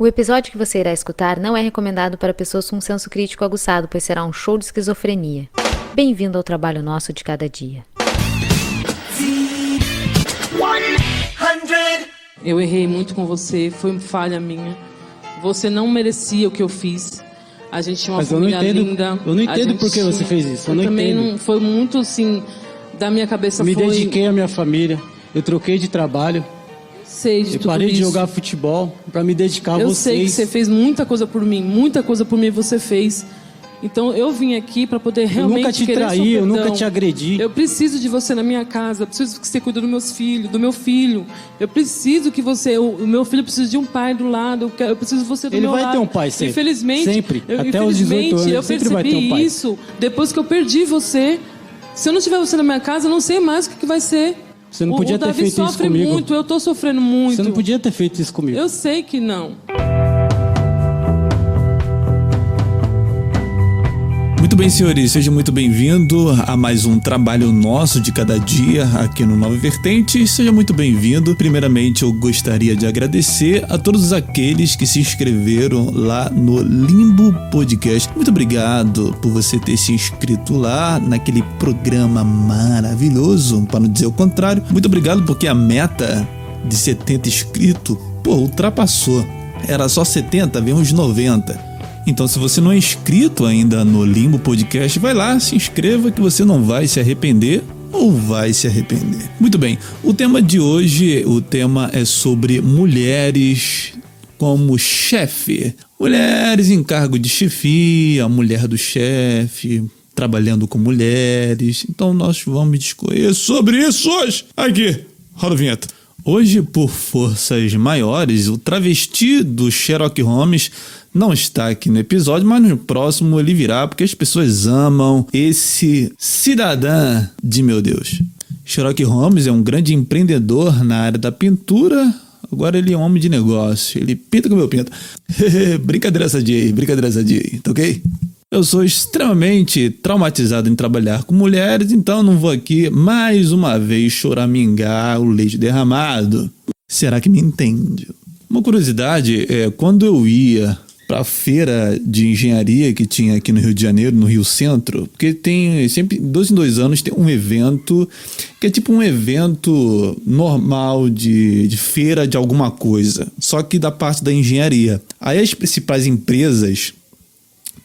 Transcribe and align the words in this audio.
O 0.00 0.06
episódio 0.06 0.50
que 0.50 0.56
você 0.56 0.78
irá 0.80 0.94
escutar 0.94 1.38
não 1.38 1.54
é 1.54 1.60
recomendado 1.60 2.16
para 2.16 2.32
pessoas 2.32 2.70
com 2.70 2.80
senso 2.80 3.10
crítico 3.10 3.44
aguçado, 3.44 3.86
pois 3.86 4.02
será 4.02 4.24
um 4.24 4.32
show 4.32 4.56
de 4.56 4.64
esquizofrenia. 4.64 5.46
Bem-vindo 5.94 6.38
ao 6.38 6.42
trabalho 6.42 6.82
nosso 6.82 7.12
de 7.12 7.22
cada 7.22 7.46
dia. 7.50 7.84
Eu 12.42 12.58
errei 12.58 12.86
muito 12.86 13.14
com 13.14 13.26
você, 13.26 13.70
foi 13.70 13.98
falha 14.00 14.40
minha. 14.40 14.74
Você 15.42 15.68
não 15.68 15.86
merecia 15.86 16.48
o 16.48 16.50
que 16.50 16.62
eu 16.62 16.68
fiz. 16.70 17.22
A 17.70 17.82
gente 17.82 18.02
tinha 18.02 18.14
uma 18.14 18.22
Mas 18.22 18.32
eu 18.32 18.40
não 18.40 18.48
família 18.50 18.70
entendo- 18.70 18.88
linda. 18.88 19.18
eu 19.26 19.34
não 19.34 19.42
entendo 19.42 19.68
gente 19.72 19.78
por 19.80 19.92
que 19.92 20.00
você 20.02 20.24
fez 20.24 20.46
isso, 20.46 20.70
eu 20.70 20.74
não 20.76 20.84
também 20.84 21.10
entendo. 21.12 21.30
não 21.32 21.36
foi 21.38 21.60
muito 21.60 21.98
assim 21.98 22.42
da 22.98 23.10
minha 23.10 23.26
cabeça 23.26 23.62
Me 23.62 23.74
foi 23.74 23.86
dediquei 23.86 24.26
à 24.26 24.32
minha 24.32 24.48
família. 24.48 24.98
Eu 25.34 25.42
troquei 25.42 25.76
de 25.78 25.88
trabalho. 25.88 26.42
Sei 27.20 27.42
de 27.42 27.54
Eu 27.54 27.60
tudo 27.60 27.66
parei 27.70 27.92
de 27.92 27.96
jogar 28.00 28.26
futebol 28.26 28.96
pra 29.12 29.22
me 29.22 29.34
dedicar 29.34 29.76
a 29.76 29.80
Eu 29.80 29.88
vocês. 29.88 29.98
sei 29.98 30.24
que 30.24 30.30
você 30.30 30.46
fez 30.46 30.68
muita 30.68 31.04
coisa 31.04 31.26
por 31.26 31.42
mim, 31.44 31.62
muita 31.62 32.02
coisa 32.02 32.24
por 32.24 32.38
mim 32.38 32.50
você 32.50 32.78
fez. 32.78 33.24
Então 33.82 34.12
eu 34.12 34.30
vim 34.30 34.56
aqui 34.56 34.86
para 34.86 35.00
poder 35.00 35.22
Eu 35.22 35.28
realmente 35.28 35.62
nunca 35.62 35.72
te 35.72 35.86
querer 35.86 35.98
traí, 36.04 36.34
eu 36.34 36.44
nunca 36.44 36.70
te 36.70 36.84
agredi. 36.84 37.40
Eu 37.40 37.48
preciso 37.48 37.98
de 37.98 38.08
você 38.08 38.34
na 38.34 38.42
minha 38.42 38.62
casa, 38.62 39.04
eu 39.04 39.06
preciso 39.06 39.40
que 39.40 39.48
você 39.48 39.58
cuide 39.58 39.80
dos 39.80 39.88
meus 39.88 40.12
filhos, 40.12 40.50
do 40.50 40.60
meu 40.60 40.70
filho. 40.70 41.24
Eu 41.58 41.66
preciso 41.66 42.30
que 42.30 42.42
você, 42.42 42.76
o, 42.76 42.90
o 42.90 43.06
meu 43.06 43.24
filho 43.24 43.42
precisa 43.42 43.70
de 43.70 43.78
um 43.78 43.84
pai 43.86 44.12
do 44.14 44.28
lado, 44.28 44.66
eu, 44.66 44.70
quero, 44.70 44.90
eu 44.92 44.96
preciso 44.96 45.22
de 45.22 45.28
você 45.28 45.48
do 45.48 45.54
Ele 45.54 45.62
meu 45.62 45.70
vai 45.70 45.82
lado. 45.82 45.92
ter 45.92 45.98
um 45.98 46.06
pai 46.06 46.30
sempre. 46.30 46.50
Infelizmente, 46.50 47.04
Sempre. 47.04 47.42
eu, 47.48 47.60
Até 47.60 47.82
os 47.82 47.96
18 47.96 48.12
infelizmente, 48.12 48.32
anos, 48.34 48.46
eu 48.46 48.52
ele 48.52 48.62
sempre 48.62 48.88
vai 48.90 49.02
percebi 49.02 49.20
ter 49.22 49.26
um 49.26 49.30
pai. 49.30 49.42
isso 49.44 49.78
depois 49.98 50.30
que 50.30 50.38
eu 50.38 50.44
perdi 50.44 50.84
você. 50.84 51.40
Se 51.94 52.06
eu 52.08 52.12
não 52.12 52.20
tiver 52.20 52.38
você 52.38 52.56
na 52.58 52.62
minha 52.62 52.80
casa, 52.80 53.06
eu 53.06 53.10
não 53.10 53.20
sei 53.20 53.40
mais 53.40 53.64
o 53.66 53.70
que, 53.70 53.76
que 53.76 53.86
vai 53.86 54.00
ser. 54.00 54.36
Você 54.70 54.84
não 54.86 54.94
O- 54.94 54.96
podia 54.96 55.16
o 55.16 55.18
ter 55.18 55.26
Davi 55.26 55.38
feito 55.40 55.48
isso 55.52 55.66
sofre 55.66 55.88
comigo. 55.88 56.12
muito, 56.12 56.32
eu 56.32 56.44
tô 56.44 56.60
sofrendo 56.60 57.00
muito. 57.00 57.36
Você 57.36 57.42
não 57.42 57.52
podia 57.52 57.78
ter 57.78 57.90
feito 57.90 58.20
isso 58.22 58.32
comigo. 58.32 58.56
Eu 58.56 58.68
sei 58.68 59.02
que 59.02 59.18
não. 59.20 59.56
Muito 64.50 64.58
bem, 64.58 64.68
senhores, 64.68 65.12
seja 65.12 65.30
muito 65.30 65.52
bem-vindo 65.52 66.28
a 66.44 66.56
mais 66.56 66.84
um 66.84 66.98
trabalho 66.98 67.52
nosso 67.52 68.00
de 68.00 68.10
cada 68.10 68.36
dia 68.36 68.84
aqui 68.98 69.24
no 69.24 69.36
Nova 69.36 69.54
Vertente. 69.54 70.26
Seja 70.26 70.50
muito 70.50 70.74
bem-vindo. 70.74 71.36
Primeiramente, 71.36 72.02
eu 72.02 72.12
gostaria 72.12 72.74
de 72.74 72.84
agradecer 72.84 73.64
a 73.68 73.78
todos 73.78 74.12
aqueles 74.12 74.74
que 74.74 74.88
se 74.88 74.98
inscreveram 74.98 75.92
lá 75.94 76.28
no 76.28 76.60
Limbo 76.62 77.32
Podcast. 77.52 78.10
Muito 78.16 78.32
obrigado 78.32 79.16
por 79.22 79.30
você 79.30 79.56
ter 79.56 79.76
se 79.76 79.92
inscrito 79.92 80.56
lá 80.56 80.98
naquele 80.98 81.44
programa 81.60 82.24
maravilhoso, 82.24 83.62
para 83.70 83.78
não 83.78 83.88
dizer 83.88 84.06
o 84.06 84.12
contrário. 84.12 84.64
Muito 84.68 84.86
obrigado 84.86 85.22
porque 85.22 85.46
a 85.46 85.54
meta 85.54 86.28
de 86.64 86.74
70 86.74 87.28
inscritos, 87.28 87.96
pô, 88.24 88.34
ultrapassou. 88.34 89.24
Era 89.68 89.88
só 89.88 90.02
70, 90.02 90.60
veio 90.60 90.76
uns 90.76 90.90
90. 90.90 91.69
Então, 92.06 92.26
se 92.26 92.38
você 92.38 92.60
não 92.60 92.72
é 92.72 92.76
inscrito 92.76 93.44
ainda 93.44 93.84
no 93.84 94.04
Limbo 94.04 94.38
Podcast, 94.38 94.98
vai 94.98 95.14
lá, 95.14 95.38
se 95.38 95.54
inscreva 95.54 96.10
que 96.10 96.20
você 96.20 96.44
não 96.44 96.64
vai 96.64 96.86
se 96.86 96.98
arrepender 96.98 97.62
ou 97.92 98.12
vai 98.12 98.52
se 98.52 98.66
arrepender. 98.66 99.28
Muito 99.38 99.58
bem, 99.58 99.78
o 100.02 100.14
tema 100.14 100.40
de 100.40 100.58
hoje, 100.58 101.24
o 101.26 101.40
tema 101.40 101.90
é 101.92 102.04
sobre 102.04 102.60
mulheres 102.60 103.92
como 104.38 104.78
chefe. 104.78 105.74
Mulheres 105.98 106.70
em 106.70 106.82
cargo 106.82 107.18
de 107.18 107.28
chefia, 107.28 108.24
a 108.24 108.28
mulher 108.28 108.66
do 108.66 108.78
chefe, 108.78 109.84
trabalhando 110.14 110.66
com 110.66 110.78
mulheres. 110.78 111.84
Então 111.88 112.14
nós 112.14 112.42
vamos 112.44 112.78
discorrer 112.78 113.34
sobre 113.34 113.86
isso 113.86 114.08
hoje. 114.10 114.46
Aqui, 114.56 115.04
roda 115.34 115.54
a 115.54 115.58
vinheta. 115.58 115.88
Hoje, 116.22 116.60
por 116.60 116.90
forças 116.90 117.74
maiores, 117.74 118.46
o 118.46 118.58
travesti 118.58 119.42
do 119.42 119.70
Sherlock 119.70 120.20
Holmes 120.20 120.70
não 121.12 121.32
está 121.32 121.68
aqui 121.68 121.90
no 121.90 121.98
episódio, 121.98 122.46
mas 122.46 122.62
no 122.62 122.76
próximo 122.76 123.38
ele 123.40 123.52
virá, 123.52 123.86
porque 123.86 124.04
as 124.04 124.14
pessoas 124.14 124.66
amam 124.66 125.26
esse 125.32 126.12
cidadã 126.16 127.28
de 127.42 127.62
meu 127.62 127.82
Deus. 127.82 128.22
Sherlock 128.64 129.02
Holmes 129.02 129.46
é 129.46 129.52
um 129.52 129.62
grande 129.62 129.92
empreendedor 129.92 130.84
na 130.84 130.98
área 130.98 131.18
da 131.18 131.32
pintura. 131.32 132.14
Agora 132.52 132.78
ele 132.78 132.92
é 132.92 132.96
um 132.96 133.00
homem 133.00 133.20
de 133.20 133.28
negócio. 133.28 134.00
Ele 134.00 134.14
pinta 134.14 134.48
como 134.48 134.60
eu 134.60 134.68
pinto. 134.68 134.92
brincadeira 135.82 136.28
sadia, 136.28 136.72
brincadeira 136.72 137.10
sadia, 137.10 137.42
tá 137.62 137.72
ok? 137.72 138.00
Eu 138.52 138.62
sou 138.64 138.84
extremamente 138.84 139.90
traumatizado 139.90 140.68
em 140.68 140.74
trabalhar 140.74 141.24
com 141.24 141.34
mulheres, 141.34 141.92
então 141.92 142.22
não 142.22 142.36
vou 142.38 142.50
aqui 142.50 142.90
mais 142.90 143.52
uma 143.52 143.78
vez 143.78 144.12
choramingar 144.12 145.20
o 145.20 145.30
leite 145.30 145.56
derramado. 145.56 146.50
Será 146.88 147.20
que 147.20 147.28
me 147.28 147.40
entende? 147.40 148.08
Uma 148.48 148.62
curiosidade 148.62 149.46
é 149.48 149.70
quando 149.70 150.04
eu 150.04 150.26
ia 150.26 150.76
para 151.10 151.22
a 151.22 151.24
feira 151.24 152.00
de 152.00 152.28
engenharia 152.28 152.92
que 152.92 153.04
tinha 153.04 153.34
aqui 153.34 153.50
no 153.50 153.58
Rio 153.58 153.74
de 153.74 153.82
Janeiro, 153.82 154.14
no 154.14 154.26
Rio 154.26 154.44
Centro, 154.44 155.08
porque 155.08 155.34
tem 155.34 155.88
sempre 155.88 156.20
dois 156.20 156.52
em 156.52 156.54
dois 156.54 156.78
anos 156.78 157.02
tem 157.02 157.12
um 157.16 157.28
evento 157.28 158.08
que 158.60 158.68
é 158.68 158.70
tipo 158.70 158.92
um 158.92 159.02
evento 159.02 160.16
normal 160.24 161.10
de, 161.10 161.66
de 161.66 161.76
feira 161.76 162.28
de 162.28 162.36
alguma 162.36 162.70
coisa, 162.70 163.26
só 163.40 163.60
que 163.60 163.76
da 163.76 163.90
parte 163.90 164.22
da 164.22 164.32
engenharia. 164.32 165.02
Aí 165.20 165.40
as 165.40 165.52
principais 165.52 166.06
empresas 166.06 166.92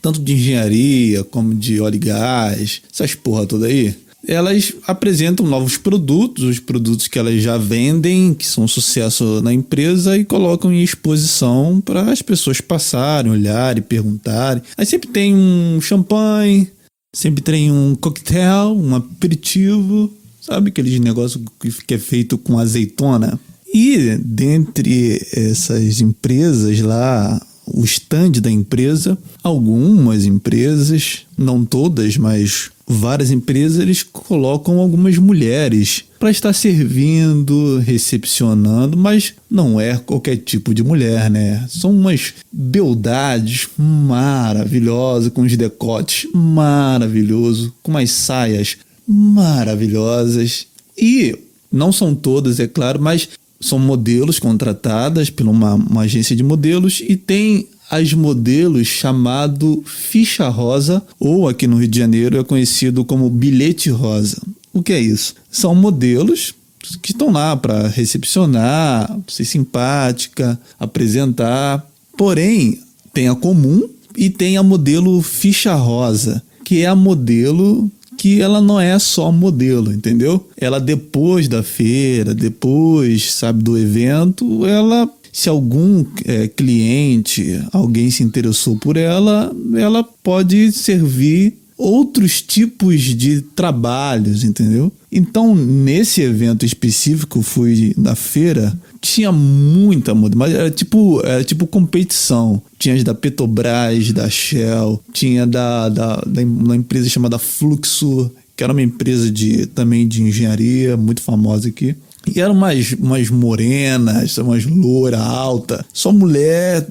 tanto 0.03 0.21
de 0.21 0.33
engenharia 0.33 1.23
como 1.23 1.55
de 1.55 1.81
óleo 1.81 1.95
e 1.95 1.99
gás, 1.99 2.83
essas 2.93 3.15
porra 3.15 3.47
toda 3.47 3.65
aí, 3.65 3.95
elas 4.27 4.73
apresentam 4.87 5.45
novos 5.45 5.77
produtos, 5.77 6.43
os 6.43 6.59
produtos 6.59 7.07
que 7.07 7.19
elas 7.19 7.41
já 7.41 7.57
vendem, 7.57 8.33
que 8.33 8.45
são 8.45 8.67
sucesso 8.67 9.41
na 9.41 9.53
empresa, 9.53 10.17
e 10.17 10.25
colocam 10.25 10.71
em 10.71 10.83
exposição 10.83 11.81
para 11.83 12.11
as 12.11 12.21
pessoas 12.21 12.61
passarem, 12.61 13.31
olharem, 13.31 13.83
perguntarem. 13.83 14.63
Aí 14.77 14.85
sempre 14.85 15.09
tem 15.09 15.35
um 15.35 15.79
champanhe, 15.81 16.69
sempre 17.13 17.41
tem 17.41 17.71
um 17.71 17.95
coquetel, 17.95 18.75
um 18.75 18.95
aperitivo, 18.95 20.11
sabe 20.41 20.69
aqueles 20.69 20.99
negócios 20.99 21.43
que 21.87 21.93
é 21.93 21.99
feito 21.99 22.37
com 22.37 22.59
azeitona? 22.59 23.39
E 23.73 24.17
dentre 24.17 25.21
essas 25.33 25.99
empresas 25.99 26.79
lá, 26.79 27.41
o 27.67 27.83
stand 27.83 28.31
da 28.41 28.51
empresa, 28.51 29.17
algumas 29.43 30.25
empresas, 30.25 31.25
não 31.37 31.65
todas, 31.65 32.15
mas 32.17 32.69
várias 32.87 33.31
empresas, 33.31 33.79
eles 33.79 34.03
colocam 34.03 34.79
algumas 34.79 35.17
mulheres 35.17 36.05
para 36.19 36.29
estar 36.29 36.53
servindo, 36.53 37.79
recepcionando, 37.79 38.95
mas 38.97 39.33
não 39.49 39.79
é 39.79 39.97
qualquer 39.97 40.37
tipo 40.37 40.73
de 40.73 40.83
mulher, 40.83 41.29
né? 41.29 41.65
São 41.67 41.91
umas 41.91 42.33
beldades 42.51 43.67
maravilhosas, 43.77 45.31
com 45.31 45.41
os 45.41 45.57
decotes 45.57 46.29
maravilhosos, 46.33 47.71
com 47.81 47.91
umas 47.91 48.11
saias 48.11 48.77
maravilhosas. 49.07 50.67
E 50.97 51.37
não 51.71 51.91
são 51.91 52.13
todas, 52.13 52.59
é 52.59 52.67
claro, 52.67 53.01
mas 53.01 53.29
são 53.59 53.79
modelos 53.79 54.37
contratadas 54.37 55.29
por 55.29 55.47
uma, 55.47 55.75
uma 55.75 56.01
agência 56.01 56.35
de 56.35 56.43
modelos 56.43 57.01
e 57.07 57.15
tem 57.15 57.67
as 57.89 58.13
modelos 58.13 58.87
chamado 58.87 59.83
ficha 59.85 60.47
rosa 60.49 61.03
ou 61.19 61.47
aqui 61.47 61.67
no 61.67 61.77
Rio 61.77 61.87
de 61.87 61.99
Janeiro 61.99 62.37
é 62.37 62.43
conhecido 62.43 63.05
como 63.05 63.29
bilhete 63.29 63.89
rosa. 63.89 64.41
O 64.73 64.81
que 64.81 64.93
é 64.93 64.99
isso? 64.99 65.35
São 65.49 65.73
modelos 65.73 66.53
que 67.01 67.11
estão 67.11 67.31
lá 67.31 67.55
para 67.55 67.87
recepcionar, 67.87 69.17
ser 69.27 69.45
simpática, 69.45 70.59
apresentar. 70.79 71.85
Porém, 72.17 72.79
tem 73.13 73.27
a 73.27 73.35
comum 73.35 73.87
e 74.15 74.29
tem 74.29 74.57
a 74.57 74.63
modelo 74.63 75.21
ficha 75.21 75.73
rosa, 75.73 76.43
que 76.63 76.81
é 76.81 76.87
a 76.87 76.95
modelo 76.95 77.89
que 78.17 78.41
ela 78.41 78.61
não 78.61 78.79
é 78.79 78.97
só 78.97 79.31
modelo, 79.31 79.93
entendeu? 79.93 80.47
Ela 80.57 80.79
depois 80.79 81.47
da 81.47 81.61
feira, 81.61 82.33
depois, 82.33 83.31
sabe, 83.31 83.61
do 83.61 83.77
evento, 83.77 84.65
ela 84.65 85.09
se 85.35 85.49
algum 85.49 86.05
é, 86.23 86.47
cliente, 86.47 87.61
alguém 87.73 88.09
se 88.09 88.23
interessou 88.23 88.77
por 88.77 88.95
ela, 88.95 89.53
ela 89.75 90.01
pode 90.01 90.71
servir 90.71 91.57
outros 91.77 92.41
tipos 92.41 93.01
de 93.01 93.41
trabalhos, 93.41 94.45
entendeu? 94.45 94.89
Então, 95.11 95.53
nesse 95.53 96.21
evento 96.21 96.65
específico, 96.65 97.41
fui 97.41 97.93
na 97.97 98.15
feira, 98.15 98.79
tinha 99.01 99.29
muita 99.29 100.15
moda, 100.15 100.37
mas 100.37 100.53
era 100.53 100.71
tipo, 100.71 101.19
era 101.25 101.43
tipo 101.43 101.67
competição. 101.67 102.61
Tinha 102.79 102.95
as 102.95 103.03
da 103.03 103.13
Petrobras, 103.13 104.13
da 104.13 104.29
Shell, 104.29 105.03
tinha 105.11 105.45
da, 105.45 105.89
da, 105.89 106.15
da 106.25 106.41
uma 106.43 106.77
empresa 106.77 107.09
chamada 107.09 107.37
Fluxo, 107.37 108.31
que 108.55 108.63
era 108.63 108.71
uma 108.71 108.81
empresa 108.81 109.29
de, 109.29 109.65
também 109.65 110.07
de 110.07 110.23
engenharia, 110.23 110.95
muito 110.95 111.21
famosa 111.21 111.67
aqui. 111.67 111.93
E 112.33 112.41
eram 112.41 112.53
umas, 112.53 112.93
umas 112.93 113.29
morenas, 113.29 114.37
umas 114.37 114.65
loura 114.65 115.19
alta, 115.19 115.85
só 115.93 116.11
mulher 116.11 116.87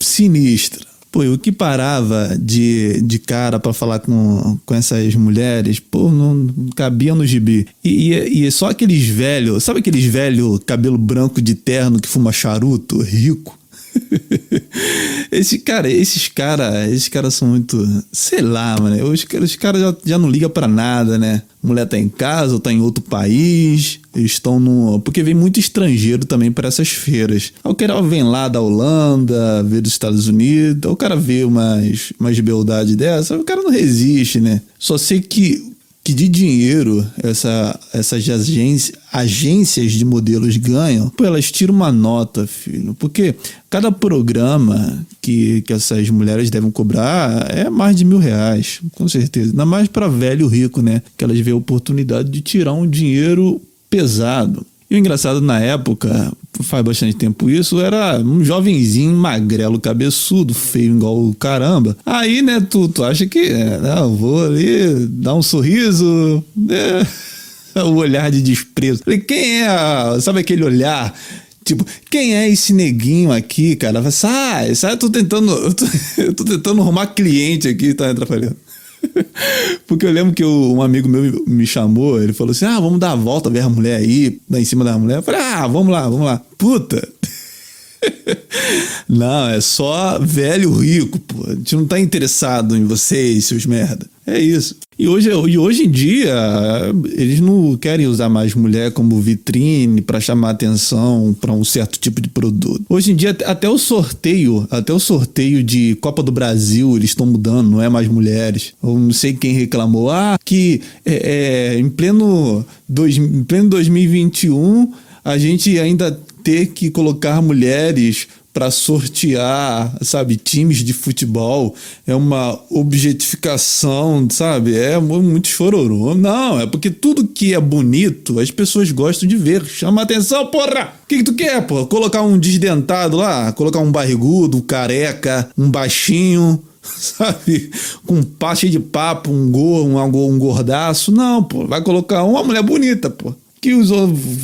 sinistra. 0.00 0.92
Pô, 1.10 1.22
o 1.24 1.38
que 1.38 1.52
parava 1.52 2.34
de, 2.40 3.02
de 3.02 3.18
cara 3.18 3.60
para 3.60 3.74
falar 3.74 3.98
com, 3.98 4.58
com 4.64 4.74
essas 4.74 5.14
mulheres, 5.14 5.78
pô, 5.78 6.10
não 6.10 6.70
cabia 6.74 7.14
no 7.14 7.26
gibi. 7.26 7.66
E, 7.84 8.14
e, 8.14 8.46
e 8.46 8.50
só 8.50 8.70
aqueles 8.70 9.06
velhos, 9.08 9.62
sabe 9.62 9.80
aqueles 9.80 10.04
velho 10.06 10.58
cabelo 10.64 10.96
branco 10.96 11.42
de 11.42 11.54
terno 11.54 12.00
que 12.00 12.08
fuma 12.08 12.32
charuto, 12.32 13.02
rico? 13.02 13.58
Esse 15.30 15.58
cara, 15.58 15.90
esses 15.90 16.28
caras, 16.28 16.90
esses 16.90 17.08
caras 17.08 17.34
são 17.34 17.48
muito, 17.48 17.76
sei 18.10 18.40
lá, 18.40 18.76
mano. 18.80 19.10
Os, 19.10 19.24
os 19.42 19.56
caras 19.56 19.80
já, 19.80 19.96
já 20.04 20.18
não 20.18 20.30
ligam 20.30 20.50
para 20.50 20.68
nada, 20.68 21.18
né? 21.18 21.42
Mulher 21.62 21.86
tá 21.86 21.98
em 21.98 22.08
casa 22.08 22.54
ou 22.54 22.60
tá 22.60 22.72
em 22.72 22.80
outro 22.80 23.02
país, 23.02 24.00
estão 24.14 24.60
no. 24.60 25.00
Porque 25.00 25.22
vem 25.22 25.34
muito 25.34 25.58
estrangeiro 25.58 26.26
também 26.26 26.50
para 26.52 26.68
essas 26.68 26.88
feiras. 26.88 27.52
Aí 27.62 27.70
o 27.70 27.74
cara 27.74 28.00
vem 28.02 28.22
lá 28.22 28.48
da 28.48 28.60
Holanda, 28.60 29.62
vê 29.62 29.80
dos 29.80 29.92
Estados 29.92 30.28
Unidos, 30.28 30.90
o 30.90 30.96
cara 30.96 31.16
vê 31.16 31.44
umas, 31.44 32.12
umas 32.18 32.38
beldade 32.40 32.96
dessa, 32.96 33.36
o 33.36 33.44
cara 33.44 33.62
não 33.62 33.70
resiste, 33.70 34.40
né? 34.40 34.60
Só 34.78 34.98
sei 34.98 35.20
que 35.20 35.72
que 36.04 36.12
de 36.12 36.28
dinheiro 36.28 37.06
essa, 37.22 37.78
essas 37.92 38.28
agências, 38.28 38.98
agências 39.12 39.92
de 39.92 40.04
modelos 40.04 40.56
ganham, 40.56 41.08
pô, 41.10 41.24
elas 41.24 41.50
tiram 41.52 41.74
uma 41.74 41.92
nota, 41.92 42.46
filho. 42.46 42.94
Porque 42.98 43.34
cada 43.70 43.92
programa 43.92 45.06
que, 45.20 45.62
que 45.62 45.72
essas 45.72 46.10
mulheres 46.10 46.50
devem 46.50 46.70
cobrar 46.70 47.46
é 47.48 47.70
mais 47.70 47.94
de 47.94 48.04
mil 48.04 48.18
reais, 48.18 48.80
com 48.96 49.06
certeza. 49.06 49.50
Ainda 49.50 49.64
mais 49.64 49.86
para 49.86 50.08
velho 50.08 50.48
rico, 50.48 50.82
né? 50.82 51.02
Que 51.16 51.22
elas 51.22 51.38
veem 51.38 51.54
a 51.54 51.58
oportunidade 51.58 52.28
de 52.28 52.40
tirar 52.40 52.72
um 52.72 52.88
dinheiro 52.88 53.60
pesado. 53.92 54.64
E 54.90 54.94
o 54.94 54.98
engraçado, 54.98 55.40
na 55.40 55.60
época, 55.60 56.32
faz 56.62 56.84
bastante 56.84 57.14
tempo 57.14 57.48
isso, 57.50 57.80
era 57.80 58.18
um 58.18 58.42
jovenzinho 58.42 59.14
magrelo, 59.14 59.78
cabeçudo, 59.78 60.54
feio 60.54 60.96
igual 60.96 61.18
o 61.18 61.34
caramba. 61.34 61.96
Aí, 62.04 62.40
né, 62.42 62.60
tu, 62.60 62.88
tu 62.88 63.04
acha 63.04 63.26
que, 63.26 63.38
é, 63.38 63.78
não, 63.78 64.16
vou 64.16 64.44
ali 64.44 65.06
dar 65.06 65.34
um 65.34 65.42
sorriso, 65.42 66.42
né? 66.56 67.06
o 67.84 67.94
olhar 67.94 68.30
de 68.30 68.42
desprezo. 68.42 69.02
Falei, 69.04 69.20
quem 69.20 69.62
é, 69.62 69.68
a, 69.68 70.18
sabe 70.20 70.40
aquele 70.40 70.64
olhar 70.64 71.14
Tipo, 71.64 71.86
quem 72.10 72.34
é 72.34 72.48
esse 72.50 72.72
neguinho 72.72 73.30
aqui, 73.30 73.76
cara? 73.76 74.10
Sai, 74.10 74.74
sai, 74.74 74.94
eu 74.94 74.96
tô 74.96 75.08
tentando, 75.08 75.52
eu 75.52 75.72
tô, 75.72 75.86
eu 76.18 76.34
tô 76.34 76.44
tentando 76.44 76.82
arrumar 76.82 77.06
cliente 77.06 77.68
aqui, 77.68 77.94
tá 77.94 78.10
atrapalhando. 78.10 78.56
Porque 79.86 80.06
eu 80.06 80.12
lembro 80.12 80.32
que 80.32 80.42
eu, 80.42 80.50
um 80.50 80.82
amigo 80.82 81.08
meu 81.08 81.44
me 81.46 81.66
chamou, 81.66 82.22
ele 82.22 82.32
falou 82.32 82.52
assim: 82.52 82.64
ah, 82.64 82.80
vamos 82.80 82.98
dar 82.98 83.12
a 83.12 83.16
volta, 83.16 83.50
ver 83.50 83.60
a 83.60 83.68
mulher 83.68 83.96
aí, 83.96 84.40
em 84.50 84.64
cima 84.64 84.84
da 84.84 84.98
mulher. 84.98 85.18
Eu 85.18 85.22
falei: 85.22 85.40
ah, 85.40 85.66
vamos 85.66 85.92
lá, 85.92 86.02
vamos 86.08 86.26
lá. 86.26 86.40
Puta! 86.58 87.06
Não, 89.08 89.48
é 89.48 89.60
só 89.60 90.18
velho 90.18 90.72
rico, 90.72 91.18
pô. 91.18 91.44
A 91.46 91.54
gente 91.54 91.76
não 91.76 91.86
tá 91.86 92.00
interessado 92.00 92.76
em 92.76 92.84
vocês, 92.84 93.44
seus 93.44 93.66
merda. 93.66 94.06
É 94.26 94.40
isso. 94.40 94.76
E 94.98 95.08
hoje, 95.08 95.30
e 95.30 95.58
hoje 95.58 95.84
em 95.84 95.90
dia, 95.90 96.32
eles 97.12 97.40
não 97.40 97.76
querem 97.76 98.06
usar 98.06 98.28
mais 98.28 98.54
mulher 98.54 98.92
como 98.92 99.20
vitrine 99.20 100.00
para 100.00 100.20
chamar 100.20 100.50
atenção 100.50 101.34
para 101.40 101.52
um 101.52 101.64
certo 101.64 101.98
tipo 101.98 102.20
de 102.20 102.28
produto. 102.28 102.84
Hoje 102.88 103.10
em 103.10 103.16
dia, 103.16 103.36
até 103.46 103.68
o 103.68 103.76
sorteio, 103.76 104.66
até 104.70 104.92
o 104.92 105.00
sorteio 105.00 105.62
de 105.62 105.96
Copa 105.96 106.22
do 106.22 106.30
Brasil, 106.30 106.96
eles 106.96 107.10
estão 107.10 107.26
mudando, 107.26 107.68
não 107.68 107.82
é 107.82 107.88
mais 107.88 108.06
mulheres. 108.06 108.74
Eu 108.82 108.96
não 108.96 109.12
sei 109.12 109.32
quem 109.32 109.54
reclamou. 109.54 110.08
Ah, 110.08 110.38
que 110.44 110.80
é, 111.04 111.74
é, 111.74 111.78
em, 111.78 111.88
pleno 111.88 112.64
dois, 112.88 113.16
em 113.16 113.42
pleno 113.42 113.70
2021 113.70 114.92
a 115.24 115.38
gente 115.38 115.78
ainda 115.78 116.18
ter 116.42 116.66
que 116.66 116.90
colocar 116.90 117.40
mulheres 117.40 118.26
para 118.52 118.70
sortear, 118.70 119.96
sabe, 120.02 120.36
times 120.36 120.84
de 120.84 120.92
futebol, 120.92 121.74
é 122.06 122.14
uma 122.14 122.60
objetificação, 122.70 124.28
sabe? 124.30 124.76
É 124.76 124.98
muito 125.00 125.48
chororô. 125.48 126.14
Não, 126.14 126.60
é 126.60 126.66
porque 126.66 126.90
tudo 126.90 127.26
que 127.26 127.54
é 127.54 127.60
bonito, 127.60 128.38
as 128.38 128.50
pessoas 128.50 128.90
gostam 128.92 129.26
de 129.26 129.36
ver. 129.36 129.64
Chama 129.64 130.02
atenção, 130.02 130.46
porra! 130.46 130.92
O 131.02 131.06
que, 131.08 131.18
que 131.18 131.24
tu 131.24 131.34
quer, 131.34 131.66
porra? 131.66 131.86
Colocar 131.86 132.22
um 132.22 132.38
desdentado 132.38 133.16
lá? 133.16 133.52
Colocar 133.52 133.78
um 133.78 133.90
barrigudo, 133.90 134.58
um 134.58 134.62
careca, 134.62 135.48
um 135.56 135.70
baixinho, 135.70 136.62
sabe? 136.82 137.70
Com 138.04 138.16
um 138.16 138.22
pá 138.22 138.52
de 138.52 138.78
papo, 138.78 139.30
um, 139.30 139.50
go, 139.50 139.82
um, 139.82 139.98
um 139.98 140.38
gordaço. 140.38 141.10
Não, 141.10 141.42
pô. 141.42 141.66
Vai 141.66 141.82
colocar 141.82 142.22
uma 142.24 142.44
mulher 142.44 142.62
bonita, 142.62 143.08
pô 143.08 143.34
que 143.62 143.74
os, 143.74 143.90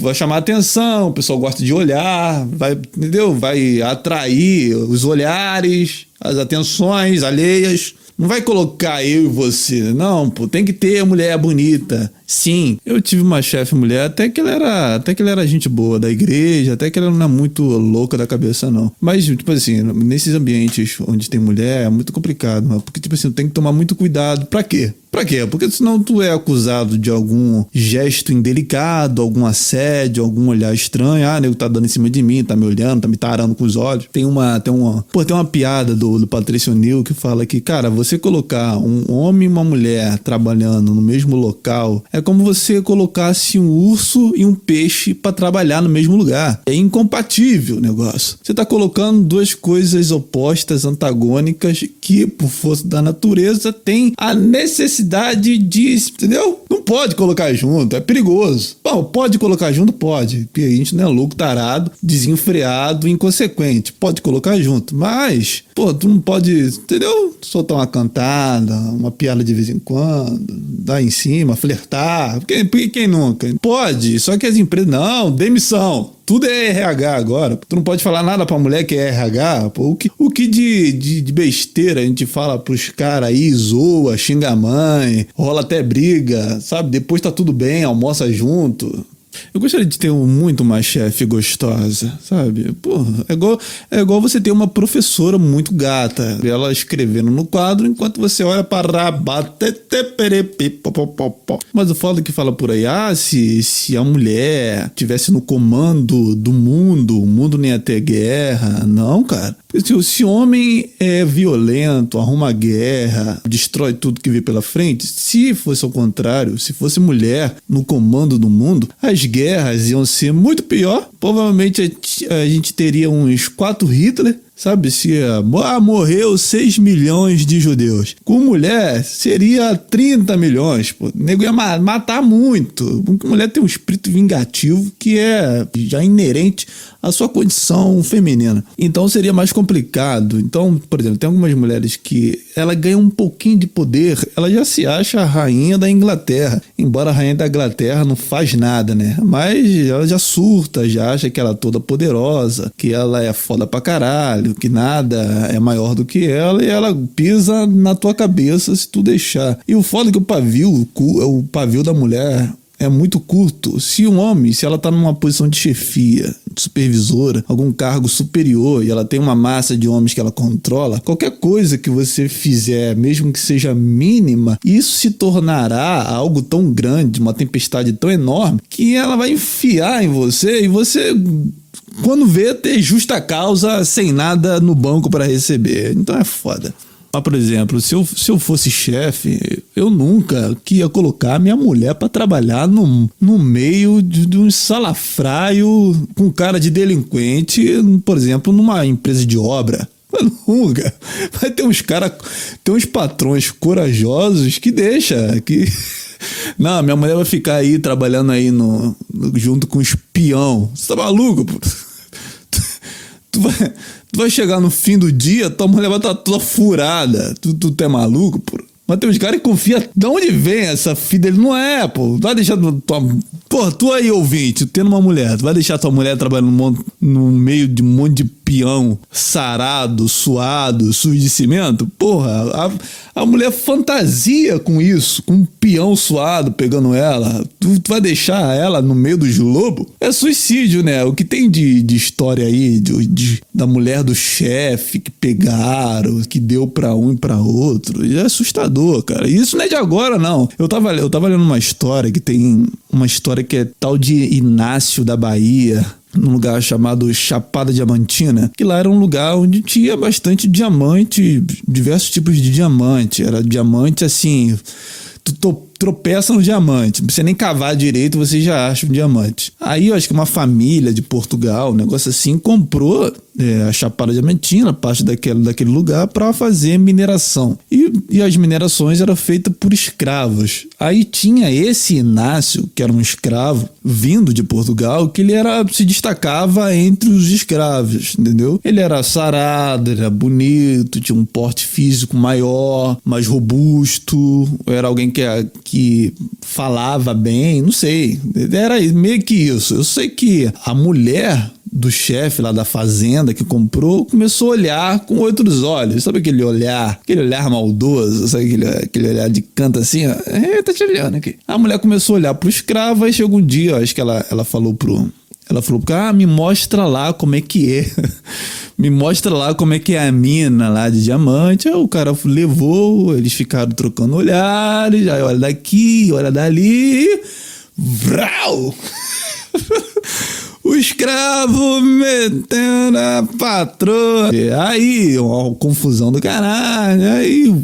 vai 0.01 0.15
chamar 0.15 0.37
atenção, 0.37 1.09
o 1.09 1.13
pessoal 1.13 1.41
gosta 1.41 1.63
de 1.63 1.73
olhar, 1.73 2.47
vai, 2.53 2.73
entendeu? 2.73 3.35
Vai 3.35 3.83
atrair 3.83 4.77
os 4.77 5.05
olhares, 5.05 6.07
as 6.21 6.39
atenções 6.39 7.25
alheias. 7.25 7.95
Não 8.17 8.29
vai 8.29 8.43
colocar 8.43 9.05
eu 9.05 9.25
e 9.25 9.29
você. 9.29 9.93
Não, 9.93 10.31
pô, 10.31 10.47
tem 10.49 10.65
que 10.65 10.73
ter 10.73 11.05
mulher 11.05 11.37
bonita. 11.37 12.13
Sim, 12.27 12.79
eu 12.85 13.01
tive 13.01 13.23
uma 13.23 13.43
chefe 13.43 13.75
mulher, 13.75 14.07
até 14.07 14.29
que 14.29 14.41
ela 14.41 14.51
era, 14.51 14.95
até 14.97 15.15
que 15.15 15.23
ela 15.23 15.33
era 15.33 15.47
gente 15.47 15.69
boa 15.69 15.99
da 15.99 16.11
igreja, 16.11 16.75
até 16.75 16.91
que 16.91 16.99
ela 16.99 17.11
não 17.11 17.25
é 17.25 17.29
muito 17.29 17.63
louca 17.63 18.17
da 18.19 18.27
cabeça 18.27 18.71
não. 18.71 18.93
Mas 19.01 19.25
tipo 19.25 19.51
assim, 19.51 19.83
nesses 19.83 20.35
ambientes 20.35 20.97
onde 21.07 21.31
tem 21.31 21.41
mulher 21.41 21.87
é 21.87 21.89
muito 21.89 22.13
complicado, 22.13 22.83
porque 22.85 23.01
tipo 23.01 23.15
assim, 23.15 23.33
tem 23.33 23.47
que 23.49 23.55
tomar 23.55 23.73
muito 23.73 23.95
cuidado. 23.95 24.47
Para 24.47 24.63
quê? 24.63 24.93
Pra 25.19 25.25
quê? 25.25 25.45
Porque 25.51 25.69
senão 25.69 26.01
tu 26.01 26.23
é 26.23 26.31
acusado 26.31 26.97
de 26.97 27.11
algum 27.11 27.65
gesto 27.73 28.33
indelicado, 28.33 29.21
algum 29.21 29.47
assédio, 29.47 30.23
algum 30.23 30.47
olhar 30.47 30.73
estranho. 30.73 31.27
Ah, 31.27 31.41
nego 31.41 31.57
tá 31.57 31.67
dando 31.67 31.87
em 31.87 31.89
cima 31.89 32.09
de 32.09 32.23
mim, 32.23 32.45
tá 32.45 32.55
me 32.55 32.65
olhando, 32.65 33.01
tá 33.01 33.09
me 33.09 33.17
tarando 33.17 33.53
com 33.53 33.65
os 33.65 33.75
olhos. 33.75 34.07
Tem 34.13 34.25
uma, 34.25 34.61
tem 34.61 34.73
uma, 34.73 35.05
pô, 35.13 35.25
tem 35.25 35.35
uma 35.35 35.45
piada 35.45 35.97
do, 35.97 36.21
do 36.21 36.27
Patrício 36.29 36.73
Nil 36.73 37.03
que 37.03 37.15
fala 37.15 37.45
que, 37.45 37.61
cara, 37.61 37.91
você 37.91 38.17
colocar 38.17 38.79
um 38.79 39.11
homem 39.11 39.49
e 39.49 39.51
uma 39.51 39.65
mulher 39.65 40.21
trabalhando 40.21 40.95
no 40.95 41.03
mesmo 41.03 41.35
local 41.35 42.05
é 42.13 42.21
como 42.21 42.45
você 42.45 42.81
colocasse 42.81 43.59
um 43.59 43.69
urso 43.69 44.33
e 44.37 44.47
um 44.47 44.55
peixe 44.55 45.15
para 45.15 45.33
trabalhar 45.33 45.83
no 45.83 45.89
mesmo 45.89 46.15
lugar. 46.15 46.63
É 46.65 46.73
incompatível 46.73 47.79
o 47.79 47.81
negócio. 47.81 48.39
Você 48.41 48.55
tá 48.55 48.65
colocando 48.65 49.25
duas 49.25 49.53
coisas 49.53 50.13
opostas, 50.13 50.85
antagônicas, 50.85 51.83
que, 52.01 52.25
por 52.25 52.49
força 52.49 52.87
da 52.87 53.03
natureza, 53.03 53.73
tem 53.73 54.13
a 54.17 54.33
necessidade 54.33 55.08
necessidade 55.09 55.59
de. 55.59 55.89
Entendeu? 55.89 56.63
Não 56.69 56.83
pode 56.83 57.15
colocar 57.15 57.53
junto, 57.55 57.97
é 57.97 58.01
perigoso. 58.01 58.77
Bom, 58.85 59.05
pode 59.05 59.39
colocar 59.39 59.73
junto? 59.73 59.93
Pode. 59.93 60.49
Porque 60.53 60.63
a 60.63 60.71
gente 60.71 60.95
não 60.95 61.05
é 61.05 61.07
louco, 61.07 61.35
tarado, 61.35 61.91
desenfreado, 62.03 63.09
inconsequente. 63.09 63.93
Pode 63.93 64.21
colocar 64.21 64.61
junto. 64.61 64.95
Mas, 64.95 65.65
pô, 65.75 65.93
tu 65.95 66.09
não 66.09 66.21
pode, 66.21 66.53
entendeu? 66.53 67.37
Soltar 67.41 67.79
uma 67.79 67.87
cantada, 67.87 68.75
uma 68.75 69.11
piada 69.11 69.43
de 69.43 69.55
vez 69.55 69.69
em 69.69 69.79
quando, 69.79 70.47
dar 70.49 71.03
em 71.03 71.11
cima, 71.11 71.57
flertar. 71.57 72.41
Quem, 72.47 72.67
quem 72.91 73.07
nunca? 73.07 73.49
Pode, 73.61 74.21
só 74.21 74.37
que 74.37 74.47
as 74.47 74.57
empresas. 74.57 74.89
Não, 74.89 75.31
demissão. 75.31 76.18
Tudo 76.29 76.45
é 76.47 76.67
RH 76.67 77.17
agora. 77.17 77.57
Tu 77.57 77.75
não 77.75 77.83
pode 77.83 78.03
falar 78.03 78.23
nada 78.23 78.45
pra 78.45 78.59
mulher 78.59 78.85
que 78.85 78.95
é 78.95 79.09
RH. 79.09 79.71
Pô. 79.71 79.85
O 79.89 79.97
que, 79.97 80.11
o 80.19 80.29
que 80.29 80.47
de, 80.47 80.93
de, 80.93 81.23
de 81.23 81.33
besteira 81.33 82.03
a 82.03 82.05
gente 82.05 82.27
fala 82.27 82.59
pros 82.59 82.91
caras 82.91 83.31
aí, 83.31 83.51
zoa, 83.51 84.15
xinga 84.19 84.51
a 84.51 84.55
mãe, 84.55 85.27
rola 85.35 85.63
até 85.63 85.83
briga, 85.83 86.61
sabe? 86.61 86.91
Depois 86.91 87.23
tá 87.23 87.33
tudo 87.33 87.51
bem, 87.51 87.83
almoça 87.83 88.31
junto. 88.31 89.07
Eu 89.53 89.61
gostaria 89.61 89.87
de 89.87 89.99
ter 89.99 90.11
muito 90.13 90.61
uma 90.61 90.83
chefe 90.83 91.25
gostosa, 91.25 92.19
sabe? 92.23 92.73
Porra, 92.75 93.25
é 93.29 93.33
igual, 93.33 93.61
é 93.91 94.01
igual 94.01 94.21
você 94.21 94.41
ter 94.41 94.51
uma 94.51 94.69
professora 94.69 95.39
muito 95.39 95.75
gata, 95.75 96.39
ela 96.45 96.73
escrevendo 96.73 97.31
no 97.31 97.45
quadro 97.45 97.87
enquanto 97.87 98.21
você 98.21 98.43
olha 98.43 98.65
para 98.65 99.11
Mas 101.73 101.91
o 101.91 101.95
foda 101.95 102.23
que 102.23 102.33
fala 102.33 102.53
por 102.53 102.71
aí, 102.71 102.87
ah, 102.87 103.15
se, 103.15 103.63
se 103.63 103.97
a 103.97 104.05
mulher 104.05 104.91
tivesse 104.95 105.33
no 105.33 105.41
comando 105.41 106.35
do 106.35 106.53
mundo, 106.53 107.21
o 107.23 107.27
mundo 107.27 107.59
nem 107.59 107.71
ia 107.71 107.79
ter 107.79 108.01
guerra. 108.01 108.85
Não, 108.87 109.23
cara. 109.25 109.57
Se, 109.85 110.03
se 110.03 110.25
homem 110.25 110.91
é 110.99 111.25
violento, 111.25 112.19
arruma 112.19 112.53
guerra, 112.53 113.41
destrói 113.47 113.93
tudo 113.93 114.21
que 114.21 114.31
vê 114.31 114.41
pela 114.41 114.63
frente, 114.63 115.07
se 115.07 115.55
fosse 115.55 115.85
ao 115.85 115.91
contrário, 115.91 116.59
se 116.59 116.73
fosse 116.73 116.99
mulher 116.99 117.55
no 117.69 117.85
comando 117.85 118.39
do 118.39 118.49
mundo, 118.49 118.89
as 119.01 119.25
guerras 119.29 119.89
iam 119.91 120.05
ser 120.05 120.33
muito 120.33 120.63
pior. 120.63 121.09
Provavelmente 121.21 121.97
a, 122.31 122.47
gente 122.47 122.73
teria 122.75 123.11
uns 123.11 123.49
quatro 123.49 123.87
Hitler 123.87 124.39
Sabe, 124.59 124.91
se 124.91 125.23
ah, 125.23 125.79
morreu 125.81 126.37
6 126.37 126.81
milhões 126.81 127.47
de 127.47 127.61
judeus. 127.61 128.17
Com 128.25 128.41
mulher, 128.41 129.05
seria 129.05 129.77
30 129.77 130.37
milhões. 130.37 130.91
Pô. 130.91 131.07
O 131.07 131.13
nego 131.15 131.45
ia 131.45 131.53
matar 131.53 132.21
muito. 132.21 133.05
Mulher 133.25 133.49
tem 133.49 133.63
um 133.63 133.67
espírito 133.67 134.11
vingativo 134.11 134.91
que 134.99 135.17
é 135.17 135.65
já 135.77 136.03
inerente 136.03 136.67
à 137.01 137.13
sua 137.13 137.29
condição 137.29 138.03
feminina. 138.03 138.65
Então 138.77 139.09
seria 139.09 139.33
mais 139.33 139.53
complicado. 139.53 140.41
Então, 140.41 140.81
por 140.91 140.99
exemplo, 140.99 141.19
tem 141.19 141.29
algumas 141.29 141.55
mulheres 141.55 141.95
que 141.95 142.41
ela 142.57 142.75
ganha 142.75 142.99
um 142.99 143.09
pouquinho 143.09 143.59
de 143.59 143.69
poder, 143.69 144.19
ela 144.37 144.51
já 144.51 144.65
se 144.65 144.85
acha 144.85 145.21
a 145.21 145.25
rainha 145.25 145.79
da 145.79 145.89
Inglaterra. 145.89 146.61
Embora 146.77 147.11
a 147.11 147.13
rainha 147.13 147.37
da 147.37 147.47
Inglaterra 147.47 148.05
não 148.05 148.17
faz 148.17 148.55
nada, 148.55 148.93
né? 148.93 149.17
Mas 149.23 149.87
ela 149.87 150.05
já 150.05 150.19
surta, 150.19 150.89
já 150.89 151.13
acha 151.13 151.31
que 151.31 151.39
ela 151.39 151.51
é 151.51 151.55
toda 151.55 151.79
poderosa, 151.79 152.73
que 152.77 152.93
ela 152.93 153.23
é 153.23 153.33
foda 153.33 153.65
pra 153.65 153.81
caralho 153.81 154.48
que 154.55 154.69
nada 154.69 155.17
é 155.53 155.59
maior 155.59 155.95
do 155.95 156.05
que 156.05 156.27
ela, 156.27 156.63
e 156.63 156.69
ela 156.69 156.95
pisa 157.15 157.67
na 157.67 157.95
tua 157.95 158.15
cabeça 158.15 158.75
se 158.75 158.89
tu 158.89 159.03
deixar. 159.03 159.59
E 159.67 159.75
o 159.75 159.83
foda 159.83 160.11
é 160.11 160.13
que 160.13 160.19
o 160.19 160.23
pavio, 160.23 160.89
o 160.95 161.43
pavio 161.45 161.83
da 161.83 161.93
mulher 161.93 162.53
é 162.79 162.89
muito 162.89 163.19
curto. 163.19 163.81
Se 163.81 164.07
um 164.07 164.19
homem, 164.19 164.53
se 164.53 164.65
ela 164.65 164.77
está 164.77 164.91
numa 164.91 165.15
posição 165.15 165.49
de 165.49 165.59
chefia, 165.59 166.35
de 166.53 166.63
supervisora, 166.63 167.45
algum 167.49 167.73
cargo 167.73 168.09
superior 168.09 168.85
e 168.85 168.91
ela 168.91 169.05
tem 169.05 169.19
uma 169.19 169.35
massa 169.35 169.77
de 169.77 169.89
homens 169.89 170.15
que 170.15 170.21
ela 170.21 170.31
controla, 170.31 171.01
qualquer 171.01 171.33
coisa 171.33 171.77
que 171.77 171.91
você 171.91 172.29
fizer, 172.29 172.97
mesmo 172.97 173.33
que 173.33 173.41
seja 173.41 173.75
mínima, 173.75 174.59
isso 174.65 174.93
se 174.93 175.11
tornará 175.11 176.09
algo 176.09 176.41
tão 176.41 176.73
grande, 176.73 177.21
uma 177.21 177.35
tempestade 177.35 177.93
tão 177.93 178.11
enorme, 178.11 178.61
que 178.69 178.95
ela 178.95 179.17
vai 179.17 179.33
enfiar 179.33 180.05
em 180.05 180.09
você 180.09 180.63
e 180.63 180.69
você 180.69 181.15
quando 182.03 182.27
vê 182.27 182.55
ter 182.55 182.81
justa 182.81 183.21
causa 183.21 183.85
sem 183.85 184.13
nada 184.13 184.61
no 184.61 184.75
banco 184.75 185.11
para 185.11 185.27
receber. 185.27 185.93
Então 185.97 186.17
é 186.17 186.25
foda. 186.25 186.75
Mas, 187.13 187.23
por 187.23 187.35
exemplo, 187.35 187.81
se 187.81 187.95
eu, 187.95 188.05
se 188.05 188.31
eu 188.31 188.39
fosse 188.39 188.71
chefe, 188.71 189.63
eu 189.75 189.91
nunca 189.91 190.57
que 190.65 190.77
ia 190.77 190.89
colocar 190.89 191.39
minha 191.39 191.57
mulher 191.57 191.95
para 191.95 192.09
trabalhar 192.09 192.69
no, 192.69 193.11
no 193.21 193.39
meio 193.39 194.03
de, 194.03 194.27
de 194.27 194.39
um 194.39 194.51
salafraio 194.51 195.97
com 196.15 196.31
cara 196.31 196.61
de 196.61 196.71
delinquente, 196.71 197.67
por 198.05 198.17
exemplo, 198.17 198.53
numa 198.53 198.85
empresa 198.85 199.25
de 199.25 199.39
obra. 199.39 199.89
Vai 201.41 201.51
ter 201.51 201.63
uns 201.65 201.83
caras, 201.83 202.13
tem 202.65 202.75
uns 202.75 202.85
patrões 202.85 203.51
corajosos 203.51 204.59
que 204.59 204.71
deixa, 204.71 205.41
que 205.43 205.67
não, 206.59 206.83
minha 206.83 206.97
mulher 206.97 207.15
vai 207.15 207.25
ficar 207.25 207.57
aí 207.57 207.79
trabalhando 207.79 208.33
aí 208.33 208.51
no, 208.51 208.97
junto 209.35 209.67
com 209.67 209.79
um 209.79 209.83
espião. 209.83 210.71
Você 210.75 210.89
tá 210.89 210.97
maluco? 210.97 211.45
Pô? 211.45 211.59
Tu 213.31 213.43
vai, 213.43 213.53
tu 214.11 214.17
vai 214.17 214.31
chegar 214.31 214.59
no 214.59 214.71
fim 214.71 214.97
do 214.97 215.13
dia, 215.13 215.51
tua 215.51 215.69
mulher 215.69 215.89
vai 215.89 215.99
estar 215.99 216.15
tá 216.15 216.23
toda 216.23 216.41
furada. 216.41 217.35
Tu, 217.39 217.53
tu, 217.53 217.71
tu 217.71 217.85
é 217.85 217.87
maluco, 217.87 218.39
pô? 218.41 218.59
Mas 218.89 218.99
tem 218.99 219.11
uns 219.11 219.19
caras 219.19 219.37
que 219.37 219.43
confiam. 219.43 219.83
De 219.95 220.07
onde 220.07 220.31
vem 220.31 220.61
essa 220.61 220.97
filha? 220.97 221.29
Ele 221.29 221.37
não 221.37 221.55
é, 221.55 221.87
pô. 221.87 222.17
Vai 222.17 222.35
deixar 222.35 222.57
tua. 222.57 223.07
Pô, 223.47 223.71
tu 223.71 223.93
aí, 223.93 224.11
ouvinte, 224.11 224.65
tendo 224.67 224.89
uma 224.89 225.01
mulher, 225.01 225.37
tu 225.37 225.45
vai 225.45 225.55
deixar 225.55 225.79
tua 225.79 225.91
mulher 225.91 226.17
trabalhando 226.17 226.85
no, 227.01 227.31
meio 227.31 227.67
de 227.67 227.83
um 227.83 227.87
monte 227.87 228.23
de 228.23 228.25
peão 228.25 228.99
sarado, 229.11 230.09
suado, 230.09 230.93
sujo 230.93 231.19
de 231.19 231.31
cimento? 231.31 231.87
Porra, 231.99 232.31
a, 232.53 233.23
a 233.23 233.27
mulher 233.27 233.51
fantasia 233.51 234.59
com 234.59 234.81
isso, 234.81 235.23
com 235.23 235.33
um 235.35 235.45
peão 235.45 235.97
suado 235.97 236.53
pegando 236.53 236.95
ela. 236.95 237.45
Tu, 237.59 237.81
tu 237.81 237.89
vai 237.89 238.01
deixar 238.01 238.55
ela 238.55 238.83
no 238.83 238.95
meio 238.95 239.17
dos 239.17 239.39
lobos? 239.39 239.87
É 239.99 240.13
suicídio, 240.13 240.83
né? 240.83 241.03
O 241.05 241.15
que 241.15 241.25
tem 241.25 241.51
de, 241.51 241.83
de 241.83 241.97
história 241.97 242.47
aí 242.47 242.79
de, 242.79 243.07
de 243.07 243.43
da 243.55 243.67
mulher 243.67 244.05
do 244.05 244.15
chefe 244.15 245.01
que 245.01 245.11
pegaram, 245.11 246.21
que 246.23 246.39
deu 246.39 246.67
pra 246.67 246.95
um 246.95 247.13
e 247.13 247.17
pra 247.17 247.39
outro. 247.39 248.05
É 248.17 248.23
assustador, 248.23 248.78
cara. 249.03 249.29
Isso 249.29 249.57
não 249.57 249.65
é 249.65 249.69
de 249.69 249.75
agora, 249.75 250.19
não. 250.19 250.49
Eu 250.59 250.69
tava, 250.69 250.93
eu 250.95 251.11
tava 251.11 251.29
lendo 251.29 251.43
uma 251.43 251.59
história 251.59 252.11
que 252.11 252.21
tem 252.21 252.67
uma 252.93 253.07
história 253.07 253.43
que 253.43 253.57
é 253.57 253.69
tal 253.79 253.99
de 253.99 254.15
Inácio 254.35 255.05
da 255.05 255.17
Bahia 255.17 255.85
num 256.15 256.33
lugar 256.33 256.63
chamado 256.63 257.13
Chapada 257.13 257.73
Diamantina, 257.73 258.51
que 258.57 258.65
lá 258.65 258.79
era 258.79 258.89
um 258.89 258.99
lugar 258.99 259.37
onde 259.37 259.61
tinha 259.61 259.97
bastante 259.97 260.49
diamante, 260.49 261.43
diversos 261.67 262.11
tipos 262.11 262.37
de 262.37 262.51
diamante. 262.51 263.23
Era 263.23 263.43
diamante 263.43 264.05
assim, 264.05 264.59
tu 265.23 265.53
tropeça 265.79 266.33
no 266.33 266.43
diamante, 266.43 267.01
não 267.01 267.07
precisa 267.07 267.23
nem 267.23 267.35
cavar 267.35 267.77
direito, 267.77 268.19
você 268.19 268.41
já 268.41 268.69
acha 268.69 268.87
um 268.87 268.91
diamante. 268.91 269.53
Aí 269.61 269.89
eu 269.89 269.95
acho 269.95 270.09
que 270.09 270.15
uma 270.15 270.27
família 270.27 270.93
de 270.93 271.03
Portugal, 271.03 271.71
um 271.71 271.77
negócio 271.77 272.11
assim, 272.11 272.37
comprou 272.39 273.13
é, 273.39 273.63
a 273.63 273.73
Chapada 273.73 274.13
Diamantina, 274.13 274.73
parte 274.73 275.05
daquele, 275.05 275.41
daquele 275.41 275.71
lugar, 275.71 276.09
para 276.09 276.33
fazer 276.33 276.79
mineração. 276.79 277.59
E, 277.71 277.93
e 278.11 278.23
as 278.23 278.37
minerações 278.37 279.01
eram 279.01 279.15
feitas 279.15 279.55
por 279.59 279.73
escravos. 279.73 280.67
Aí 280.79 281.05
tinha 281.05 281.51
esse 281.51 281.97
Inácio, 281.97 282.69
que 282.75 282.83
era 282.83 282.93
um 282.93 283.01
escravo, 283.01 283.69
vindo 283.85 284.35
de 284.35 284.43
Portugal, 284.43 285.09
que 285.09 285.21
ele 285.21 285.33
era 285.33 285.65
se 285.71 285.85
destacava 285.85 286.75
entre 286.75 287.09
os 287.09 287.31
escravos, 287.31 288.15
entendeu? 288.19 288.61
Ele 288.65 288.81
era 288.81 289.03
sarado, 289.03 289.91
era 289.91 290.11
bonito, 290.11 291.01
tinha 291.01 291.17
um 291.17 291.25
porte 291.25 291.67
físico 291.67 292.17
maior, 292.17 292.99
mais 293.05 293.27
robusto, 293.27 294.49
era 294.67 294.89
alguém 294.89 295.11
que, 295.11 295.23
que 295.65 296.15
falava 296.41 297.15
bem, 297.15 297.63
não 297.63 297.73
sei. 297.73 298.21
Era 298.53 298.81
meio 298.93 299.23
que 299.23 299.35
isso. 299.35 299.75
Eu 299.75 299.85
sei 299.85 300.09
que 300.09 300.51
a 300.65 300.75
mulher 300.75 301.51
do 301.73 301.91
chefe 301.91 302.43
lá 302.43 302.53
da 302.53 302.65
fazenda 302.65 303.35
que 303.35 303.45
comprou 303.45 304.05
começou 304.05 304.49
a 304.49 304.53
olhar 304.53 305.01
com 305.01 305.17
outros 305.17 305.63
olhos. 305.63 306.05
Sabe 306.05 306.19
aquele 306.19 306.43
olhar, 306.43 306.99
aquele 307.03 307.21
olhar 307.23 307.49
maldoso, 307.51 308.29
sabe 308.29 308.47
aquele, 308.47 308.67
aquele 308.67 309.09
olhar 309.09 309.29
de 309.29 309.43
canto 309.43 309.79
assim, 309.79 310.07
ó? 310.07 310.15
É, 310.27 310.63
tá 310.63 310.73
te 310.73 310.83
olhando 310.85 311.17
aqui. 311.17 311.37
A 311.47 311.59
mulher 311.59 311.79
começou 311.79 312.17
a 312.17 312.19
olhar 312.19 312.35
pro 312.35 312.49
escravo, 312.49 313.05
aí 313.05 313.13
chegou 313.13 313.39
um 313.39 313.45
dia, 313.45 313.77
acho 313.77 313.95
que 313.95 314.01
ela, 314.01 314.25
ela 314.31 314.45
falou 314.45 314.75
pro. 314.75 315.11
Ela 315.51 315.63
falou, 315.63 315.83
ah, 315.93 316.13
me 316.13 316.27
mostra 316.27 316.85
lá 316.85 317.13
como 317.13 317.35
é 317.35 317.41
que 317.41 317.79
é. 317.79 317.91
me 318.77 318.91
mostra 318.91 319.35
lá 319.35 319.55
como 319.55 319.73
é 319.73 319.79
que 319.79 319.95
é 319.95 320.07
a 320.07 320.13
mina 320.13 320.69
lá 320.69 320.91
de 320.91 321.03
diamante. 321.03 321.69
Aí 321.69 321.75
o 321.75 321.89
cara 321.89 322.15
levou, 322.25 323.17
eles 323.17 323.33
ficaram 323.33 323.73
trocando 323.73 324.15
olhares, 324.15 325.09
aí 325.09 325.23
olha 325.23 325.39
daqui, 325.39 326.11
olha 326.13 326.31
dali. 326.31 327.09
Vrau! 327.77 328.75
o 330.69 330.75
escravo 330.75 331.81
metendo 331.81 332.99
a 332.99 333.27
patroa. 333.39 334.31
Aí, 334.69 335.19
uma 335.19 335.55
confusão 335.55 336.13
do 336.13 336.21
caralho. 336.21 337.11
Aí, 337.13 337.55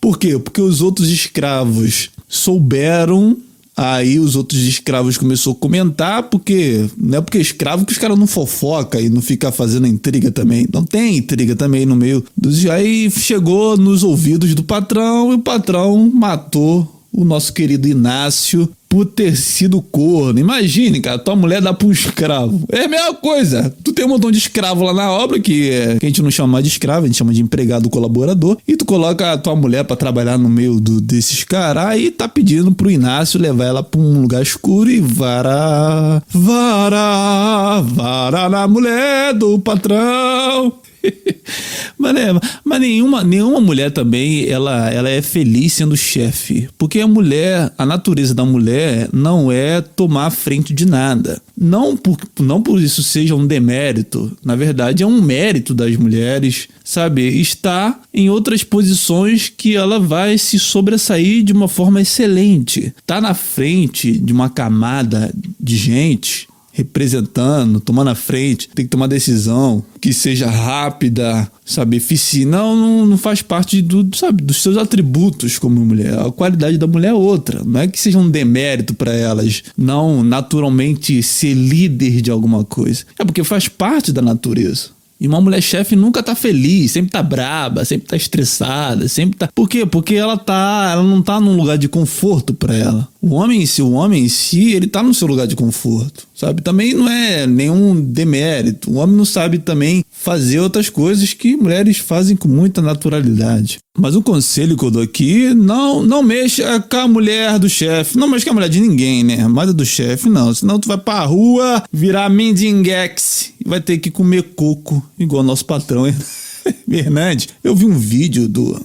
por 0.00 0.18
quê? 0.18 0.36
Porque 0.38 0.60
os 0.60 0.82
outros 0.82 1.08
escravos 1.08 2.10
souberam 2.28 3.36
Aí 3.76 4.18
os 4.18 4.34
outros 4.34 4.62
escravos 4.62 5.16
começou 5.16 5.52
a 5.52 5.54
comentar, 5.54 6.24
porque 6.24 6.90
não 6.96 7.18
é 7.18 7.20
porque 7.20 7.38
é 7.38 7.40
escravo 7.40 7.86
que 7.86 7.92
os 7.92 7.98
caras 7.98 8.18
não 8.18 8.26
fofoca 8.26 9.00
e 9.00 9.08
não 9.08 9.22
fica 9.22 9.52
fazendo 9.52 9.86
intriga 9.86 10.32
também. 10.32 10.66
Não 10.72 10.84
tem 10.84 11.18
intriga 11.18 11.54
também 11.54 11.86
no 11.86 11.94
meio 11.94 12.24
dos. 12.36 12.66
Aí 12.66 13.08
chegou 13.08 13.76
nos 13.76 14.02
ouvidos 14.02 14.52
do 14.52 14.64
patrão 14.64 15.30
e 15.30 15.36
o 15.36 15.38
patrão 15.38 16.10
matou 16.12 17.00
o 17.12 17.24
nosso 17.24 17.52
querido 17.52 17.86
Inácio 17.86 18.68
por 18.88 19.04
ter 19.04 19.36
sido 19.36 19.82
corno. 19.82 20.38
Imagine, 20.38 21.00
cara, 21.00 21.18
tua 21.18 21.36
mulher 21.36 21.60
dá 21.60 21.74
pra 21.74 21.86
um 21.86 21.92
escravo. 21.92 22.62
É 22.72 22.84
a 22.84 22.88
mesma 22.88 23.14
coisa. 23.14 23.74
Tu 23.84 23.92
tem 23.92 24.04
um 24.04 24.08
montão 24.08 24.30
de 24.30 24.38
escravo 24.38 24.82
lá 24.84 24.94
na 24.94 25.10
obra, 25.10 25.38
que, 25.38 25.70
é, 25.70 25.98
que 25.98 26.06
a 26.06 26.08
gente 26.08 26.22
não 26.22 26.30
chama 26.30 26.62
de 26.62 26.68
escravo, 26.68 27.04
a 27.04 27.06
gente 27.06 27.18
chama 27.18 27.34
de 27.34 27.42
empregado 27.42 27.90
colaborador, 27.90 28.56
e 28.66 28.76
tu 28.76 28.84
coloca 28.84 29.32
a 29.32 29.38
tua 29.38 29.54
mulher 29.54 29.84
para 29.84 29.96
trabalhar 29.96 30.38
no 30.38 30.48
meio 30.48 30.80
do, 30.80 31.00
desses 31.00 31.44
caras, 31.44 31.86
aí 31.86 32.10
tá 32.10 32.28
pedindo 32.28 32.72
pro 32.72 32.90
Inácio 32.90 33.40
levar 33.40 33.64
ela 33.64 33.82
pra 33.82 34.00
um 34.00 34.22
lugar 34.22 34.42
escuro 34.42 34.90
e 34.90 35.00
vara, 35.00 36.22
vara, 36.30 37.80
vara 37.82 38.48
na 38.48 38.66
mulher 38.66 39.34
do 39.34 39.58
patrão. 39.58 40.72
mas, 41.98 42.16
é, 42.16 42.28
mas 42.64 42.80
nenhuma, 42.80 43.24
nenhuma 43.24 43.60
mulher 43.60 43.90
também 43.90 44.48
ela, 44.48 44.90
ela 44.90 45.08
é 45.08 45.22
feliz 45.22 45.72
sendo 45.72 45.96
chefe. 45.96 46.68
Porque 46.76 47.00
a 47.00 47.06
mulher, 47.06 47.72
a 47.76 47.86
natureza 47.86 48.34
da 48.34 48.44
mulher 48.44 49.08
não 49.12 49.50
é 49.50 49.80
tomar 49.80 50.30
frente 50.30 50.72
de 50.72 50.86
nada. 50.86 51.40
Não 51.56 51.96
por, 51.96 52.16
não 52.40 52.62
por 52.62 52.80
isso 52.80 53.02
seja 53.02 53.34
um 53.34 53.46
demérito. 53.46 54.36
Na 54.44 54.54
verdade, 54.54 55.02
é 55.02 55.06
um 55.06 55.20
mérito 55.20 55.74
das 55.74 55.96
mulheres, 55.96 56.68
sabe? 56.84 57.22
Estar 57.40 58.00
em 58.12 58.30
outras 58.30 58.62
posições 58.62 59.48
que 59.48 59.76
ela 59.76 59.98
vai 59.98 60.38
se 60.38 60.58
sobressair 60.58 61.42
de 61.42 61.52
uma 61.52 61.68
forma 61.68 62.00
excelente. 62.00 62.92
Tá 63.06 63.20
na 63.20 63.34
frente 63.34 64.12
de 64.12 64.32
uma 64.32 64.48
camada 64.48 65.32
de 65.60 65.76
gente 65.76 66.47
representando, 66.78 67.80
tomando 67.80 68.10
a 68.10 68.14
frente, 68.14 68.68
tem 68.72 68.84
que 68.84 68.90
tomar 68.90 69.08
decisão 69.08 69.84
que 70.00 70.12
seja 70.12 70.48
rápida, 70.48 71.50
sabe, 71.64 71.96
eficiente. 71.96 72.46
Não, 72.46 72.76
não, 72.76 73.06
não 73.06 73.18
faz 73.18 73.42
parte 73.42 73.82
do, 73.82 74.08
sabe, 74.16 74.44
dos 74.44 74.62
seus 74.62 74.76
atributos 74.76 75.58
como 75.58 75.84
mulher. 75.84 76.16
A 76.16 76.30
qualidade 76.30 76.78
da 76.78 76.86
mulher 76.86 77.08
é 77.08 77.14
outra. 77.14 77.64
Não 77.64 77.80
é 77.80 77.88
que 77.88 77.98
seja 77.98 78.18
um 78.18 78.30
demérito 78.30 78.94
para 78.94 79.12
elas 79.12 79.64
não 79.76 80.22
naturalmente 80.22 81.20
ser 81.20 81.52
líder 81.52 82.22
de 82.22 82.30
alguma 82.30 82.64
coisa. 82.64 83.04
É 83.18 83.24
porque 83.24 83.42
faz 83.42 83.66
parte 83.66 84.12
da 84.12 84.22
natureza. 84.22 84.90
E 85.20 85.26
uma 85.26 85.40
mulher 85.40 85.60
chefe 85.60 85.96
nunca 85.96 86.22
tá 86.22 86.34
feliz, 86.34 86.92
sempre 86.92 87.10
tá 87.10 87.22
braba, 87.22 87.84
sempre 87.84 88.06
tá 88.06 88.16
estressada, 88.16 89.08
sempre 89.08 89.36
tá. 89.36 89.48
Por 89.52 89.68
quê? 89.68 89.84
Porque 89.84 90.14
ela 90.14 90.36
tá, 90.36 90.90
ela 90.92 91.02
não 91.02 91.20
tá 91.20 91.40
num 91.40 91.56
lugar 91.56 91.76
de 91.76 91.88
conforto 91.88 92.54
para 92.54 92.76
ela. 92.76 93.08
O 93.20 93.34
homem 93.34 93.62
em 93.62 93.66
si, 93.66 93.82
o 93.82 93.92
homem 93.92 94.24
em 94.24 94.28
si, 94.28 94.74
ele 94.74 94.86
tá 94.86 95.02
no 95.02 95.12
seu 95.12 95.26
lugar 95.26 95.48
de 95.48 95.56
conforto, 95.56 96.28
sabe? 96.32 96.62
Também 96.62 96.94
não 96.94 97.08
é 97.08 97.48
nenhum 97.48 98.00
demérito. 98.00 98.92
O 98.92 98.94
homem 98.94 99.16
não 99.16 99.24
sabe 99.24 99.58
também 99.58 100.04
fazer 100.20 100.58
outras 100.58 100.90
coisas 100.90 101.32
que 101.32 101.56
mulheres 101.56 101.98
fazem 101.98 102.36
com 102.36 102.48
muita 102.48 102.82
naturalidade. 102.82 103.78
Mas 103.96 104.16
o 104.16 104.22
conselho 104.22 104.76
que 104.76 104.84
eu 104.84 104.90
dou 104.90 105.02
aqui, 105.02 105.54
não, 105.54 106.02
não 106.02 106.22
mexa 106.22 106.80
com 106.80 106.96
a 106.96 107.08
mulher 107.08 107.58
do 107.58 107.68
chefe. 107.68 108.18
Não 108.18 108.28
mexa 108.28 108.44
com 108.44 108.50
a 108.50 108.54
mulher 108.54 108.68
de 108.68 108.80
ninguém, 108.80 109.22
né? 109.22 109.46
Mas 109.46 109.70
a 109.70 109.72
do 109.72 109.86
chefe, 109.86 110.28
não. 110.28 110.52
Senão 110.52 110.78
tu 110.78 110.88
vai 110.88 110.98
pra 110.98 111.24
rua 111.24 111.84
virar 111.92 112.28
mendigex 112.28 113.52
e 113.64 113.68
vai 113.68 113.80
ter 113.80 113.98
que 113.98 114.10
comer 114.10 114.42
coco, 114.56 115.02
igual 115.18 115.42
nosso 115.42 115.64
patrão, 115.64 116.04
Hernandes. 116.90 117.48
Eu 117.62 117.74
vi 117.74 117.86
um 117.86 117.96
vídeo 117.96 118.48
do, 118.48 118.84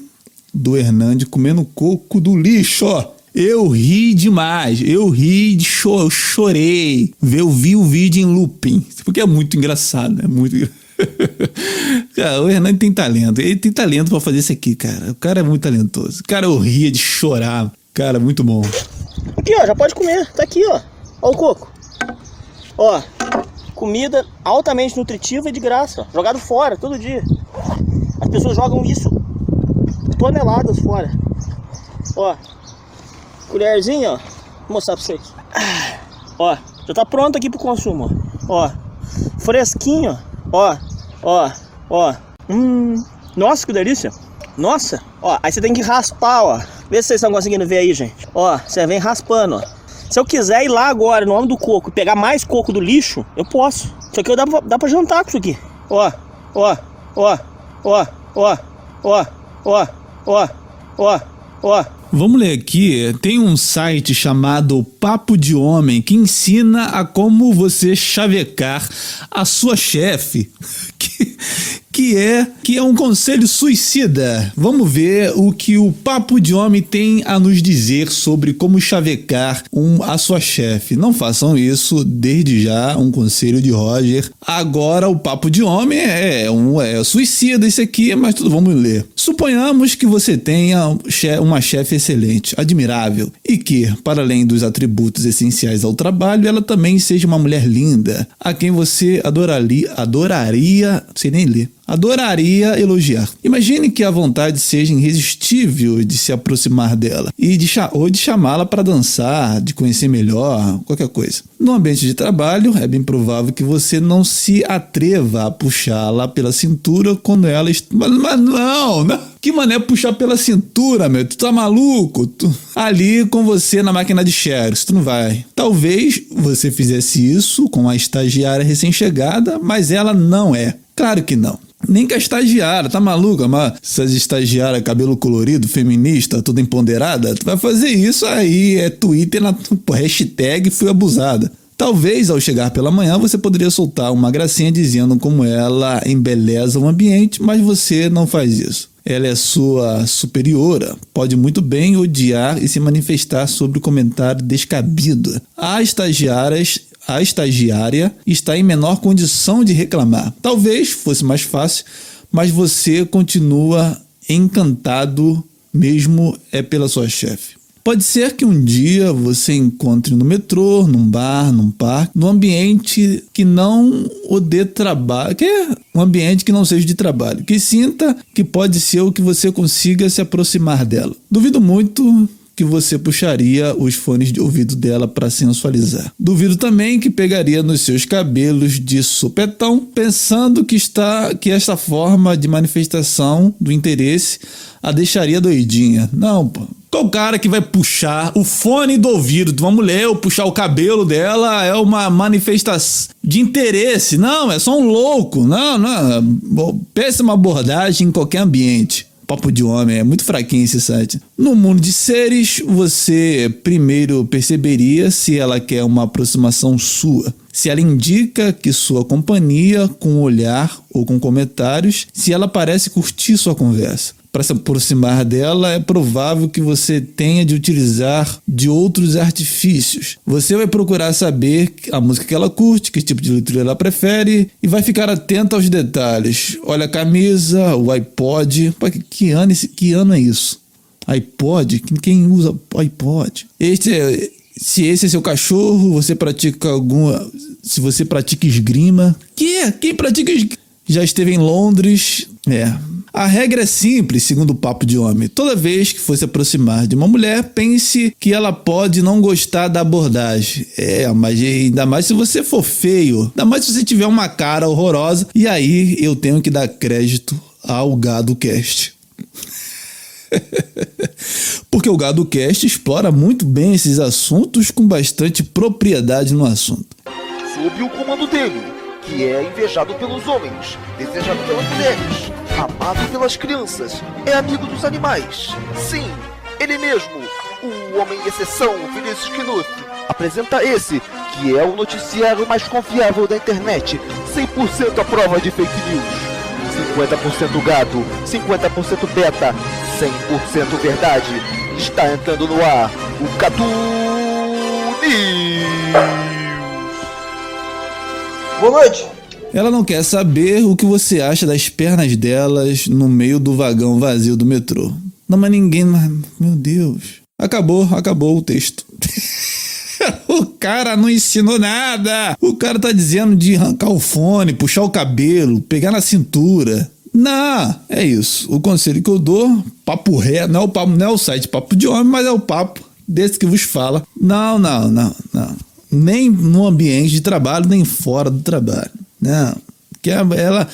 do 0.53 0.77
Hernandes 0.77 1.27
comendo 1.27 1.65
coco 1.65 2.21
do 2.21 2.37
lixo, 2.37 2.85
ó. 2.85 3.11
Eu 3.33 3.67
ri 3.67 4.13
demais, 4.13 4.79
eu 4.83 5.09
ri, 5.09 5.55
de 5.55 5.65
cho 5.65 5.99
eu 5.99 6.09
chorei. 6.11 7.11
Eu 7.23 7.49
vi 7.49 7.75
o 7.75 7.83
vídeo 7.83 8.21
em 8.21 8.25
looping, 8.25 8.85
porque 9.03 9.19
é 9.19 9.25
muito 9.25 9.57
engraçado, 9.57 10.21
é 10.23 10.27
muito 10.27 10.69
cara, 12.15 12.41
o 12.41 12.49
Hernani 12.49 12.77
tem 12.77 12.93
talento, 12.93 13.41
ele 13.41 13.55
tem 13.55 13.71
talento 13.71 14.09
para 14.09 14.19
fazer 14.19 14.37
isso 14.37 14.51
aqui, 14.51 14.75
cara. 14.75 15.11
O 15.11 15.15
cara 15.15 15.39
é 15.39 15.43
muito 15.43 15.61
talentoso. 15.63 16.23
Cara, 16.27 16.45
eu 16.45 16.57
ria 16.57 16.91
de 16.91 16.99
chorar. 16.99 17.71
Cara, 17.93 18.19
muito 18.19 18.43
bom. 18.43 18.61
Aqui, 19.37 19.53
ó, 19.55 19.65
já 19.65 19.75
pode 19.75 19.93
comer. 19.93 20.25
Tá 20.33 20.43
aqui, 20.43 20.65
ó. 20.65 20.81
Ó 21.21 21.31
o 21.31 21.37
coco. 21.37 21.71
Ó, 22.77 23.01
comida 23.75 24.25
altamente 24.43 24.97
nutritiva 24.97 25.49
e 25.49 25.51
de 25.51 25.59
graça, 25.59 26.01
ó. 26.01 26.05
Jogado 26.13 26.39
fora 26.39 26.77
todo 26.77 26.97
dia. 26.97 27.23
As 28.21 28.29
pessoas 28.29 28.55
jogam 28.55 28.83
isso 28.83 29.09
toneladas 30.17 30.79
fora. 30.79 31.11
Ó, 32.15 32.35
colherzinha, 33.49 34.13
ó. 34.13 34.17
Vou 34.17 34.75
mostrar 34.75 34.95
pra 34.95 35.03
vocês. 35.03 35.21
Ó, 36.39 36.57
já 36.87 36.93
tá 36.93 37.05
pronto 37.05 37.37
aqui 37.37 37.49
pro 37.49 37.59
consumo. 37.59 38.09
Ó, 38.49 38.71
fresquinho, 39.39 40.11
ó. 40.11 40.32
Ó, 40.51 40.77
ó. 41.89 42.13
Hum, 42.49 43.03
nossa, 43.35 43.65
que 43.65 43.73
delícia. 43.73 44.11
Nossa, 44.57 45.01
ó, 45.21 45.39
aí 45.41 45.51
você 45.51 45.59
tem 45.59 45.73
que 45.73 45.81
raspar, 45.81 46.43
ó. 46.43 46.57
Vê 46.89 47.01
se 47.01 47.07
vocês 47.07 47.19
estão 47.19 47.31
conseguindo 47.31 47.65
ver 47.65 47.79
aí, 47.79 47.93
gente. 47.93 48.27
Ó, 48.35 48.57
você 48.57 48.85
vem 48.85 48.99
raspando, 48.99 49.55
ó. 49.55 49.61
Se 49.87 50.19
eu 50.19 50.25
quiser 50.25 50.63
ir 50.63 50.67
lá 50.67 50.87
agora, 50.89 51.25
no 51.25 51.33
nome 51.33 51.47
do 51.47 51.57
coco, 51.57 51.89
e 51.89 51.91
pegar 51.91 52.15
mais 52.15 52.43
coco 52.43 52.71
do 52.71 52.79
lixo, 52.79 53.25
eu 53.35 53.43
posso. 53.43 53.91
Isso 54.11 54.19
aqui 54.19 54.35
dá 54.35 54.45
pra, 54.45 54.59
dá 54.59 54.77
pra 54.77 54.87
jantar 54.87 55.23
com 55.23 55.29
isso 55.29 55.37
aqui. 55.37 55.57
Ó, 55.89 56.11
ó, 56.53 56.77
ó, 57.15 57.37
ó, 57.83 58.05
ó, 58.35 58.57
ó, 59.03 59.25
ó, 59.65 59.87
ó, 60.25 60.49
ó, 60.97 61.19
ó. 61.63 61.85
Vamos 62.15 62.39
ler 62.39 62.59
aqui. 62.59 63.11
Tem 63.23 63.39
um 63.39 63.57
site 63.57 64.13
chamado 64.13 64.83
Papo 64.99 65.35
de 65.35 65.55
Homem 65.55 65.99
que 65.99 66.13
ensina 66.13 66.85
a 66.89 67.03
como 67.03 67.51
você 67.51 67.95
chavecar 67.95 68.87
a 69.31 69.43
sua 69.43 69.75
chefe. 69.75 70.51
Que, 71.03 71.35
que 71.91 72.17
é 72.17 72.47
que 72.63 72.77
é 72.77 72.81
um 72.81 72.95
conselho 72.95 73.47
suicida. 73.47 74.51
Vamos 74.55 74.91
ver 74.91 75.31
o 75.35 75.51
que 75.51 75.77
o 75.77 75.91
Papo 75.91 76.39
de 76.39 76.53
Homem 76.53 76.81
tem 76.81 77.21
a 77.25 77.39
nos 77.39 77.61
dizer 77.61 78.09
sobre 78.09 78.53
como 78.53 78.81
chavecar 78.81 79.63
um, 79.71 80.01
a 80.01 80.17
sua 80.17 80.39
chefe. 80.39 80.95
Não 80.95 81.13
façam 81.13 81.57
isso 81.57 82.03
desde 82.03 82.63
já, 82.63 82.97
um 82.97 83.11
conselho 83.11 83.61
de 83.61 83.69
Roger. 83.69 84.27
Agora 84.41 85.07
o 85.07 85.19
Papo 85.19 85.51
de 85.51 85.61
Homem 85.61 85.99
é, 85.99 86.49
um 86.49 86.81
é 86.81 87.03
suicida 87.03 87.67
isso 87.67 87.81
aqui, 87.81 88.15
mas 88.15 88.35
tudo 88.35 88.49
vamos 88.49 88.73
ler. 88.73 89.05
Suponhamos 89.15 89.93
que 89.93 90.07
você 90.07 90.37
tenha 90.37 90.97
uma 91.41 91.61
chefe 91.61 91.95
excelente, 91.95 92.55
admirável 92.57 93.31
e 93.47 93.57
que, 93.57 93.93
para 94.03 94.21
além 94.21 94.45
dos 94.45 94.63
atributos 94.63 95.25
essenciais 95.25 95.83
ao 95.83 95.93
trabalho, 95.93 96.47
ela 96.47 96.61
também 96.61 96.97
seja 96.97 97.27
uma 97.27 97.37
mulher 97.37 97.67
linda, 97.67 98.27
a 98.39 98.53
quem 98.53 98.71
você 98.71 99.21
adoraria, 99.23 100.92
sei 101.15 101.31
nem 101.31 101.45
ler, 101.45 101.69
adoraria 101.87 102.79
elogiar. 102.79 103.29
Imagine 103.43 103.89
que 103.89 104.03
a 104.03 104.11
vontade 104.11 104.59
seja 104.59 104.93
irresistível 104.93 106.03
de 106.03 106.17
se 106.17 106.31
aproximar 106.31 106.95
dela 106.95 107.31
e 107.37 107.57
de 107.57 107.69
ou 107.91 108.09
de 108.09 108.17
chamá-la 108.17 108.65
para 108.65 108.83
dançar, 108.83 109.61
de 109.61 109.73
conhecer 109.73 110.07
melhor, 110.07 110.79
qualquer 110.85 111.07
coisa. 111.07 111.41
No 111.59 111.73
ambiente 111.73 112.05
de 112.05 112.13
trabalho, 112.13 112.77
é 112.77 112.87
bem 112.87 113.03
provável 113.03 113.53
que 113.53 113.63
você 113.63 113.99
não 113.99 114.23
se 114.23 114.63
atreva 114.67 115.47
a 115.47 115.51
puxá-la 115.51 116.27
pela 116.27 116.51
cintura 116.51 117.15
quando 117.15 117.47
ela. 117.47 117.69
Mas, 117.91 118.11
mas 118.11 118.39
não, 118.39 119.03
não. 119.03 119.33
Que 119.39 119.51
mané 119.51 119.77
puxar 119.77 120.13
pela 120.13 120.37
cintura, 120.37 121.09
meu? 121.09 121.27
Tu 121.27 121.37
tá 121.37 121.51
maluco? 121.51 122.25
Tu... 122.25 122.53
Ali 122.75 123.25
com 123.25 123.43
você 123.43 123.83
na 123.83 123.91
máquina 123.91 124.23
de 124.23 124.31
xerox, 124.31 124.85
tu 124.85 124.93
não 124.93 125.03
vai. 125.03 125.45
Talvez 125.53 126.21
você 126.31 126.71
fizesse 126.71 127.29
isso 127.29 127.67
com 127.69 127.89
a 127.89 127.95
estagiária 127.95 128.63
recém-chegada, 128.63 129.59
mas 129.59 129.91
ela 129.91 130.13
não 130.13 130.55
é. 130.55 130.75
Claro 130.95 131.23
que 131.23 131.35
não. 131.35 131.59
Nem 131.87 132.07
com 132.07 132.13
a 132.13 132.17
estagiária, 132.17 132.89
tá 132.89 132.99
maluca? 132.99 133.47
Mas 133.47 133.73
essas 133.83 134.13
estagiárias, 134.13 134.83
cabelo 134.83 135.17
colorido, 135.17 135.67
feminista, 135.67 136.41
toda 136.41 136.61
empoderada, 136.61 137.35
tu 137.35 137.45
vai 137.45 137.57
fazer 137.57 137.89
isso 137.89 138.25
aí, 138.25 138.77
é 138.77 138.89
Twitter 138.89 139.41
na 139.41 139.53
hashtag 139.91 140.69
fui 140.69 140.89
abusada. 140.89 141.51
Talvez 141.75 142.29
ao 142.29 142.39
chegar 142.39 142.71
pela 142.71 142.91
manhã 142.91 143.17
você 143.17 143.37
poderia 143.37 143.69
soltar 143.69 144.13
uma 144.13 144.31
gracinha 144.31 144.71
dizendo 144.71 145.17
como 145.17 145.43
ela 145.43 146.01
embeleza 146.05 146.79
o 146.79 146.87
ambiente, 146.87 147.41
mas 147.41 147.59
você 147.59 148.09
não 148.09 148.25
faz 148.25 148.59
isso. 148.59 148.89
Ela 149.05 149.27
é 149.27 149.35
sua 149.35 150.07
superiora, 150.07 150.95
pode 151.13 151.35
muito 151.35 151.61
bem 151.61 151.97
odiar 151.97 152.63
e 152.63 152.69
se 152.69 152.79
manifestar 152.79 153.47
sobre 153.47 153.79
o 153.79 153.81
comentário 153.81 154.41
descabido. 154.41 155.41
Há 155.57 155.81
estagiárias 155.81 156.79
a 157.07 157.21
estagiária 157.21 158.13
está 158.25 158.57
em 158.57 158.63
menor 158.63 158.97
condição 158.97 159.63
de 159.63 159.73
reclamar. 159.73 160.33
Talvez 160.41 160.91
fosse 160.91 161.23
mais 161.23 161.41
fácil, 161.41 161.85
mas 162.31 162.51
você 162.51 163.05
continua 163.05 163.97
encantado 164.29 165.43
mesmo 165.73 166.37
é 166.51 166.61
pela 166.61 166.87
sua 166.87 167.09
chefe. 167.09 167.55
Pode 167.83 168.01
ser 168.03 168.33
que 168.37 168.45
um 168.45 168.63
dia 168.63 169.11
você 169.11 169.53
encontre 169.53 170.15
no 170.15 170.23
metrô, 170.23 170.87
num 170.87 171.05
bar, 171.05 171.51
num 171.51 171.69
parque, 171.69 172.17
num 172.17 172.29
ambiente 172.29 173.21
que 173.33 173.43
não 173.43 174.09
o 174.29 174.39
dê 174.39 174.63
trabalho, 174.63 175.35
que 175.35 175.43
é 175.43 175.75
um 175.93 175.99
ambiente 175.99 176.45
que 176.45 176.51
não 176.53 176.63
seja 176.63 176.85
de 176.85 176.93
trabalho, 176.93 177.43
que 177.43 177.59
sinta 177.59 178.15
que 178.33 178.41
pode 178.41 178.79
ser 178.79 179.01
o 179.01 179.11
que 179.11 179.21
você 179.21 179.51
consiga 179.51 180.09
se 180.09 180.21
aproximar 180.21 180.85
dela. 180.85 181.13
Duvido 181.29 181.59
muito 181.59 182.29
que 182.55 182.63
você 182.63 182.97
puxaria 182.97 183.75
os 183.75 183.95
fones 183.95 184.31
de 184.31 184.39
ouvido 184.39 184.75
dela 184.75 185.07
para 185.07 185.29
sensualizar. 185.29 186.13
Duvido 186.19 186.55
também 186.55 186.99
que 186.99 187.09
pegaria 187.09 187.63
nos 187.63 187.81
seus 187.81 188.05
cabelos 188.05 188.79
de 188.79 189.01
supetão, 189.01 189.79
pensando 189.79 190.63
que 190.63 190.75
está 190.75 191.33
que 191.33 191.49
esta 191.49 191.75
forma 191.75 192.37
de 192.37 192.47
manifestação 192.47 193.53
do 193.59 193.71
interesse 193.71 194.39
a 194.81 194.91
deixaria 194.91 195.39
doidinha. 195.41 196.09
Não, 196.13 196.47
pô. 196.47 196.67
Qual 196.91 197.09
cara 197.09 197.39
que 197.39 197.49
vai 197.49 197.59
puxar 197.59 198.31
o 198.35 198.43
fone 198.43 198.99
do 198.99 199.09
ouvido 199.09 199.51
de 199.51 199.63
uma 199.63 199.71
mulher 199.71 200.07
ou 200.07 200.15
puxar 200.15 200.45
o 200.45 200.51
cabelo 200.51 201.03
dela 201.03 201.65
é 201.65 201.73
uma 201.73 202.07
manifestação 202.07 203.07
de 203.23 203.39
interesse? 203.39 204.15
Não, 204.15 204.51
é 204.51 204.59
só 204.59 204.77
um 204.77 204.85
louco. 204.85 205.43
Não, 205.43 205.79
não. 205.79 206.79
Péssima 206.93 207.33
abordagem 207.33 208.09
em 208.09 208.11
qualquer 208.11 208.39
ambiente. 208.39 209.07
Papo 209.25 209.51
de 209.51 209.63
homem, 209.63 209.97
é 209.97 210.03
muito 210.03 210.23
fraquinho 210.23 210.63
esse 210.63 210.81
site. 210.81 211.19
No 211.37 211.55
mundo 211.55 211.81
de 211.81 211.91
seres, 211.91 212.61
você 212.65 213.53
primeiro 213.63 214.25
perceberia 214.25 215.09
se 215.11 215.37
ela 215.37 215.59
quer 215.59 215.83
uma 215.83 216.03
aproximação 216.03 216.77
sua. 216.77 217.33
Se 217.51 217.69
ela 217.69 217.81
indica 217.81 218.51
que 218.51 218.73
sua 218.73 219.05
companhia, 219.05 219.87
com 219.87 220.21
olhar 220.21 220.81
ou 220.91 221.05
com 221.05 221.19
comentários, 221.19 222.07
se 222.11 222.33
ela 222.33 222.47
parece 222.47 222.89
curtir 222.89 223.37
sua 223.37 223.55
conversa 223.55 224.22
para 224.33 224.41
se 224.41 224.51
aproximar 224.51 225.23
dela, 225.23 225.73
é 225.73 225.79
provável 225.79 226.49
que 226.49 226.59
você 226.59 226.99
tenha 226.99 227.45
de 227.45 227.53
utilizar 227.53 228.41
de 228.47 228.67
outros 228.67 229.15
artifícios. 229.15 230.17
Você 230.25 230.57
vai 230.57 230.65
procurar 230.65 231.13
saber 231.13 231.71
a 231.91 232.01
música 232.01 232.25
que 232.25 232.33
ela 232.33 232.49
curte, 232.49 232.91
que 232.91 232.99
tipo 232.99 233.21
de 233.21 233.31
leitura 233.31 233.61
ela 233.61 233.75
prefere 233.75 234.49
e 234.61 234.67
vai 234.67 234.81
ficar 234.81 235.07
atento 235.07 235.55
aos 235.55 235.69
detalhes. 235.69 236.57
Olha 236.65 236.85
a 236.85 236.89
camisa, 236.89 237.75
o 237.75 237.91
iPod. 237.91 238.73
Pô, 238.79 238.89
que 238.89 239.29
ano, 239.29 239.51
esse, 239.51 239.67
que 239.67 239.93
ano 239.93 240.15
é 240.15 240.19
isso? 240.19 240.59
iPod? 241.05 241.83
Quem 242.01 242.25
usa 242.25 242.57
iPod? 242.75 243.45
Este 243.59 243.93
é, 243.93 244.31
se 244.57 244.83
esse 244.83 245.05
é 245.05 245.09
seu 245.09 245.21
cachorro, 245.21 245.93
você 245.93 246.15
pratica 246.15 246.69
alguma. 246.69 247.23
Se 247.61 247.79
você 247.79 248.03
pratica 248.03 248.47
esgrima. 248.47 249.15
Que? 249.35 249.71
Quem 249.73 249.93
pratica 249.93 250.31
esgrima? 250.31 250.57
Já 250.87 251.03
esteve 251.03 251.33
em 251.33 251.37
Londres. 251.37 252.27
É, 252.47 252.73
a 253.13 253.27
regra 253.27 253.61
é 253.61 253.65
simples, 253.67 254.23
segundo 254.23 254.49
o 254.49 254.55
papo 254.55 254.87
de 254.87 254.97
homem. 254.97 255.27
Toda 255.27 255.55
vez 255.55 255.93
que 255.93 255.99
for 255.99 256.17
se 256.17 256.25
aproximar 256.25 256.87
de 256.87 256.95
uma 256.95 257.07
mulher, 257.07 257.43
pense 257.43 258.15
que 258.19 258.33
ela 258.33 258.51
pode 258.51 259.03
não 259.03 259.21
gostar 259.21 259.67
da 259.67 259.81
abordagem. 259.81 260.65
É, 260.75 261.07
mas 261.13 261.39
ainda 261.39 261.85
mais 261.85 262.07
se 262.07 262.13
você 262.13 262.41
for 262.41 262.63
feio, 262.63 263.25
ainda 263.25 263.45
mais 263.45 263.65
se 263.65 263.73
você 263.73 263.83
tiver 263.83 264.07
uma 264.07 264.27
cara 264.27 264.67
horrorosa. 264.67 265.27
E 265.35 265.47
aí 265.47 265.95
eu 266.03 266.15
tenho 266.15 266.41
que 266.41 266.49
dar 266.49 266.67
crédito 266.67 267.39
ao 267.63 267.95
Gado 267.95 268.35
Cast. 268.35 268.95
Porque 271.69 271.89
o 271.89 271.97
Gado 271.97 272.25
Cast 272.25 272.65
explora 272.65 273.11
muito 273.11 273.45
bem 273.45 273.75
esses 273.75 273.99
assuntos 273.99 274.71
com 274.71 274.87
bastante 274.87 275.43
propriedade 275.43 276.33
no 276.33 276.45
assunto. 276.45 276.97
Sob 277.53 277.83
o 277.83 277.89
comando 277.89 278.25
dele, 278.25 278.59
que 279.05 279.23
é 279.23 279.43
invejado 279.43 279.93
pelos 279.95 280.27
homens, 280.27 280.77
desejado 280.97 281.39
pelas 281.47 281.65
mulheres 281.69 282.33
amado 282.57 283.11
pelas 283.11 283.35
crianças, 283.35 284.01
é 284.25 284.33
amigo 284.33 284.65
dos 284.65 284.85
animais. 284.85 285.49
Sim, 285.75 286.09
ele 286.59 286.77
mesmo, 286.77 287.21
o 287.61 287.99
homem 287.99 288.19
exceção 288.25 288.73
Vinícius 288.93 289.29
Knuth, 289.29 289.65
apresenta 290.07 290.63
esse, 290.63 291.01
que 291.33 291.57
é 291.57 291.63
o 291.63 291.75
noticiário 291.75 292.47
mais 292.47 292.63
confiável 292.63 293.27
da 293.27 293.37
internet, 293.37 293.99
100% 294.33 294.99
à 294.99 295.03
prova 295.03 295.39
de 295.39 295.51
fake 295.51 295.71
news. 295.89 296.33
50% 296.97 297.63
gado, 297.63 298.03
50% 298.25 299.07
beta, 299.13 299.53
100% 299.99 300.79
verdade. 300.81 301.41
Está 301.77 302.11
entrando 302.11 302.47
no 302.47 302.63
ar 302.63 302.89
o 303.19 303.37
Catu 303.37 303.63
Boa 308.63 308.71
noite. 308.71 309.05
Ela 309.53 309.69
não 309.69 309.83
quer 309.83 310.01
saber 310.03 310.63
o 310.63 310.73
que 310.73 310.85
você 310.85 311.19
acha 311.19 311.45
das 311.45 311.67
pernas 311.67 312.15
delas 312.15 312.87
no 312.87 313.09
meio 313.09 313.37
do 313.37 313.57
vagão 313.57 313.99
vazio 313.99 314.37
do 314.37 314.45
metrô. 314.45 314.89
Não, 315.27 315.37
mas 315.37 315.51
ninguém. 315.51 315.83
Meu 316.39 316.55
Deus. 316.55 317.15
Acabou, 317.37 317.83
acabou 317.93 318.37
o 318.37 318.41
texto. 318.41 318.85
o 320.29 320.45
cara 320.45 320.95
não 320.95 321.09
ensinou 321.09 321.59
nada. 321.59 322.37
O 322.39 322.55
cara 322.55 322.79
tá 322.79 322.93
dizendo 322.93 323.35
de 323.35 323.57
arrancar 323.57 323.89
o 323.89 323.99
fone, 323.99 324.53
puxar 324.53 324.83
o 324.83 324.89
cabelo, 324.89 325.59
pegar 325.59 325.91
na 325.91 325.99
cintura. 325.99 326.89
Não, 327.13 327.75
é 327.89 328.01
isso. 328.01 328.49
O 328.49 328.61
conselho 328.61 329.03
que 329.03 329.09
eu 329.09 329.19
dou, 329.19 329.61
papo 329.83 330.15
reto, 330.15 330.53
não 330.53 330.61
é 330.61 330.63
o 330.63 330.69
papo, 330.69 330.91
não 330.95 331.05
é 331.07 331.09
o 331.09 331.17
site 331.17 331.49
papo 331.49 331.75
de 331.75 331.85
homem, 331.85 332.05
mas 332.05 332.25
é 332.25 332.31
o 332.31 332.39
papo 332.39 332.79
desse 333.05 333.37
que 333.37 333.45
vos 333.45 333.63
fala. 333.63 334.07
Não, 334.17 334.57
não, 334.57 334.89
não, 334.89 335.13
não. 335.33 335.72
Nem 335.93 336.29
no 336.29 336.67
ambiente 336.67 337.11
de 337.11 337.21
trabalho, 337.21 337.67
nem 337.67 337.85
fora 337.85 338.29
do 338.29 338.39
trabalho. 338.39 338.91
Não. 339.21 339.55
Que 340.01 340.09
ela, 340.09 340.67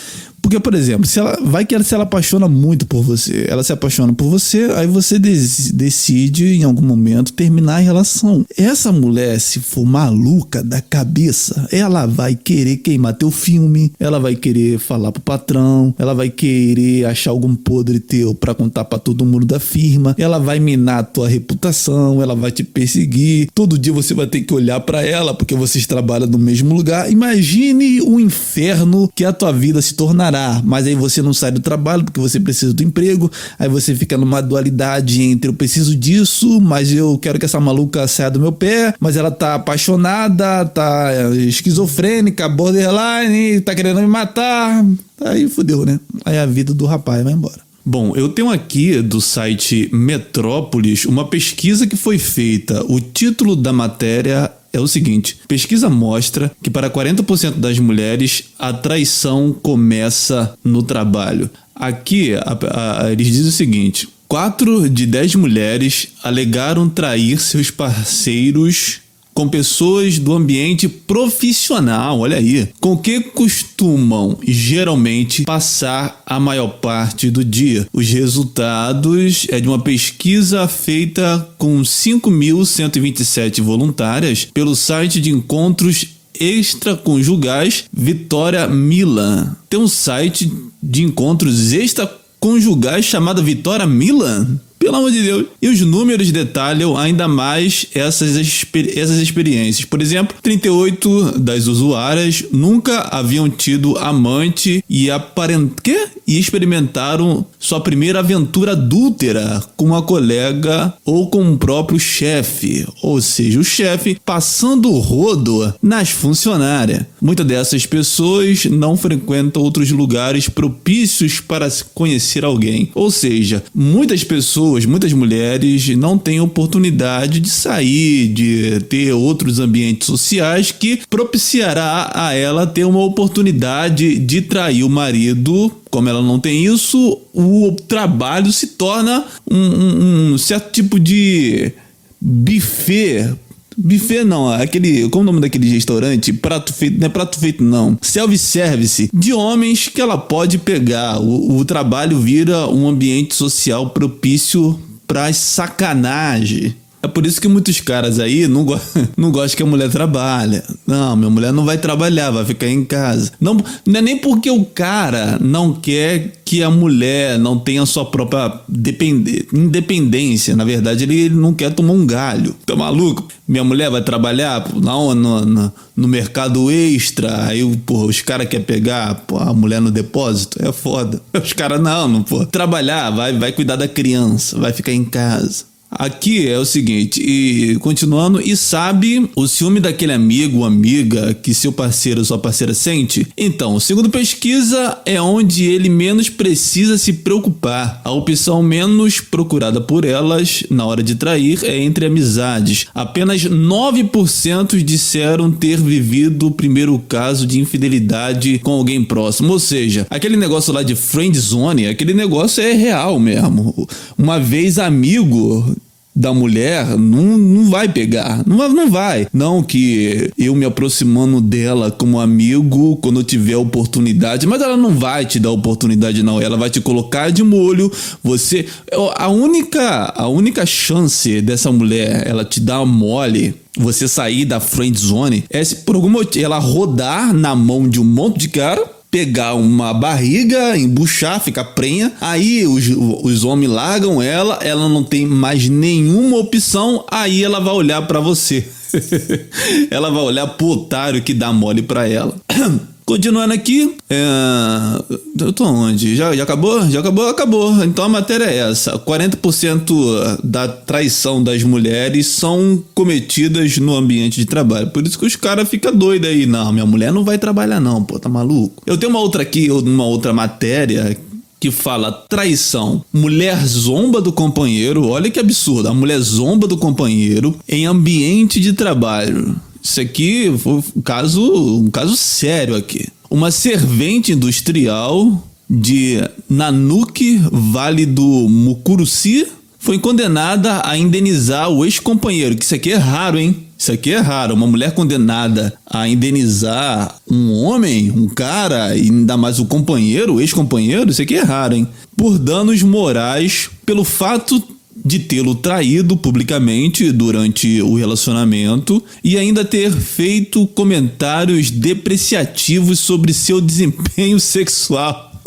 porque, 0.49 0.59
por 0.59 0.73
exemplo, 0.73 1.05
se 1.05 1.19
ela 1.19 1.38
vai 1.43 1.63
que 1.63 1.75
ela 1.75 1.83
se 1.83 1.93
ela 1.93 2.05
apaixona 2.05 2.47
muito 2.47 2.88
por 2.88 3.03
você, 3.03 3.45
ela 3.47 3.62
se 3.62 3.71
apaixona 3.71 4.13
por 4.13 4.27
você, 4.31 4.63
aí 4.75 4.88
você 4.88 5.19
decide 5.19 6.55
em 6.55 6.63
algum 6.63 6.81
momento 6.81 7.33
terminar 7.33 7.75
a 7.75 7.79
relação. 7.79 8.43
Essa 8.57 8.91
mulher, 8.91 9.39
se 9.39 9.59
for 9.59 9.85
maluca 9.85 10.63
da 10.63 10.81
cabeça, 10.81 11.67
ela 11.71 12.07
vai 12.07 12.33
querer 12.33 12.77
queimar 12.77 13.13
teu 13.13 13.29
filme, 13.29 13.93
ela 13.99 14.19
vai 14.19 14.35
querer 14.35 14.79
falar 14.79 15.12
pro 15.12 15.21
patrão, 15.21 15.93
ela 15.99 16.15
vai 16.15 16.31
querer 16.31 17.05
achar 17.05 17.29
algum 17.29 17.53
podre 17.53 17.99
teu 17.99 18.33
para 18.33 18.55
contar 18.55 18.85
para 18.85 18.97
todo 18.97 19.23
mundo 19.23 19.45
da 19.45 19.59
firma, 19.59 20.15
ela 20.17 20.39
vai 20.39 20.59
minar 20.59 21.03
tua 21.03 21.29
reputação, 21.29 22.23
ela 22.23 22.35
vai 22.35 22.51
te 22.51 22.63
perseguir. 22.63 23.49
Todo 23.53 23.77
dia 23.77 23.93
você 23.93 24.15
vai 24.15 24.25
ter 24.25 24.41
que 24.41 24.53
olhar 24.55 24.79
para 24.79 25.05
ela 25.05 25.31
porque 25.31 25.53
vocês 25.53 25.85
trabalham 25.85 26.25
no 26.25 26.39
mesmo 26.39 26.73
lugar. 26.73 27.12
Imagine 27.12 28.01
o 28.01 28.19
inferno 28.19 29.12
que 29.13 29.23
a 29.23 29.31
tua 29.31 29.53
vida 29.53 29.79
se 29.79 29.93
tornará 29.93 30.38
mas 30.63 30.88
aí 30.88 30.95
você 30.95 31.21
não 31.21 31.34
sai 31.34 31.52
do 31.52 31.60
trabalho 31.60 32.04
porque 32.04 32.19
você 32.19 32.39
precisa 32.39 32.73
do 32.73 32.84
emprego, 32.84 33.32
aí 33.58 33.69
você 33.69 33.95
fica 33.95 34.17
numa 34.17 34.41
dualidade 34.41 35.21
entre 35.21 35.49
eu 35.49 35.54
preciso 35.54 35.95
disso, 35.95 36.60
mas 36.62 36.91
eu 36.91 37.17
quero 37.17 37.39
que 37.39 37.45
essa 37.45 37.60
maluca 37.60 38.08
saia 38.08 38.30
do 38.30 38.39
meu 38.39 38.52
pé, 38.52 38.93
mas 38.99 39.15
ela 39.15 39.32
tá 39.32 39.56
apaixonada, 39.56 40.65
tá 40.65 41.12
esquizofrênica, 41.47 42.47
borderline, 42.47 43.62
tá 43.62 43.73
querendo 43.75 44.02
me 44.02 44.08
matar. 44.08 44.86
Aí 45.21 45.47
fudeu, 45.49 45.86
né? 45.86 45.99
Aí 46.25 46.38
a 46.38 46.45
vida 46.45 46.73
do 46.73 46.86
rapaz 46.86 47.23
vai 47.23 47.34
embora. 47.34 47.69
Bom, 47.86 48.15
eu 48.15 48.30
tenho 48.30 48.52
aqui 48.52 49.02
do 49.02 49.19
site 49.19 49.89
Metrópolis 49.91 51.06
uma 51.06 51.25
pesquisa 51.28 51.88
que 51.88 51.95
foi 51.95 52.19
feita. 52.19 52.84
O 52.88 52.99
título 52.99 53.56
da 53.56 53.73
matéria 53.73 54.52
é 54.71 54.79
o 54.79 54.88
seguinte: 54.88 55.38
pesquisa 55.47 55.89
mostra 55.89 56.51
que 56.62 56.69
para 56.69 56.89
40% 56.89 57.55
das 57.55 57.79
mulheres 57.79 58.45
a 58.58 58.73
traição 58.73 59.53
começa 59.53 60.58
no 60.63 60.84
trabalho. 60.84 61.49
Aqui 61.75 62.34
a, 62.36 63.05
a, 63.05 63.12
eles 63.12 63.27
dizem 63.27 63.49
o 63.49 63.53
seguinte: 63.53 64.10
4 64.27 64.89
de 64.89 65.05
10 65.05 65.36
mulheres 65.36 66.10
alegaram 66.23 66.88
trair 66.88 67.39
seus 67.39 67.71
parceiros 67.71 69.01
com 69.39 69.47
pessoas 69.47 70.19
do 70.19 70.34
ambiente 70.34 70.89
profissional, 70.89 72.19
olha 72.19 72.36
aí, 72.36 72.67
com 72.82 72.97
que 72.97 73.21
costumam 73.21 74.38
geralmente 74.45 75.45
passar 75.45 76.21
a 76.25 76.38
maior 76.41 76.67
parte 76.82 77.32
do 77.32 77.41
dia. 77.41 77.88
Os 77.93 78.10
resultados 78.10 79.47
é 79.47 79.62
de 79.62 79.69
uma 79.69 79.80
pesquisa 79.80 80.67
feita 80.67 81.49
com 81.58 81.80
5.127 81.80 83.62
voluntárias 83.62 84.43
pelo 84.43 84.75
site 84.75 85.21
de 85.21 85.32
encontros 85.32 86.06
extraconjugais 86.38 87.86
Vitória 87.93 88.67
Milan. 88.67 89.56
Tem 89.69 89.80
um 89.80 89.88
site 89.88 90.52
de 90.84 91.04
encontros 91.04 91.71
extraconjugais 91.71 93.06
chamado 93.06 93.41
Vitória 93.41 93.88
Milan? 93.88 94.60
Pelo 94.79 94.95
amor 94.95 95.11
de 95.11 95.21
Deus. 95.21 95.45
E 95.61 95.67
os 95.67 95.81
números 95.81 96.31
detalham 96.31 96.97
ainda 96.97 97.27
mais 97.27 97.85
essas, 97.93 98.37
essas 98.95 99.17
experiências. 99.17 99.85
Por 99.85 100.01
exemplo, 100.01 100.35
38 100.41 101.39
das 101.39 101.67
usuárias 101.67 102.45
nunca 102.51 103.01
haviam 103.11 103.49
tido 103.49 103.97
amante 103.97 104.83
e 104.89 105.11
aparent... 105.11 105.73
Quê? 105.83 106.07
E 106.29 106.37
experimentaram 106.37 107.43
sua 107.57 107.81
primeira 107.81 108.19
aventura 108.19 108.73
adúltera 108.73 109.63
com 109.75 109.85
uma 109.85 110.03
colega 110.03 110.93
ou 111.03 111.27
com 111.27 111.51
o 111.51 111.57
próprio 111.57 111.99
chefe, 111.99 112.85
ou 113.01 113.19
seja, 113.19 113.59
o 113.59 113.63
chefe 113.63 114.21
passando 114.23 114.91
o 114.91 114.99
rodo 114.99 115.73
nas 115.81 116.11
funcionárias. 116.11 117.01
Muitas 117.19 117.47
dessas 117.47 117.87
pessoas 117.87 118.65
não 118.65 118.95
frequentam 118.95 119.63
outros 119.63 119.89
lugares 119.89 120.47
propícios 120.47 121.39
para 121.39 121.67
conhecer 121.95 122.45
alguém, 122.45 122.91
ou 122.93 123.09
seja, 123.09 123.63
muitas 123.73 124.23
pessoas, 124.23 124.85
muitas 124.85 125.11
mulheres 125.13 125.87
não 125.97 126.15
têm 126.15 126.39
oportunidade 126.39 127.39
de 127.39 127.49
sair, 127.49 128.27
de 128.27 128.79
ter 128.81 129.13
outros 129.13 129.57
ambientes 129.57 130.05
sociais 130.05 130.71
que 130.71 130.99
propiciará 131.09 132.11
a 132.13 132.35
ela 132.35 132.67
ter 132.67 132.85
uma 132.85 133.03
oportunidade 133.03 134.19
de 134.19 134.41
trair 134.43 134.83
o 134.83 134.89
marido 134.89 135.71
como 135.89 136.10
ela 136.10 136.21
não 136.21 136.39
tem 136.39 136.65
isso, 136.65 137.19
o 137.34 137.75
trabalho 137.88 138.52
se 138.52 138.67
torna 138.67 139.25
um, 139.49 139.58
um, 139.58 140.34
um 140.34 140.38
certo 140.38 140.71
tipo 140.71 140.99
de 140.99 141.71
buffet 142.21 143.36
Buffet 143.82 144.25
não, 144.25 144.52
aquele. 144.52 145.08
Como 145.10 145.21
é 145.21 145.23
o 145.23 145.25
nome 145.28 145.39
daquele 145.39 145.69
restaurante? 145.69 146.34
Prato 146.34 146.73
feito. 146.73 146.99
Não 146.99 147.06
é 147.06 147.10
prato 147.10 147.39
feito, 147.39 147.63
não. 147.63 147.97
Self-service 148.02 149.10
de 149.13 149.32
homens 149.32 149.88
que 149.88 150.02
ela 150.02 150.17
pode 150.17 150.58
pegar. 150.58 151.17
O, 151.21 151.58
o 151.58 151.63
trabalho 151.63 152.19
vira 152.19 152.67
um 152.67 152.89
ambiente 152.89 153.34
social 153.34 153.91
propício 153.91 154.78
para 155.08 155.32
sacanagem. 155.32 156.75
É 157.01 157.07
por 157.07 157.25
isso 157.25 157.39
que 157.39 157.47
muitos 157.47 157.79
caras 157.79 158.19
aí 158.19 158.47
não, 158.47 158.65
go 158.65 158.79
não 159.15 159.31
gostam 159.31 159.57
que 159.57 159.63
a 159.63 159.65
mulher 159.65 159.89
trabalhe. 159.89 160.62
Não, 160.85 161.15
minha 161.15 161.29
mulher 161.29 161.53
não 161.53 161.65
vai 161.65 161.77
trabalhar, 161.77 162.29
vai 162.31 162.43
ficar 162.43 162.67
em 162.67 162.83
casa. 162.83 163.31
Não, 163.39 163.57
não 163.85 163.99
é 163.99 164.01
nem 164.01 164.17
porque 164.17 164.51
o 164.51 164.65
cara 164.65 165.38
não 165.39 165.73
quer 165.73 166.41
que 166.43 166.62
a 166.62 166.69
mulher 166.69 167.39
não 167.39 167.57
tenha 167.57 167.85
sua 167.85 168.05
própria 168.05 168.59
independência. 169.53 170.55
Na 170.55 170.65
verdade, 170.65 171.03
ele, 171.03 171.19
ele 171.19 171.35
não 171.35 171.53
quer 171.53 171.73
tomar 171.73 171.93
um 171.93 172.05
galho. 172.05 172.55
Tá 172.65 172.75
maluco? 172.75 173.27
Minha 173.47 173.63
mulher 173.63 173.89
vai 173.89 174.01
trabalhar 174.01 174.67
no, 174.75 175.15
no, 175.15 175.73
no 175.95 176.07
mercado 176.07 176.69
extra. 176.69 177.45
Aí 177.45 177.63
porra, 177.85 178.07
os 178.07 178.21
caras 178.21 178.47
querem 178.47 178.65
pegar 178.65 179.15
porra, 179.25 179.51
a 179.51 179.53
mulher 179.53 179.79
no 179.79 179.91
depósito. 179.91 180.57
É 180.62 180.71
foda. 180.71 181.21
Os 181.33 181.53
caras, 181.53 181.79
não, 181.81 182.07
não, 182.07 182.23
pô. 182.23 182.45
Trabalhar, 182.45 183.09
vai, 183.12 183.38
vai 183.38 183.51
cuidar 183.51 183.75
da 183.75 183.88
criança, 183.88 184.59
vai 184.59 184.73
ficar 184.73 184.91
em 184.91 185.05
casa. 185.05 185.69
Aqui 185.91 186.47
é 186.47 186.58
o 186.58 186.65
seguinte, 186.65 187.19
e 187.19 187.75
continuando, 187.78 188.39
e 188.39 188.56
sabe 188.56 189.28
o 189.36 189.47
ciúme 189.47 189.80
daquele 189.80 190.13
amigo 190.13 190.60
ou 190.60 190.65
amiga 190.65 191.34
que 191.34 191.52
seu 191.52 191.71
parceiro 191.71 192.19
ou 192.19 192.25
sua 192.25 192.38
parceira 192.38 192.75
sente? 192.75 193.28
Então, 193.36 193.80
segundo 193.80 194.08
pesquisa, 194.08 194.99
é 195.04 195.19
onde 195.19 195.63
ele 195.65 195.89
menos 195.89 196.30
precisa 196.30 196.95
se 196.95 197.12
preocupar. 197.13 198.02
A 198.06 198.12
opção 198.12 198.62
menos 198.62 199.19
procurada 199.19 199.82
por 199.82 200.06
elas 200.06 200.63
na 200.69 200.86
hora 200.86 201.02
de 201.02 201.15
trair 201.15 201.60
é 201.63 201.82
entre 201.82 202.06
amizades. 202.06 202.86
Apenas 202.93 203.41
9% 203.41 204.82
disseram 204.84 205.52
ter 205.52 205.82
vivido 205.82 206.47
o 206.47 206.52
primeiro 206.52 206.99
caso 206.99 207.47
de 207.47 207.60
infidelidade 207.60 208.60
com 208.60 208.71
alguém 208.71 209.04
próximo. 209.04 209.54
Ou 209.54 209.60
seja, 209.60 210.06
aquele 210.10 210.38
negócio 210.38 210.71
lá 210.71 210.84
de 210.84 210.95
friend 210.95 211.38
zone, 211.39 211.88
aquele 211.88 212.13
negócio 212.13 212.62
é 212.62 212.73
real 212.73 213.19
mesmo. 213.19 213.88
Uma 214.15 214.39
vez 214.39 214.78
amigo 214.78 215.75
da 216.19 216.34
mulher 216.34 216.97
não, 216.97 217.38
não 217.38 217.69
vai 217.69 217.88
pegar. 217.88 218.43
Não, 218.45 218.67
não 218.67 218.91
vai. 218.91 219.25
Não 219.32 219.63
que 219.63 220.29
eu 220.38 220.53
me 220.53 220.65
aproximando 220.65 221.39
dela 221.39 221.89
como 221.91 222.19
amigo 222.19 222.97
quando 222.97 223.21
eu 223.21 223.23
tiver 223.23 223.55
oportunidade, 223.55 224.45
mas 224.45 224.62
ela 224.62 224.75
não 224.75 224.91
vai 224.91 225.25
te 225.25 225.39
dar 225.39 225.51
oportunidade, 225.51 226.21
não. 226.21 226.41
Ela 226.41 226.58
vai 226.58 226.69
te 226.69 226.82
colocar 226.82 227.29
de 227.32 227.41
molho. 227.41 227.89
Você. 228.21 228.65
A 229.15 229.29
única, 229.29 230.13
a 230.13 230.27
única 230.27 230.65
chance 230.65 231.39
dessa 231.41 231.71
mulher 231.71 232.27
ela 232.27 232.43
te 232.43 232.60
dar 232.60 232.86
mole 232.86 233.55
você 233.77 234.08
sair 234.08 234.43
da 234.43 234.60
friend 234.60 234.99
zone 234.99 235.45
é 235.49 235.63
se 235.63 235.77
por 235.77 235.95
algum 235.95 236.10
motivo 236.10 236.43
ela 236.43 236.60
rodar 236.60 237.34
na 237.34 237.55
mão 237.55 237.88
de 237.88 238.01
um 238.01 238.03
monte 238.03 238.39
de 238.39 238.49
cara 238.49 238.98
pegar 239.11 239.55
uma 239.55 239.93
barriga, 239.93 240.77
embuchar, 240.77 241.41
ficar 241.41 241.65
prenha. 241.65 242.13
Aí 242.21 242.65
os, 242.67 242.87
os 243.23 243.43
homens 243.43 243.71
largam 243.71 244.21
ela, 244.21 244.59
ela 244.61 244.87
não 244.87 245.03
tem 245.03 245.25
mais 245.25 245.67
nenhuma 245.67 246.37
opção, 246.37 247.05
aí 247.09 247.43
ela 247.43 247.59
vai 247.59 247.73
olhar 247.73 248.01
para 248.03 248.19
você. 248.19 248.67
ela 249.89 250.09
vai 250.09 250.23
olhar 250.23 250.47
pro 250.47 250.67
otário 250.67 251.21
que 251.21 251.33
dá 251.33 251.51
mole 251.51 251.81
para 251.81 252.07
ela. 252.07 252.35
Continuando 253.09 253.55
aqui, 253.55 253.95
é... 254.07 254.23
eu 255.39 255.51
tô 255.51 255.65
onde? 255.65 256.15
Já, 256.15 256.35
já 256.35 256.43
acabou? 256.43 256.87
Já 256.91 256.99
acabou? 256.99 257.27
Acabou. 257.27 257.83
Então 257.83 258.05
a 258.05 258.09
matéria 258.09 258.43
é 258.43 258.69
essa: 258.69 258.99
40% 258.99 260.41
da 260.43 260.67
traição 260.67 261.43
das 261.43 261.63
mulheres 261.63 262.27
são 262.27 262.83
cometidas 262.93 263.79
no 263.79 263.95
ambiente 263.95 264.39
de 264.39 264.45
trabalho. 264.45 264.91
Por 264.91 265.07
isso 265.07 265.17
que 265.17 265.25
os 265.25 265.35
caras 265.35 265.67
ficam 265.67 265.91
doidos 265.91 266.29
aí. 266.29 266.45
Não, 266.45 266.71
minha 266.71 266.85
mulher 266.85 267.11
não 267.11 267.23
vai 267.23 267.39
trabalhar, 267.39 267.79
não, 267.79 268.03
pô, 268.03 268.19
tá 268.19 268.29
maluco? 268.29 268.83
Eu 268.85 268.95
tenho 268.95 269.09
uma 269.11 269.21
outra 269.21 269.41
aqui, 269.41 269.71
uma 269.71 270.05
outra 270.05 270.31
matéria 270.31 271.17
que 271.59 271.71
fala 271.71 272.11
traição. 272.11 273.03
Mulher 273.11 273.57
zomba 273.65 274.21
do 274.21 274.31
companheiro. 274.31 275.07
Olha 275.07 275.31
que 275.31 275.39
absurdo. 275.39 275.89
A 275.89 275.93
mulher 275.95 276.19
zomba 276.19 276.67
do 276.67 276.77
companheiro 276.77 277.57
em 277.67 277.87
ambiente 277.87 278.59
de 278.59 278.73
trabalho. 278.73 279.55
Isso 279.81 280.01
aqui 280.01 280.53
foi 280.57 280.83
um 280.95 281.01
caso, 281.01 281.79
um 281.79 281.89
caso 281.89 282.15
sério 282.15 282.75
aqui. 282.75 283.07
Uma 283.29 283.51
servente 283.51 284.31
industrial 284.31 285.45
de 285.69 286.17
Nanuque, 286.49 287.39
Vale 287.51 288.05
do 288.05 288.47
Mucuruci, 288.49 289.47
foi 289.77 289.97
condenada 289.97 290.81
a 290.83 290.97
indenizar 290.97 291.69
o 291.69 291.85
ex-companheiro, 291.85 292.55
que 292.55 292.65
isso 292.65 292.75
aqui 292.75 292.91
é 292.91 292.97
raro, 292.97 293.37
hein? 293.37 293.55
Isso 293.77 293.93
aqui 293.93 294.11
é 294.11 294.19
raro. 294.19 294.55
Uma 294.55 294.67
mulher 294.67 294.93
condenada 294.93 295.73
a 295.85 296.05
indenizar 296.05 297.15
um 297.31 297.53
homem, 297.53 298.11
um 298.11 298.27
cara, 298.27 298.93
e 298.97 299.03
ainda 299.03 299.37
mais 299.37 299.57
o 299.57 299.65
companheiro, 299.65 300.35
o 300.35 300.41
ex-companheiro, 300.41 301.09
isso 301.09 301.21
aqui 301.21 301.35
é 301.35 301.43
raro, 301.43 301.75
hein? 301.75 301.87
Por 302.17 302.37
danos 302.37 302.83
morais 302.83 303.69
pelo 303.85 304.03
fato 304.03 304.61
de 305.09 305.19
tê-lo 305.19 305.55
traído 305.55 306.15
publicamente 306.15 307.11
durante 307.11 307.81
o 307.81 307.95
relacionamento 307.95 309.03
e 309.23 309.37
ainda 309.37 309.65
ter 309.65 309.91
feito 309.91 310.67
comentários 310.67 311.71
depreciativos 311.71 312.99
sobre 312.99 313.33
seu 313.33 313.59
desempenho 313.59 314.39
sexual. 314.39 315.41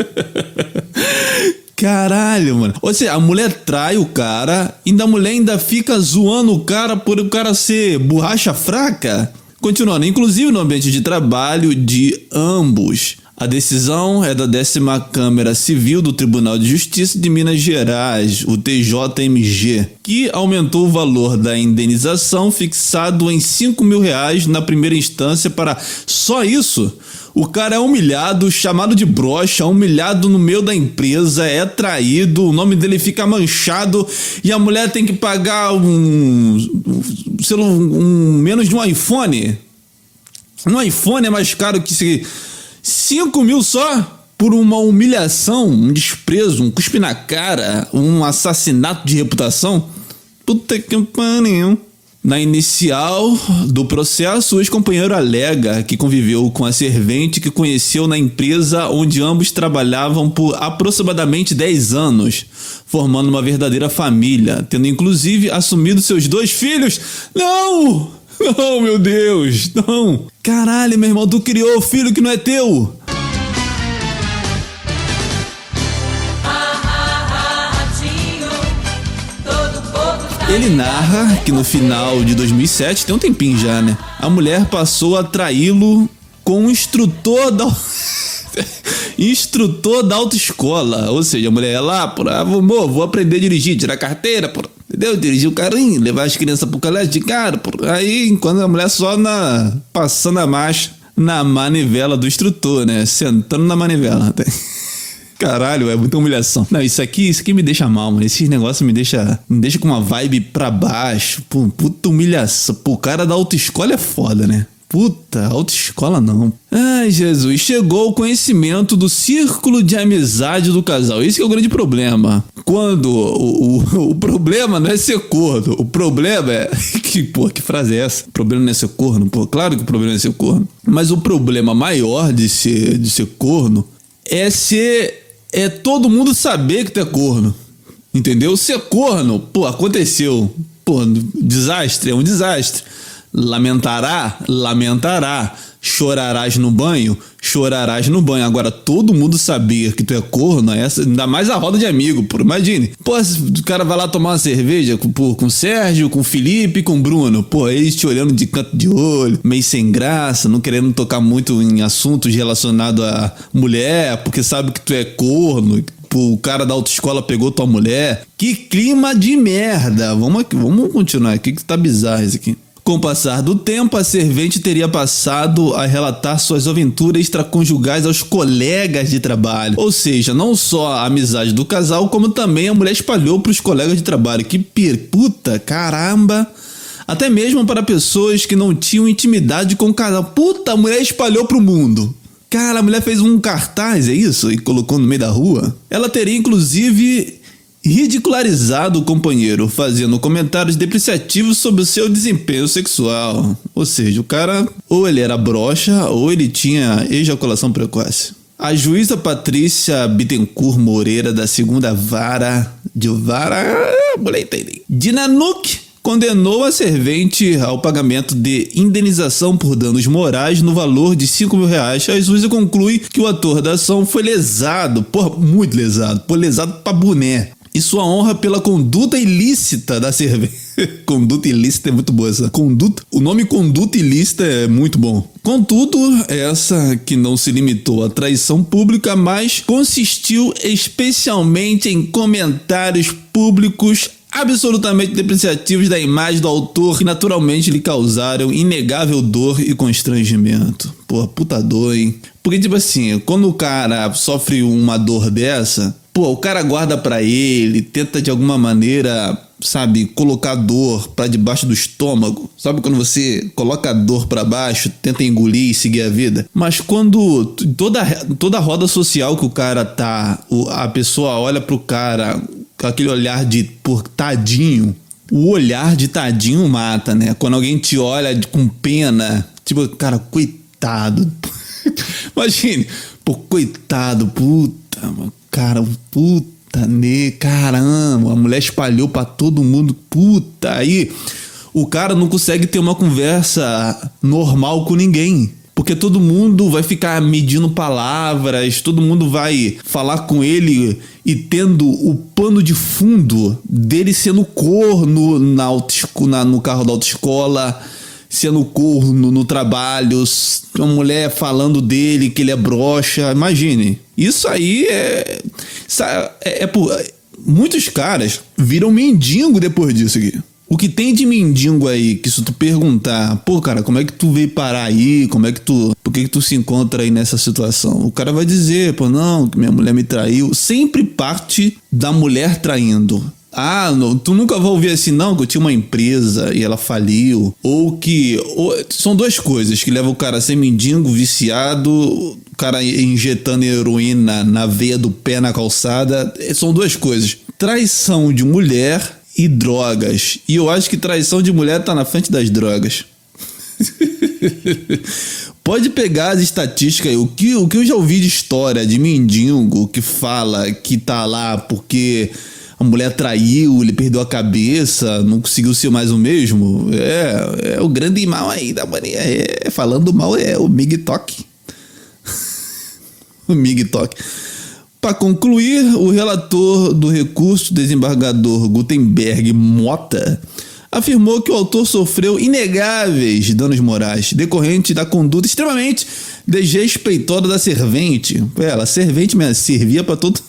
Caralho, 1.76 2.56
mano. 2.56 2.74
Ou 2.82 2.92
seja, 2.92 3.12
a 3.12 3.20
mulher 3.20 3.52
trai 3.52 3.96
o 3.96 4.06
cara, 4.06 4.76
e 4.84 4.90
a 5.00 5.06
mulher 5.06 5.30
ainda 5.30 5.58
fica 5.58 5.98
zoando 5.98 6.52
o 6.52 6.64
cara 6.64 6.96
por 6.96 7.20
o 7.20 7.28
cara 7.28 7.54
ser 7.54 7.98
borracha 7.98 8.52
fraca. 8.52 9.32
Continuando, 9.60 10.04
inclusive 10.04 10.50
no 10.50 10.58
ambiente 10.58 10.90
de 10.90 11.02
trabalho 11.02 11.72
de 11.72 12.26
ambos. 12.32 13.16
A 13.42 13.46
decisão 13.46 14.24
é 14.24 14.36
da 14.36 14.46
décima 14.46 15.00
Câmara 15.00 15.52
Civil 15.52 16.00
do 16.00 16.12
Tribunal 16.12 16.56
de 16.56 16.64
Justiça 16.64 17.18
de 17.18 17.28
Minas 17.28 17.58
Gerais, 17.58 18.44
o 18.46 18.56
TJMG, 18.56 19.84
que 20.00 20.30
aumentou 20.32 20.86
o 20.86 20.88
valor 20.88 21.36
da 21.36 21.58
indenização 21.58 22.52
fixado 22.52 23.28
em 23.32 23.40
5 23.40 23.82
mil 23.82 23.98
reais 23.98 24.46
na 24.46 24.62
primeira 24.62 24.94
instância 24.94 25.50
para 25.50 25.76
só 26.06 26.44
isso. 26.44 26.96
O 27.34 27.48
cara 27.48 27.74
é 27.74 27.78
humilhado, 27.80 28.48
chamado 28.48 28.94
de 28.94 29.04
brocha, 29.04 29.66
humilhado 29.66 30.28
no 30.28 30.38
meio 30.38 30.62
da 30.62 30.72
empresa, 30.72 31.44
é 31.44 31.66
traído, 31.66 32.46
o 32.46 32.52
nome 32.52 32.76
dele 32.76 32.96
fica 32.96 33.26
manchado 33.26 34.06
e 34.44 34.52
a 34.52 34.58
mulher 34.60 34.88
tem 34.92 35.04
que 35.04 35.14
pagar 35.14 35.72
um, 35.74 36.58
lá, 37.50 37.64
um 37.64 38.34
menos 38.34 38.68
de 38.68 38.76
um 38.76 38.84
iPhone. 38.84 39.58
Um 40.64 40.80
iPhone 40.80 41.26
é 41.26 41.30
mais 41.30 41.54
caro 41.54 41.82
que 41.82 41.92
se 41.92 42.24
5 42.82 43.44
mil 43.44 43.62
só? 43.62 44.18
Por 44.36 44.52
uma 44.52 44.76
humilhação, 44.78 45.68
um 45.68 45.92
desprezo, 45.92 46.64
um 46.64 46.70
cuspe 46.70 46.98
na 46.98 47.14
cara, 47.14 47.86
um 47.94 48.24
assassinato 48.24 49.06
de 49.06 49.14
reputação? 49.14 49.88
Puta 50.44 50.76
que 50.80 51.00
pariu. 51.02 51.78
Na 52.24 52.38
inicial 52.38 53.36
do 53.66 53.84
processo, 53.84 54.56
o 54.56 54.60
ex-companheiro 54.60 55.12
alega 55.12 55.82
que 55.82 55.96
conviveu 55.96 56.48
com 56.52 56.64
a 56.64 56.70
servente 56.70 57.40
que 57.40 57.50
conheceu 57.50 58.06
na 58.06 58.16
empresa 58.16 58.88
onde 58.88 59.20
ambos 59.20 59.50
trabalhavam 59.50 60.30
por 60.30 60.54
aproximadamente 60.54 61.52
10 61.52 61.94
anos, 61.94 62.46
formando 62.86 63.28
uma 63.28 63.42
verdadeira 63.42 63.88
família, 63.88 64.64
tendo 64.70 64.86
inclusive 64.86 65.50
assumido 65.50 66.00
seus 66.00 66.28
dois 66.28 66.50
filhos. 66.52 67.00
Não! 67.34 68.21
Não, 68.40 68.80
meu 68.82 68.98
Deus, 68.98 69.70
não. 69.74 70.26
Caralho, 70.42 70.98
meu 70.98 71.10
irmão, 71.10 71.26
tu 71.26 71.40
criou 71.40 71.80
filho 71.80 72.12
que 72.12 72.20
não 72.20 72.30
é 72.30 72.36
teu. 72.36 72.96
Ele 80.48 80.68
narra 80.68 81.36
que 81.46 81.50
no 81.50 81.64
final 81.64 82.22
de 82.22 82.34
2007, 82.34 83.06
tem 83.06 83.14
um 83.14 83.18
tempinho 83.18 83.56
já, 83.56 83.80
né? 83.80 83.96
A 84.18 84.28
mulher 84.28 84.66
passou 84.66 85.16
a 85.16 85.24
traí-lo 85.24 86.06
com 86.44 86.64
um 86.64 86.70
instrutor 86.70 87.50
da 87.50 87.64
instrutor 89.18 90.02
da 90.02 90.16
autoescola. 90.16 91.10
Ou 91.10 91.22
seja, 91.22 91.48
a 91.48 91.50
mulher 91.50 91.72
ia 91.72 91.80
lá, 91.80 92.06
por, 92.06 92.28
ah, 92.28 92.44
vou, 92.44 92.60
vou 92.86 93.02
aprender 93.02 93.36
a 93.36 93.40
dirigir, 93.40 93.78
tirar 93.78 93.96
carteira, 93.96 94.46
por, 94.46 94.68
entendeu? 94.92 95.16
Dirigir 95.16 95.48
o 95.48 95.52
carrinho, 95.52 96.00
levar 96.00 96.24
as 96.24 96.36
crianças 96.36 96.68
pro 96.68 96.78
colégio 96.78 97.10
de 97.10 97.20
cara. 97.20 97.56
Por, 97.56 97.88
aí, 97.88 98.28
enquanto 98.28 98.60
a 98.60 98.68
mulher 98.68 98.90
só 98.90 99.16
na 99.16 99.72
passando 99.92 100.38
a 100.38 100.46
marcha 100.46 100.92
na 101.16 101.42
manivela 101.42 102.16
do 102.16 102.26
instrutor, 102.26 102.84
né? 102.84 103.06
Sentando 103.06 103.64
na 103.64 103.74
manivela. 103.74 104.34
Caralho, 105.38 105.90
é 105.90 105.96
muita 105.96 106.16
humilhação. 106.16 106.64
Não, 106.70 106.80
isso 106.80 107.02
aqui, 107.02 107.28
isso 107.28 107.40
aqui 107.40 107.52
me 107.52 107.62
deixa 107.62 107.88
mal, 107.88 108.12
mano. 108.12 108.24
Esses 108.24 108.48
negócios 108.48 108.86
me 108.86 108.92
deixa, 108.92 109.38
me 109.48 109.60
deixa 109.60 109.78
com 109.78 109.88
uma 109.88 110.00
vibe 110.00 110.40
pra 110.40 110.70
baixo. 110.70 111.42
Pô, 111.48 111.68
puta 111.68 112.08
humilhação. 112.08 112.76
Pô, 112.76 112.92
o 112.92 112.96
cara 112.96 113.26
da 113.26 113.34
autoescola 113.34 113.94
é 113.94 113.98
foda, 113.98 114.46
né? 114.46 114.66
Puta, 114.92 115.46
autoescola 115.46 116.20
não. 116.20 116.52
Ai, 116.70 117.10
Jesus, 117.10 117.62
chegou 117.62 118.10
o 118.10 118.12
conhecimento 118.12 118.94
do 118.94 119.08
círculo 119.08 119.82
de 119.82 119.96
amizade 119.96 120.70
do 120.70 120.82
casal. 120.82 121.22
Esse 121.22 121.40
é 121.40 121.44
o 121.44 121.48
grande 121.48 121.70
problema. 121.70 122.44
Quando 122.66 123.06
o, 123.06 123.78
o, 123.78 124.10
o 124.12 124.14
problema 124.14 124.78
não 124.78 124.90
é 124.90 124.98
ser 124.98 125.18
corno, 125.18 125.74
o 125.78 125.84
problema 125.86 126.52
é. 126.52 126.70
Que, 127.02 127.22
pô, 127.22 127.48
que 127.48 127.62
frase 127.62 127.94
é 127.94 128.00
essa? 128.00 128.24
O 128.28 128.32
problema 128.32 128.64
não 128.64 128.70
é 128.70 128.74
ser 128.74 128.88
corno? 128.88 129.30
Pô, 129.30 129.46
claro 129.46 129.76
que 129.76 129.82
o 129.82 129.86
problema 129.86 130.14
é 130.14 130.18
ser 130.18 130.34
corno. 130.34 130.68
Mas 130.86 131.10
o 131.10 131.16
problema 131.16 131.74
maior 131.74 132.30
de 132.30 132.46
ser, 132.46 132.98
de 132.98 133.08
ser 133.08 133.26
corno 133.38 133.88
é 134.26 134.50
ser. 134.50 135.38
É 135.54 135.70
todo 135.70 136.10
mundo 136.10 136.34
saber 136.34 136.84
que 136.84 136.90
tu 136.90 137.00
é 137.00 137.04
corno. 137.06 137.54
Entendeu? 138.12 138.54
Ser 138.58 138.78
corno, 138.78 139.40
pô, 139.40 139.66
aconteceu. 139.66 140.54
Pô, 140.84 141.00
desastre, 141.34 142.10
é 142.10 142.14
um 142.14 142.22
desastre. 142.22 142.82
Lamentará? 143.34 144.38
Lamentará. 144.46 145.54
Chorarás 145.84 146.56
no 146.56 146.70
banho? 146.70 147.18
Chorarás 147.40 148.06
no 148.06 148.22
banho. 148.22 148.44
Agora, 148.44 148.70
todo 148.70 149.12
mundo 149.12 149.36
saber 149.36 149.94
que 149.96 150.04
tu 150.04 150.14
é 150.14 150.20
corno, 150.20 150.70
essa, 150.72 151.02
ainda 151.02 151.26
mais 151.26 151.50
a 151.50 151.56
roda 151.56 151.76
de 151.76 151.84
amigo, 151.84 152.22
pô. 152.22 152.38
Imagine. 152.40 152.92
Pô, 153.02 153.18
o 153.18 153.62
cara 153.64 153.84
vai 153.84 153.96
lá 153.96 154.06
tomar 154.06 154.30
uma 154.30 154.38
cerveja 154.38 154.96
com, 154.96 155.10
pô, 155.10 155.34
com 155.34 155.46
o 155.46 155.50
Sérgio, 155.50 156.08
com 156.08 156.20
o 156.20 156.24
Felipe 156.24 156.84
com 156.84 156.96
o 156.96 157.00
Bruno. 157.00 157.42
Pô, 157.42 157.68
eles 157.68 157.96
te 157.96 158.06
olhando 158.06 158.32
de 158.32 158.46
canto 158.46 158.76
de 158.76 158.88
olho, 158.88 159.40
meio 159.42 159.62
sem 159.62 159.90
graça, 159.90 160.48
não 160.48 160.60
querendo 160.60 160.92
tocar 160.92 161.20
muito 161.20 161.60
em 161.60 161.82
assuntos 161.82 162.32
relacionados 162.32 163.04
a 163.04 163.34
mulher, 163.52 164.22
porque 164.22 164.42
sabe 164.42 164.70
que 164.70 164.80
tu 164.80 164.94
é 164.94 165.04
corno, 165.04 165.82
o 166.14 166.38
cara 166.38 166.64
da 166.64 166.74
autoescola 166.74 167.22
pegou 167.22 167.50
tua 167.50 167.66
mulher. 167.66 168.24
Que 168.36 168.54
clima 168.54 169.14
de 169.14 169.36
merda. 169.36 170.14
Vamos 170.14 170.42
aqui, 170.42 170.54
vamos 170.54 170.92
continuar 170.92 171.32
aqui 171.32 171.52
que 171.52 171.64
tá 171.64 171.76
bizarro 171.76 172.22
isso 172.22 172.36
aqui. 172.36 172.56
Com 172.84 172.94
o 172.94 173.00
passar 173.00 173.42
do 173.42 173.54
tempo, 173.54 173.96
a 173.96 174.02
servente 174.02 174.58
teria 174.58 174.88
passado 174.88 175.72
a 175.74 175.86
relatar 175.86 176.40
suas 176.40 176.66
aventuras 176.66 177.22
extraconjugais 177.22 178.04
aos 178.04 178.24
colegas 178.24 179.08
de 179.08 179.20
trabalho. 179.20 179.74
Ou 179.78 179.92
seja, 179.92 180.34
não 180.34 180.56
só 180.56 180.88
a 180.88 181.06
amizade 181.06 181.52
do 181.52 181.64
casal, 181.64 182.08
como 182.08 182.30
também 182.30 182.68
a 182.68 182.74
mulher 182.74 182.90
espalhou 182.90 183.38
para 183.38 183.52
os 183.52 183.60
colegas 183.60 183.96
de 183.96 184.02
trabalho. 184.02 184.44
Que 184.44 184.58
puta, 184.58 185.60
caramba! 185.60 186.44
Até 187.06 187.30
mesmo 187.30 187.64
para 187.64 187.84
pessoas 187.84 188.46
que 188.46 188.56
não 188.56 188.74
tinham 188.74 189.06
intimidade 189.06 189.76
com 189.76 189.90
o 189.90 189.94
casal. 189.94 190.24
Puta, 190.24 190.72
a 190.72 190.76
mulher 190.76 191.00
espalhou 191.00 191.44
para 191.44 191.58
o 191.58 191.62
mundo. 191.62 192.12
Cara, 192.50 192.80
a 192.80 192.82
mulher 192.82 193.00
fez 193.00 193.20
um 193.20 193.38
cartaz, 193.38 194.08
é 194.08 194.12
isso? 194.12 194.50
E 194.50 194.58
colocou 194.58 194.98
no 194.98 195.06
meio 195.06 195.20
da 195.20 195.30
rua. 195.30 195.76
Ela 195.88 196.08
teria 196.08 196.36
inclusive 196.36 197.40
ridicularizado 197.84 199.00
o 199.00 199.04
companheiro, 199.04 199.68
fazendo 199.68 200.18
comentários 200.18 200.76
depreciativos 200.76 201.58
sobre 201.58 201.82
o 201.82 201.86
seu 201.86 202.08
desempenho 202.08 202.68
sexual. 202.68 203.56
Ou 203.74 203.84
seja, 203.84 204.20
o 204.20 204.24
cara 204.24 204.66
ou 204.88 205.08
ele 205.08 205.20
era 205.20 205.36
broxa 205.36 206.08
ou 206.08 206.32
ele 206.32 206.48
tinha 206.48 207.06
ejaculação 207.10 207.72
precoce. 207.72 208.32
A 208.58 208.74
juíza 208.74 209.16
Patrícia 209.16 210.06
Bittencourt 210.06 210.78
Moreira, 210.78 211.32
da 211.32 211.48
segunda 211.48 211.92
vara 211.92 212.72
de 212.94 213.08
vara. 213.08 213.64
Mulher 214.16 214.42
entende. 214.42 214.82
De 214.88 215.12
condenou 216.00 216.64
a 216.64 216.72
servente 216.72 217.56
ao 217.58 217.80
pagamento 217.80 218.34
de 218.34 218.70
indenização 218.74 219.56
por 219.56 219.76
danos 219.76 220.06
morais 220.06 220.60
no 220.60 220.74
valor 220.74 221.16
de 221.16 221.26
5 221.26 221.56
mil 221.56 221.66
reais. 221.66 222.08
A 222.08 222.20
juíza 222.20 222.48
conclui 222.48 222.98
que 222.98 223.20
o 223.20 223.26
ator 223.26 223.60
da 223.60 223.72
ação 223.72 224.04
foi 224.04 224.22
lesado, 224.22 225.02
porra, 225.02 225.30
muito 225.30 225.76
lesado, 225.76 226.20
por 226.20 226.38
lesado 226.38 226.80
pra 226.84 226.92
boné 226.92 227.50
e 227.74 227.80
sua 227.80 228.04
honra 228.04 228.34
pela 228.34 228.60
conduta 228.60 229.18
ilícita 229.18 229.98
da 229.98 230.12
cerveja. 230.12 230.52
conduta 231.06 231.48
ilícita 231.48 231.88
é 231.88 231.92
muito 231.92 232.12
boa 232.12 232.28
essa. 232.28 232.50
Conduta. 232.50 233.02
O 233.10 233.20
nome 233.20 233.44
conduta 233.44 233.98
ilícita 233.98 234.44
é 234.44 234.68
muito 234.68 234.98
bom. 234.98 235.26
Contudo, 235.42 235.98
essa 236.28 236.96
que 237.04 237.16
não 237.16 237.36
se 237.36 237.50
limitou 237.50 238.04
à 238.04 238.10
traição 238.10 238.62
pública, 238.62 239.16
mas 239.16 239.60
consistiu 239.60 240.52
especialmente 240.62 241.88
em 241.88 242.04
comentários 242.06 243.12
públicos 243.32 244.10
absolutamente 244.30 245.12
depreciativos 245.12 245.90
da 245.90 245.98
imagem 245.98 246.40
do 246.40 246.48
autor 246.48 246.96
que 246.96 247.04
naturalmente 247.04 247.70
lhe 247.70 247.80
causaram 247.80 248.50
inegável 248.50 249.20
dor 249.20 249.60
e 249.60 249.74
constrangimento. 249.74 250.94
Pô, 251.06 251.28
puta 251.28 251.62
dor, 251.62 251.94
hein? 251.94 252.14
Porque, 252.42 252.58
tipo 252.58 252.74
assim, 252.74 253.18
quando 253.20 253.48
o 253.48 253.52
cara 253.52 254.12
sofre 254.14 254.62
uma 254.62 254.96
dor 254.96 255.30
dessa, 255.30 255.94
pô, 256.12 256.30
o 256.30 256.36
cara 256.36 256.62
guarda 256.62 256.96
para 256.98 257.22
ele, 257.22 257.80
tenta 257.80 258.20
de 258.20 258.30
alguma 258.30 258.58
maneira, 258.58 259.36
sabe, 259.60 260.04
colocar 260.06 260.54
dor 260.54 261.08
para 261.08 261.26
debaixo 261.26 261.66
do 261.66 261.72
estômago. 261.72 262.50
Sabe 262.56 262.80
quando 262.80 262.96
você 262.96 263.50
coloca 263.54 263.90
a 263.90 263.94
dor 263.94 264.26
para 264.26 264.44
baixo, 264.44 264.90
tenta 265.00 265.24
engolir 265.24 265.70
e 265.70 265.74
seguir 265.74 266.02
a 266.02 266.08
vida? 266.10 266.46
Mas 266.52 266.80
quando 266.80 267.46
toda 267.76 268.04
toda 268.38 268.58
roda 268.58 268.86
social 268.86 269.36
que 269.36 269.46
o 269.46 269.50
cara 269.50 269.84
tá, 269.84 270.38
a 270.70 270.88
pessoa 270.88 271.38
olha 271.38 271.60
pro 271.60 271.78
cara 271.78 272.40
com 272.76 272.86
aquele 272.86 273.08
olhar 273.08 273.44
de 273.44 273.64
por 273.82 274.02
tadinho. 274.02 274.94
O 275.30 275.48
olhar 275.48 275.96
de 275.96 276.08
tadinho 276.08 276.68
mata, 276.68 277.14
né? 277.14 277.34
Quando 277.38 277.54
alguém 277.54 277.78
te 277.78 277.96
olha 277.96 278.38
com 278.50 278.68
pena, 278.68 279.48
tipo, 279.64 279.88
cara, 279.96 280.18
coitado. 280.18 281.30
Imagine, 282.36 282.86
pô, 283.24 283.34
coitado, 283.34 284.26
puta, 284.26 285.00
cara, 285.52 285.84
puta, 286.10 286.86
né? 286.86 287.30
Caramba, 287.32 288.32
a 288.32 288.36
mulher 288.36 288.58
espalhou 288.58 289.08
para 289.08 289.26
todo 289.26 289.62
mundo, 289.62 289.94
puta. 290.08 290.72
Aí 290.72 291.12
o 291.74 291.86
cara 291.86 292.14
não 292.14 292.26
consegue 292.26 292.66
ter 292.66 292.78
uma 292.78 292.94
conversa 292.94 294.10
normal 294.22 294.86
com 294.86 294.96
ninguém. 294.96 295.52
Porque 295.74 295.96
todo 295.96 296.20
mundo 296.20 296.68
vai 296.70 296.82
ficar 296.82 297.20
medindo 297.22 297.70
palavras, 297.70 298.82
todo 298.82 299.00
mundo 299.00 299.30
vai 299.30 299.78
falar 299.82 300.18
com 300.26 300.44
ele 300.44 300.98
e 301.24 301.34
tendo 301.34 301.88
o 301.88 302.14
pano 302.14 302.62
de 302.62 302.74
fundo 302.74 303.58
dele 303.64 304.12
sendo 304.12 304.44
corno 304.44 305.38
na, 305.38 305.68
na 306.28 306.44
no 306.44 306.60
carro 306.60 306.84
da 306.84 306.92
autoescola, 306.92 307.80
sendo 308.32 308.64
corno 308.64 309.30
no 309.30 309.44
trabalho, 309.44 310.24
uma 310.78 310.86
mulher 310.86 311.30
falando 311.30 311.82
dele 311.82 312.30
que 312.30 312.40
ele 312.40 312.50
é 312.50 312.56
broxa. 312.56 313.30
Imagine. 313.30 314.00
Isso 314.16 314.48
aí 314.48 314.86
é. 314.86 315.38
É, 316.42 316.64
é 316.64 316.66
por. 316.66 316.90
Muitos 317.44 317.88
caras 317.90 318.40
viram 318.56 318.90
mendigo 318.90 319.60
depois 319.60 319.92
disso 319.92 320.16
aqui. 320.16 320.32
O 320.66 320.78
que 320.78 320.88
tem 320.88 321.12
de 321.12 321.26
mendigo 321.26 321.86
aí, 321.86 322.14
que 322.14 322.30
se 322.30 322.40
tu 322.40 322.54
perguntar, 322.54 323.36
pô, 323.44 323.60
cara, 323.60 323.82
como 323.82 323.98
é 323.98 324.04
que 324.04 324.12
tu 324.14 324.32
veio 324.32 324.48
parar 324.48 324.84
aí? 324.84 325.28
Como 325.28 325.46
é 325.46 325.52
que 325.52 325.60
tu. 325.60 325.94
Por 326.02 326.10
que, 326.10 326.22
que 326.22 326.30
tu 326.30 326.40
se 326.40 326.54
encontra 326.54 327.02
aí 327.02 327.10
nessa 327.10 327.36
situação? 327.36 328.06
O 328.06 328.10
cara 328.10 328.32
vai 328.32 328.46
dizer, 328.46 328.94
pô, 328.94 329.10
não, 329.10 329.46
que 329.46 329.58
minha 329.58 329.70
mulher 329.70 329.92
me 329.92 330.02
traiu. 330.02 330.54
Sempre 330.54 331.04
parte 331.04 331.76
da 331.92 332.10
mulher 332.10 332.62
traindo. 332.62 333.30
Ah, 333.52 333.92
não, 333.94 334.16
tu 334.16 334.32
nunca 334.32 334.58
vai 334.58 334.70
ouvir 334.70 334.90
assim, 334.90 335.10
não, 335.10 335.36
que 335.36 335.42
eu 335.42 335.46
tinha 335.46 335.60
uma 335.60 335.72
empresa 335.72 336.54
e 336.54 336.62
ela 336.62 336.78
faliu. 336.78 337.54
Ou 337.62 337.98
que. 337.98 338.42
Ou, 338.56 338.74
são 338.88 339.14
duas 339.14 339.38
coisas 339.38 339.82
que 339.84 339.90
levam 339.90 340.12
o 340.12 340.16
cara 340.16 340.38
a 340.38 340.40
ser 340.40 340.56
mendigo, 340.56 341.12
viciado, 341.12 341.90
o 341.90 342.38
cara 342.56 342.82
injetando 342.82 343.64
heroína 343.64 344.42
na 344.42 344.64
veia 344.66 344.96
do 344.96 345.10
pé 345.10 345.38
na 345.38 345.52
calçada. 345.52 346.32
São 346.54 346.72
duas 346.72 346.96
coisas. 346.96 347.36
Traição 347.58 348.32
de 348.32 348.42
mulher 348.42 349.20
e 349.36 349.46
drogas. 349.48 350.38
E 350.48 350.56
eu 350.56 350.70
acho 350.70 350.88
que 350.88 350.96
traição 350.96 351.42
de 351.42 351.52
mulher 351.52 351.84
tá 351.84 351.94
na 351.94 352.06
frente 352.06 352.32
das 352.32 352.48
drogas. 352.48 353.04
Pode 355.62 355.90
pegar 355.90 356.30
as 356.30 356.40
estatísticas, 356.40 357.14
o 357.14 357.26
que, 357.26 357.54
o 357.54 357.68
que 357.68 357.76
eu 357.76 357.84
já 357.84 357.94
ouvi 357.94 358.18
de 358.18 358.26
história 358.26 358.84
de 358.84 358.98
mendigo 358.98 359.86
que 359.88 360.00
fala 360.00 360.72
que 360.72 360.96
tá 360.96 361.24
lá 361.24 361.56
porque 361.56 362.30
a 362.82 362.84
mulher 362.84 363.14
traiu, 363.14 363.82
ele 363.82 363.92
perdeu 363.92 364.20
a 364.20 364.26
cabeça, 364.26 365.22
não 365.22 365.40
conseguiu 365.40 365.72
ser 365.72 365.90
mais 365.90 366.10
o 366.10 366.18
mesmo. 366.18 366.90
É, 366.92 367.76
é 367.76 367.80
o 367.80 367.88
grande 367.88 368.26
mal 368.26 368.50
aí 368.50 368.72
da 368.72 368.84
mania. 368.84 369.18
É, 369.18 369.70
falando 369.70 370.12
mal 370.12 370.36
é 370.36 370.58
o 370.58 370.68
Mig 370.68 370.98
Tok. 370.98 371.44
o 373.48 373.54
Mig 373.54 373.84
Tok. 373.84 374.16
Para 375.00 375.14
concluir, 375.14 375.96
o 375.96 376.10
relator 376.10 376.92
do 376.92 377.08
recurso, 377.08 377.74
desembargador 377.74 378.68
Gutenberg 378.68 379.52
Mota, 379.52 380.40
afirmou 380.90 381.40
que 381.40 381.50
o 381.50 381.54
autor 381.54 381.86
sofreu 381.86 382.38
inegáveis 382.38 383.52
danos 383.54 383.80
morais 383.80 384.32
decorrentes 384.32 384.94
da 384.94 385.06
conduta 385.06 385.46
extremamente 385.46 386.06
desrespeitosa 386.46 387.48
da 387.48 387.58
servente. 387.58 388.44
Ela, 388.56 388.86
servente 388.86 389.36
servia 389.54 390.04
para 390.04 390.16
todo. 390.16 390.40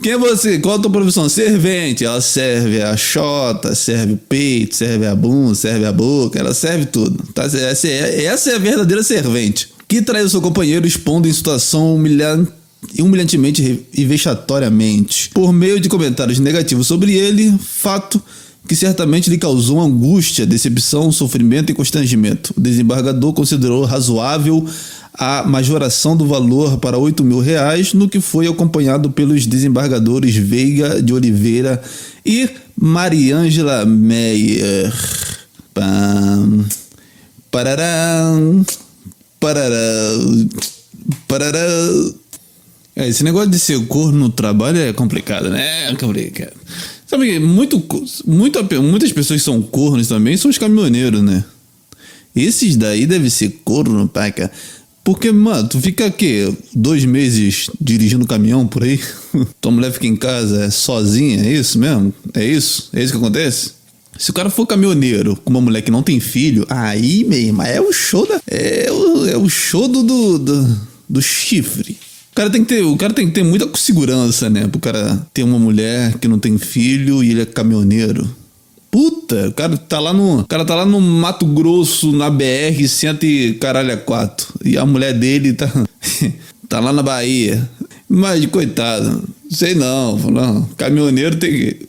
Quem 0.00 0.12
é 0.12 0.18
você? 0.18 0.58
Qual 0.58 0.76
a 0.76 0.78
tua 0.78 0.90
profissão? 0.90 1.28
Servente. 1.28 2.04
Ela 2.04 2.20
serve 2.20 2.80
a 2.80 2.96
chota, 2.96 3.74
serve 3.74 4.14
o 4.14 4.16
peito, 4.16 4.76
serve 4.76 5.06
a 5.06 5.14
bunda, 5.14 5.54
serve 5.54 5.84
a 5.84 5.92
boca, 5.92 6.38
ela 6.38 6.54
serve 6.54 6.86
tudo. 6.86 7.22
Tá? 7.32 7.44
Essa, 7.44 7.88
é, 7.88 8.24
essa 8.24 8.50
é 8.50 8.54
a 8.56 8.58
verdadeira 8.58 9.02
servente. 9.02 9.68
Que 9.86 10.00
traiu 10.00 10.28
seu 10.28 10.40
companheiro 10.40 10.86
expondo 10.86 11.28
em 11.28 11.32
situação 11.32 11.94
humilhante 11.94 12.52
humilhantemente 12.98 13.86
e 13.94 14.04
vexatoriamente, 14.04 15.30
por 15.32 15.52
meio 15.52 15.78
de 15.78 15.88
comentários 15.88 16.40
negativos 16.40 16.86
sobre 16.86 17.14
ele, 17.14 17.56
fato 17.58 18.20
que 18.66 18.76
certamente 18.76 19.28
lhe 19.28 19.38
causou 19.38 19.80
angústia, 19.80 20.46
decepção, 20.46 21.10
sofrimento 21.10 21.70
e 21.70 21.74
constrangimento. 21.74 22.54
O 22.56 22.60
desembargador 22.60 23.32
considerou 23.32 23.84
razoável 23.84 24.66
a 25.14 25.42
majoração 25.42 26.16
do 26.16 26.26
valor 26.26 26.78
para 26.78 26.96
8 26.96 27.22
mil 27.22 27.40
reais, 27.40 27.92
no 27.92 28.08
que 28.08 28.20
foi 28.20 28.46
acompanhado 28.46 29.10
pelos 29.10 29.46
desembargadores 29.46 30.34
Veiga 30.34 31.02
de 31.02 31.12
Oliveira 31.12 31.82
e 32.24 32.48
Mariângela 32.76 33.84
Meyer. 33.84 34.92
Pam, 35.74 36.64
parará, 37.50 38.32
parará, 39.38 39.76
parará. 41.28 41.58
É, 42.94 43.08
esse 43.08 43.24
negócio 43.24 43.50
de 43.50 43.58
ser 43.58 43.84
corno 43.86 44.18
no 44.18 44.28
trabalho 44.28 44.78
é 44.78 44.92
complicado, 44.92 45.48
né? 45.48 45.90
É 45.90 45.94
complicado. 45.94 46.52
Sabe, 47.06 47.38
muito, 47.38 47.82
muito, 48.26 48.82
muitas 48.82 49.12
pessoas 49.12 49.40
que 49.40 49.44
são 49.44 49.60
cornos 49.60 50.08
também 50.08 50.36
são 50.36 50.50
os 50.50 50.58
caminhoneiros, 50.58 51.22
né? 51.22 51.44
Esses 52.34 52.76
daí 52.76 53.06
devem 53.06 53.28
ser 53.28 53.60
corno, 53.64 54.08
paca. 54.08 54.50
Porque, 55.04 55.32
mano, 55.32 55.68
tu 55.68 55.80
fica 55.80 56.06
aqui 56.06 56.56
dois 56.74 57.04
meses 57.04 57.68
dirigindo 57.80 58.26
caminhão 58.26 58.66
por 58.66 58.84
aí, 58.84 59.00
tua 59.60 59.72
mulher 59.72 59.92
fica 59.92 60.06
em 60.06 60.16
casa 60.16 60.70
sozinha, 60.70 61.44
é 61.44 61.52
isso 61.52 61.78
mesmo? 61.78 62.14
É 62.34 62.44
isso? 62.44 62.88
É 62.92 63.02
isso 63.02 63.12
que 63.12 63.18
acontece? 63.18 63.72
Se 64.16 64.30
o 64.30 64.34
cara 64.34 64.50
for 64.50 64.66
caminhoneiro 64.66 65.36
com 65.36 65.50
uma 65.50 65.60
mulher 65.60 65.82
que 65.82 65.90
não 65.90 66.02
tem 66.02 66.20
filho, 66.20 66.66
aí, 66.68 67.24
mesmo, 67.24 67.62
é 67.62 67.80
o 67.80 67.92
show 67.92 68.26
da. 68.26 68.40
É 68.46 68.92
o, 68.92 69.26
é 69.26 69.36
o 69.36 69.48
show 69.48 69.88
do, 69.88 70.02
do, 70.02 70.38
do, 70.38 70.80
do 71.08 71.22
chifre. 71.22 71.98
O 72.30 72.34
cara 72.34 72.48
tem 72.48 72.62
que 72.64 72.74
ter, 72.74 72.82
o 72.82 72.96
cara 72.96 73.12
tem 73.12 73.26
que 73.26 73.32
ter 73.32 73.42
muita 73.42 73.68
segurança, 73.76 74.48
né? 74.48 74.66
Pro 74.68 74.80
cara 74.80 75.26
ter 75.34 75.42
uma 75.42 75.58
mulher 75.58 76.18
que 76.18 76.28
não 76.28 76.38
tem 76.38 76.56
filho 76.58 77.22
e 77.22 77.30
ele 77.30 77.42
é 77.42 77.46
caminhoneiro. 77.46 78.28
Puta, 78.92 79.48
o 79.48 79.52
cara 79.54 79.74
tá 79.78 79.98
lá 79.98 80.12
no, 80.12 80.44
cara 80.46 80.66
tá 80.66 80.74
lá 80.74 80.84
no 80.84 81.00
Mato 81.00 81.46
Grosso, 81.46 82.12
na 82.12 82.28
BR, 82.28 82.86
senta 82.86 83.24
e 83.24 83.54
caralho 83.54 83.90
é 83.90 83.96
quatro. 83.96 84.48
E 84.62 84.76
a 84.76 84.84
mulher 84.84 85.14
dele 85.14 85.54
tá 85.54 85.66
tá 86.68 86.78
lá 86.78 86.92
na 86.92 87.02
Bahia. 87.02 87.66
Mas 88.06 88.44
coitado, 88.44 89.26
sei 89.50 89.74
não, 89.74 90.18
não, 90.18 90.64
caminhoneiro 90.76 91.36
tem 91.36 91.50
que 91.50 91.86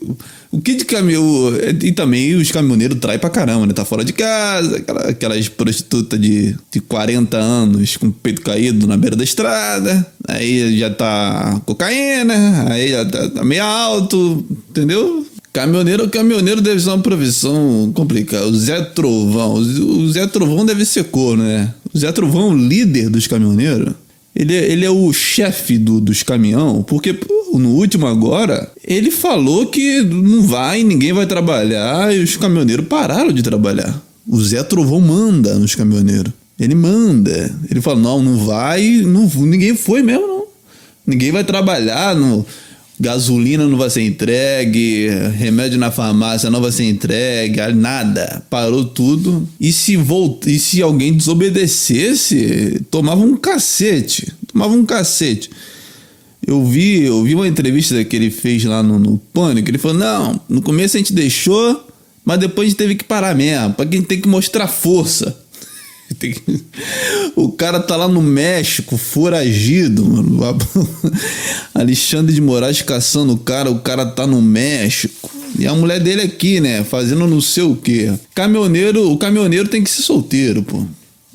o 0.53 0.61
que 0.61 0.75
de 0.75 0.85
caminhão. 0.85 1.51
E 1.81 1.91
também 1.91 2.35
os 2.35 2.51
caminhoneiros 2.51 2.99
traem 2.99 3.19
pra 3.19 3.29
caramba, 3.29 3.65
né? 3.65 3.73
Tá 3.73 3.83
fora 3.83 4.05
de 4.05 4.13
casa, 4.13 4.77
aquela, 4.77 5.09
aquelas 5.09 5.49
prostitutas 5.49 6.21
de, 6.21 6.55
de 6.71 6.79
40 6.79 7.35
anos 7.35 7.97
com 7.97 8.07
o 8.07 8.11
peito 8.11 8.43
caído 8.43 8.85
na 8.85 8.95
beira 8.95 9.15
da 9.15 9.23
estrada. 9.23 10.05
Aí 10.27 10.77
já 10.77 10.91
tá 10.91 11.59
cocaína, 11.65 12.71
aí 12.71 12.91
já 12.91 13.03
tá, 13.03 13.29
tá 13.29 13.43
meio 13.43 13.63
alto, 13.63 14.45
entendeu? 14.69 15.25
Caminhoneiro, 15.53 16.09
caminhoneiro 16.09 16.61
deve 16.61 16.81
ser 16.81 16.89
uma 16.89 16.97
profissão 16.97 17.91
complicada. 17.93 18.47
O 18.47 18.55
Zé 18.55 18.81
Trovão. 18.81 19.53
O 19.53 20.11
Zé 20.11 20.25
Trovão 20.25 20.65
deve 20.65 20.83
ser 20.83 21.03
cor, 21.03 21.37
né? 21.37 21.71
O 21.93 21.99
Zé 21.99 22.11
Trovão 22.11 22.49
é 22.49 22.53
o 22.53 22.57
líder 22.57 23.07
dos 23.07 23.27
caminhoneiros. 23.27 23.93
Ele, 24.35 24.55
é, 24.55 24.71
ele 24.71 24.83
é 24.83 24.89
o 24.89 25.13
chefe 25.13 25.77
do, 25.77 26.01
dos 26.01 26.23
caminhão, 26.23 26.81
porque 26.81 27.15
no 27.53 27.69
último 27.69 28.07
agora, 28.07 28.67
ele 28.83 29.11
falou 29.11 29.67
que 29.67 30.01
não 30.01 30.41
vai, 30.41 30.83
ninguém 30.83 31.13
vai 31.13 31.27
trabalhar 31.27 32.11
e 32.11 32.23
os 32.23 32.35
caminhoneiros 32.35 32.87
pararam 32.87 33.31
de 33.31 33.43
trabalhar. 33.43 34.01
O 34.27 34.41
Zé 34.41 34.63
Trovão 34.63 34.99
manda 34.99 35.53
nos 35.59 35.75
caminhoneiros. 35.75 36.33
Ele 36.59 36.73
manda. 36.73 37.55
Ele 37.69 37.79
fala: 37.79 37.99
não, 37.99 38.23
não 38.23 38.37
vai, 38.43 39.03
não, 39.05 39.29
ninguém 39.45 39.75
foi 39.75 40.01
mesmo, 40.01 40.25
não. 40.25 40.43
Ninguém 41.05 41.31
vai 41.31 41.43
trabalhar. 41.43 42.15
No, 42.15 42.43
gasolina 43.03 43.67
não 43.67 43.77
vai 43.77 43.89
ser 43.89 44.01
entregue, 44.01 45.09
remédio 45.37 45.77
na 45.77 45.91
farmácia 45.91 46.49
não 46.49 46.61
vai 46.61 46.71
ser 46.71 46.85
entregue, 46.85 47.59
nada. 47.73 48.41
Parou 48.49 48.85
tudo. 48.85 49.47
E 49.59 49.71
se 49.71 49.97
volt... 49.97 50.47
e 50.47 50.57
se 50.57 50.81
alguém 50.81 51.13
desobedecesse, 51.13 52.81
tomava 52.89 53.21
um 53.21 53.35
cacete. 53.35 54.33
Tomava 54.51 54.73
um 54.73 54.85
cacete. 54.85 55.49
Eu 56.45 56.65
vi, 56.65 57.03
eu 57.03 57.23
vi 57.23 57.35
uma 57.35 57.47
entrevista 57.47 58.03
que 58.03 58.15
ele 58.15 58.31
fez 58.31 58.63
lá 58.63 58.81
no, 58.81 58.97
no 58.97 59.17
Pânico. 59.17 59.69
Ele 59.69 59.77
falou: 59.77 59.97
Não, 59.97 60.39
no 60.49 60.61
começo 60.61 60.97
a 60.97 60.99
gente 60.99 61.13
deixou, 61.13 61.87
mas 62.25 62.39
depois 62.39 62.65
a 62.65 62.69
gente 62.69 62.77
teve 62.77 62.95
que 62.95 63.03
parar 63.03 63.35
mesmo. 63.35 63.73
Pra 63.73 63.85
quem 63.85 64.01
tem 64.01 64.19
que 64.19 64.27
mostrar 64.27 64.67
força. 64.67 65.42
O 67.35 67.51
cara 67.51 67.79
tá 67.79 67.95
lá 67.95 68.07
no 68.07 68.21
México, 68.21 68.95
foragido, 68.95 70.05
mano. 70.05 70.39
Alexandre 71.73 72.33
de 72.33 72.41
Moraes 72.41 72.81
caçando 72.81 73.33
o 73.33 73.37
cara, 73.37 73.71
o 73.71 73.79
cara 73.79 74.05
tá 74.05 74.27
no 74.27 74.41
México. 74.41 75.31
E 75.57 75.65
a 75.65 75.73
mulher 75.73 75.99
dele 75.99 76.21
aqui, 76.21 76.59
né? 76.59 76.83
Fazendo 76.83 77.27
não 77.27 77.41
sei 77.41 77.63
o 77.63 77.75
quê. 77.75 78.11
Caminhoneiro, 78.33 79.11
o 79.11 79.17
caminhoneiro 79.17 79.67
tem 79.67 79.83
que 79.83 79.89
ser 79.89 80.01
solteiro, 80.03 80.63
pô. 80.63 80.83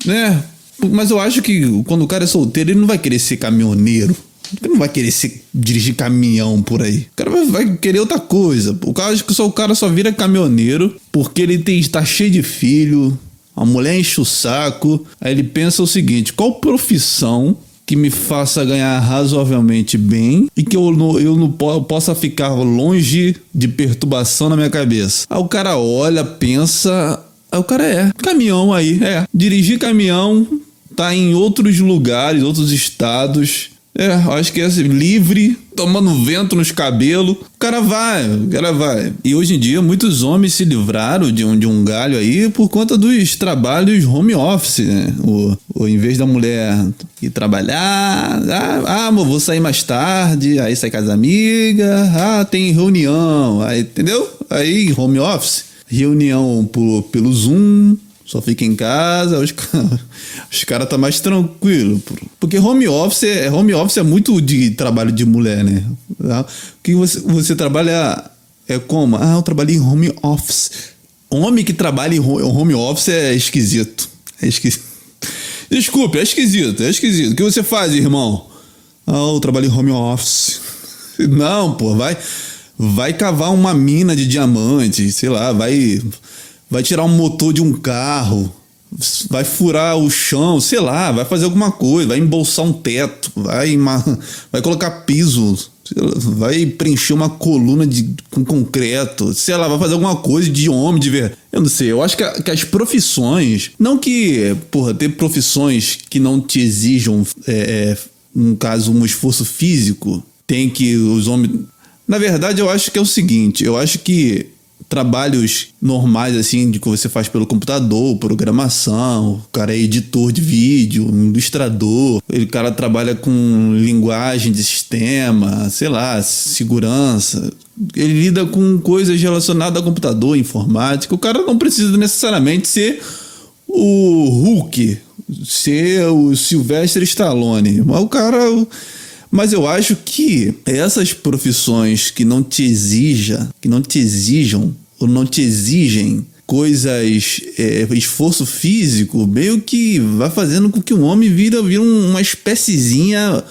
Né? 0.05 0.43
Mas 0.91 1.09
eu 1.09 1.19
acho 1.19 1.41
que 1.41 1.83
quando 1.83 2.03
o 2.03 2.07
cara 2.07 2.23
é 2.23 2.27
solteiro, 2.27 2.71
ele 2.71 2.79
não 2.79 2.87
vai 2.87 2.97
querer 2.97 3.19
ser 3.19 3.37
caminhoneiro. 3.37 4.15
Ele 4.61 4.71
não 4.71 4.79
vai 4.79 4.89
querer 4.89 5.11
ser, 5.11 5.43
dirigir 5.53 5.95
caminhão 5.95 6.61
por 6.61 6.81
aí. 6.81 7.07
O 7.11 7.15
cara 7.15 7.45
vai, 7.45 7.77
querer 7.77 7.99
outra 7.99 8.19
coisa. 8.19 8.77
O 8.83 8.93
cara 8.93 9.13
acho 9.13 9.23
que 9.23 9.33
só 9.33 9.45
o 9.45 9.51
cara 9.51 9.75
só 9.75 9.87
vira 9.87 10.11
caminhoneiro 10.11 10.95
porque 11.11 11.41
ele 11.41 11.59
tem, 11.59 11.79
está 11.79 12.03
cheio 12.03 12.31
de 12.31 12.41
filho, 12.41 13.17
a 13.59 13.65
mulher 13.65 13.99
enche 13.99 14.21
o 14.21 14.25
saco. 14.25 15.05
Aí 15.19 15.33
ele 15.33 15.43
pensa 15.43 15.83
o 15.83 15.87
seguinte: 15.87 16.31
qual 16.31 16.61
profissão 16.61 17.57
que 17.85 17.93
me 17.93 18.09
faça 18.09 18.63
ganhar 18.63 18.97
razoavelmente 18.99 19.97
bem 19.97 20.47
e 20.55 20.63
que 20.63 20.77
eu 20.77 20.91
não, 20.91 21.19
eu 21.19 21.35
não 21.35 21.51
possa 21.51 22.15
ficar 22.15 22.53
longe 22.53 23.35
de 23.53 23.67
perturbação 23.67 24.47
na 24.47 24.55
minha 24.55 24.69
cabeça? 24.69 25.25
Aí 25.29 25.41
o 25.41 25.47
cara 25.49 25.77
olha, 25.77 26.23
pensa. 26.23 27.21
Aí 27.51 27.59
o 27.59 27.63
cara 27.65 27.85
é. 27.85 28.11
Caminhão 28.23 28.71
aí, 28.71 28.97
é. 29.03 29.25
Dirigir 29.33 29.77
caminhão, 29.77 30.47
tá 30.95 31.13
em 31.13 31.33
outros 31.33 31.79
lugares, 31.79 32.43
outros 32.43 32.71
estados 32.71 33.71
é, 33.97 34.13
acho 34.13 34.53
que 34.53 34.61
é 34.61 34.65
assim, 34.65 34.83
livre, 34.83 35.57
tomando 35.75 36.23
vento 36.23 36.55
nos 36.55 36.71
cabelos. 36.71 37.31
O 37.31 37.59
cara 37.59 37.81
vai, 37.81 38.29
o 38.29 38.47
cara 38.47 38.71
vai. 38.71 39.11
E 39.23 39.33
hoje 39.35 39.55
em 39.55 39.59
dia, 39.59 39.81
muitos 39.81 40.23
homens 40.23 40.53
se 40.53 40.63
livraram 40.63 41.31
de 41.31 41.43
um, 41.43 41.57
de 41.57 41.65
um 41.65 41.83
galho 41.83 42.17
aí 42.17 42.49
por 42.49 42.69
conta 42.69 42.97
dos 42.97 43.35
trabalhos 43.35 44.05
home 44.05 44.35
office, 44.35 44.85
né? 44.85 45.13
O, 45.21 45.57
o, 45.75 45.87
em 45.87 45.97
vez 45.97 46.17
da 46.17 46.25
mulher 46.25 46.77
ir 47.21 47.29
trabalhar, 47.31 48.41
ah, 48.49 48.83
ah, 48.85 49.07
amor, 49.07 49.25
vou 49.25 49.39
sair 49.39 49.59
mais 49.59 49.83
tarde, 49.83 50.59
aí 50.59 50.75
sai 50.75 50.91
com 50.91 50.97
as 50.97 51.09
amigas, 51.09 52.09
ah, 52.15 52.45
tem 52.45 52.71
reunião, 52.71 53.61
aí, 53.61 53.81
entendeu? 53.81 54.29
Aí, 54.49 54.93
home 54.95 55.19
office, 55.19 55.65
reunião 55.87 56.67
por, 56.71 57.03
pelo 57.11 57.33
Zoom, 57.33 57.97
só 58.29 58.39
fica 58.43 58.63
em 58.63 58.75
casa, 58.75 59.39
os, 59.39 59.51
os 60.51 60.63
caras 60.63 60.87
tá 60.87 60.99
mais 60.99 61.19
tranquilo. 61.19 61.99
Porque 62.39 62.59
home 62.59 62.87
office, 62.87 63.23
é, 63.23 63.51
home 63.51 63.73
office 63.73 63.97
é 63.97 64.03
muito 64.03 64.39
de 64.39 64.69
trabalho 64.69 65.11
de 65.11 65.25
mulher, 65.25 65.63
né? 65.63 65.83
Tá? 66.21 66.45
Que 66.83 66.93
você, 66.93 67.19
você 67.21 67.55
trabalha 67.55 68.23
é 68.67 68.77
como? 68.77 69.17
Ah, 69.17 69.33
eu 69.33 69.41
trabalhei 69.41 69.77
em 69.77 69.79
home 69.79 70.13
office. 70.21 70.69
Homem 71.27 71.65
que 71.65 71.73
trabalha 71.73 72.13
em 72.13 72.19
home 72.19 72.75
office 72.75 73.07
é 73.09 73.33
esquisito. 73.33 74.07
É 74.39 74.47
esquisito. 74.47 74.83
Desculpe, 75.67 76.19
é 76.19 76.21
esquisito, 76.21 76.83
é 76.83 76.89
esquisito. 76.91 77.31
O 77.31 77.35
que 77.35 77.41
você 77.41 77.63
faz, 77.63 77.95
irmão? 77.95 78.45
Ah, 79.07 79.33
eu 79.33 79.39
trabalho 79.39 79.65
em 79.65 79.71
home 79.71 79.89
office. 79.89 80.61
Não, 81.17 81.73
pô, 81.73 81.95
vai 81.95 82.15
vai 82.77 83.11
cavar 83.11 83.51
uma 83.51 83.73
mina 83.73 84.15
de 84.15 84.27
diamante, 84.27 85.11
sei 85.11 85.29
lá, 85.29 85.51
vai 85.51 85.99
vai 86.69 86.83
tirar 86.83 87.03
um 87.03 87.09
motor 87.09 87.53
de 87.53 87.61
um 87.61 87.73
carro, 87.73 88.53
vai 89.29 89.43
furar 89.43 89.97
o 89.97 90.09
chão, 90.09 90.59
sei 90.59 90.79
lá, 90.79 91.11
vai 91.11 91.25
fazer 91.25 91.45
alguma 91.45 91.71
coisa, 91.71 92.09
vai 92.09 92.17
embolsar 92.17 92.65
um 92.65 92.73
teto, 92.73 93.31
vai, 93.35 93.77
vai 94.51 94.61
colocar 94.61 94.91
piso, 95.01 95.57
vai 95.95 96.65
preencher 96.65 97.13
uma 97.13 97.29
coluna 97.29 97.85
de, 97.85 98.15
com 98.31 98.43
concreto, 98.43 99.33
sei 99.33 99.55
lá, 99.55 99.67
vai 99.67 99.79
fazer 99.79 99.93
alguma 99.93 100.15
coisa 100.17 100.49
de 100.49 100.69
homem, 100.69 100.99
de 100.99 101.09
ver. 101.09 101.37
Eu 101.51 101.61
não 101.61 101.69
sei, 101.69 101.91
eu 101.91 102.01
acho 102.01 102.17
que, 102.17 102.23
a, 102.23 102.41
que 102.41 102.51
as 102.51 102.63
profissões, 102.63 103.71
não 103.79 103.97
que, 103.97 104.55
porra, 104.71 104.93
ter 104.93 105.09
profissões 105.09 105.97
que 106.09 106.19
não 106.19 106.41
te 106.41 106.59
exijam, 106.59 107.25
é, 107.47 107.53
é, 107.53 107.97
no 108.35 108.55
caso, 108.55 108.91
um 108.91 109.05
esforço 109.05 109.45
físico, 109.45 110.23
tem 110.47 110.69
que 110.69 110.95
os 110.95 111.27
homens. 111.27 111.51
Na 112.07 112.17
verdade, 112.17 112.59
eu 112.59 112.69
acho 112.69 112.89
que 112.89 112.97
é 112.97 113.01
o 113.01 113.05
seguinte, 113.05 113.63
eu 113.63 113.77
acho 113.77 113.99
que 113.99 114.47
trabalhos 114.89 115.67
normais, 115.79 116.35
assim, 116.35 116.71
de 116.71 116.79
que 116.79 116.89
você 116.89 117.07
faz 117.07 117.29
pelo 117.29 117.45
computador, 117.45 118.17
programação, 118.17 119.33
o 119.33 119.51
cara 119.51 119.73
é 119.73 119.77
editor 119.77 120.31
de 120.31 120.41
vídeo, 120.41 121.07
ilustrador, 121.07 122.21
o 122.27 122.47
cara 122.47 122.71
trabalha 122.71 123.13
com 123.13 123.75
linguagem 123.75 124.51
de 124.51 124.63
sistema, 124.63 125.69
sei 125.69 125.87
lá, 125.87 126.21
segurança. 126.23 127.53
Ele 127.95 128.23
lida 128.23 128.45
com 128.47 128.79
coisas 128.79 129.21
relacionadas 129.21 129.81
a 129.81 129.85
computador, 129.85 130.35
informática. 130.35 131.13
O 131.13 131.19
cara 131.19 131.43
não 131.43 131.57
precisa 131.57 131.95
necessariamente 131.95 132.67
ser 132.67 132.99
o 133.67 134.27
Hulk, 134.27 134.97
ser 135.45 136.07
o 136.07 136.35
Sylvester 136.35 137.03
Stallone. 137.03 137.83
Mas 137.85 138.01
o 138.01 138.07
cara. 138.07 138.39
Mas 139.31 139.53
eu 139.53 139.67
acho 139.67 139.95
que 139.95 140.55
essas 140.65 141.13
profissões 141.13 142.09
que 142.09 142.25
não 142.25 142.41
te 142.41 142.63
exija, 142.63 143.49
que 143.61 143.67
não 143.67 143.81
te 143.81 143.99
exijam 143.99 144.75
ou 144.99 145.07
não 145.07 145.25
te 145.25 145.41
exigem 145.41 146.25
coisas, 146.47 147.41
é, 147.59 147.87
esforço 147.91 148.43
físico, 148.43 149.27
meio 149.27 149.61
que 149.61 149.99
vai 149.99 150.31
fazendo 150.31 150.69
com 150.69 150.81
que 150.81 150.95
o 150.95 151.01
homem 151.01 151.29
vira, 151.29 151.61
vira 151.61 151.81
uma 151.81 152.19
espéciezinha 152.19 153.43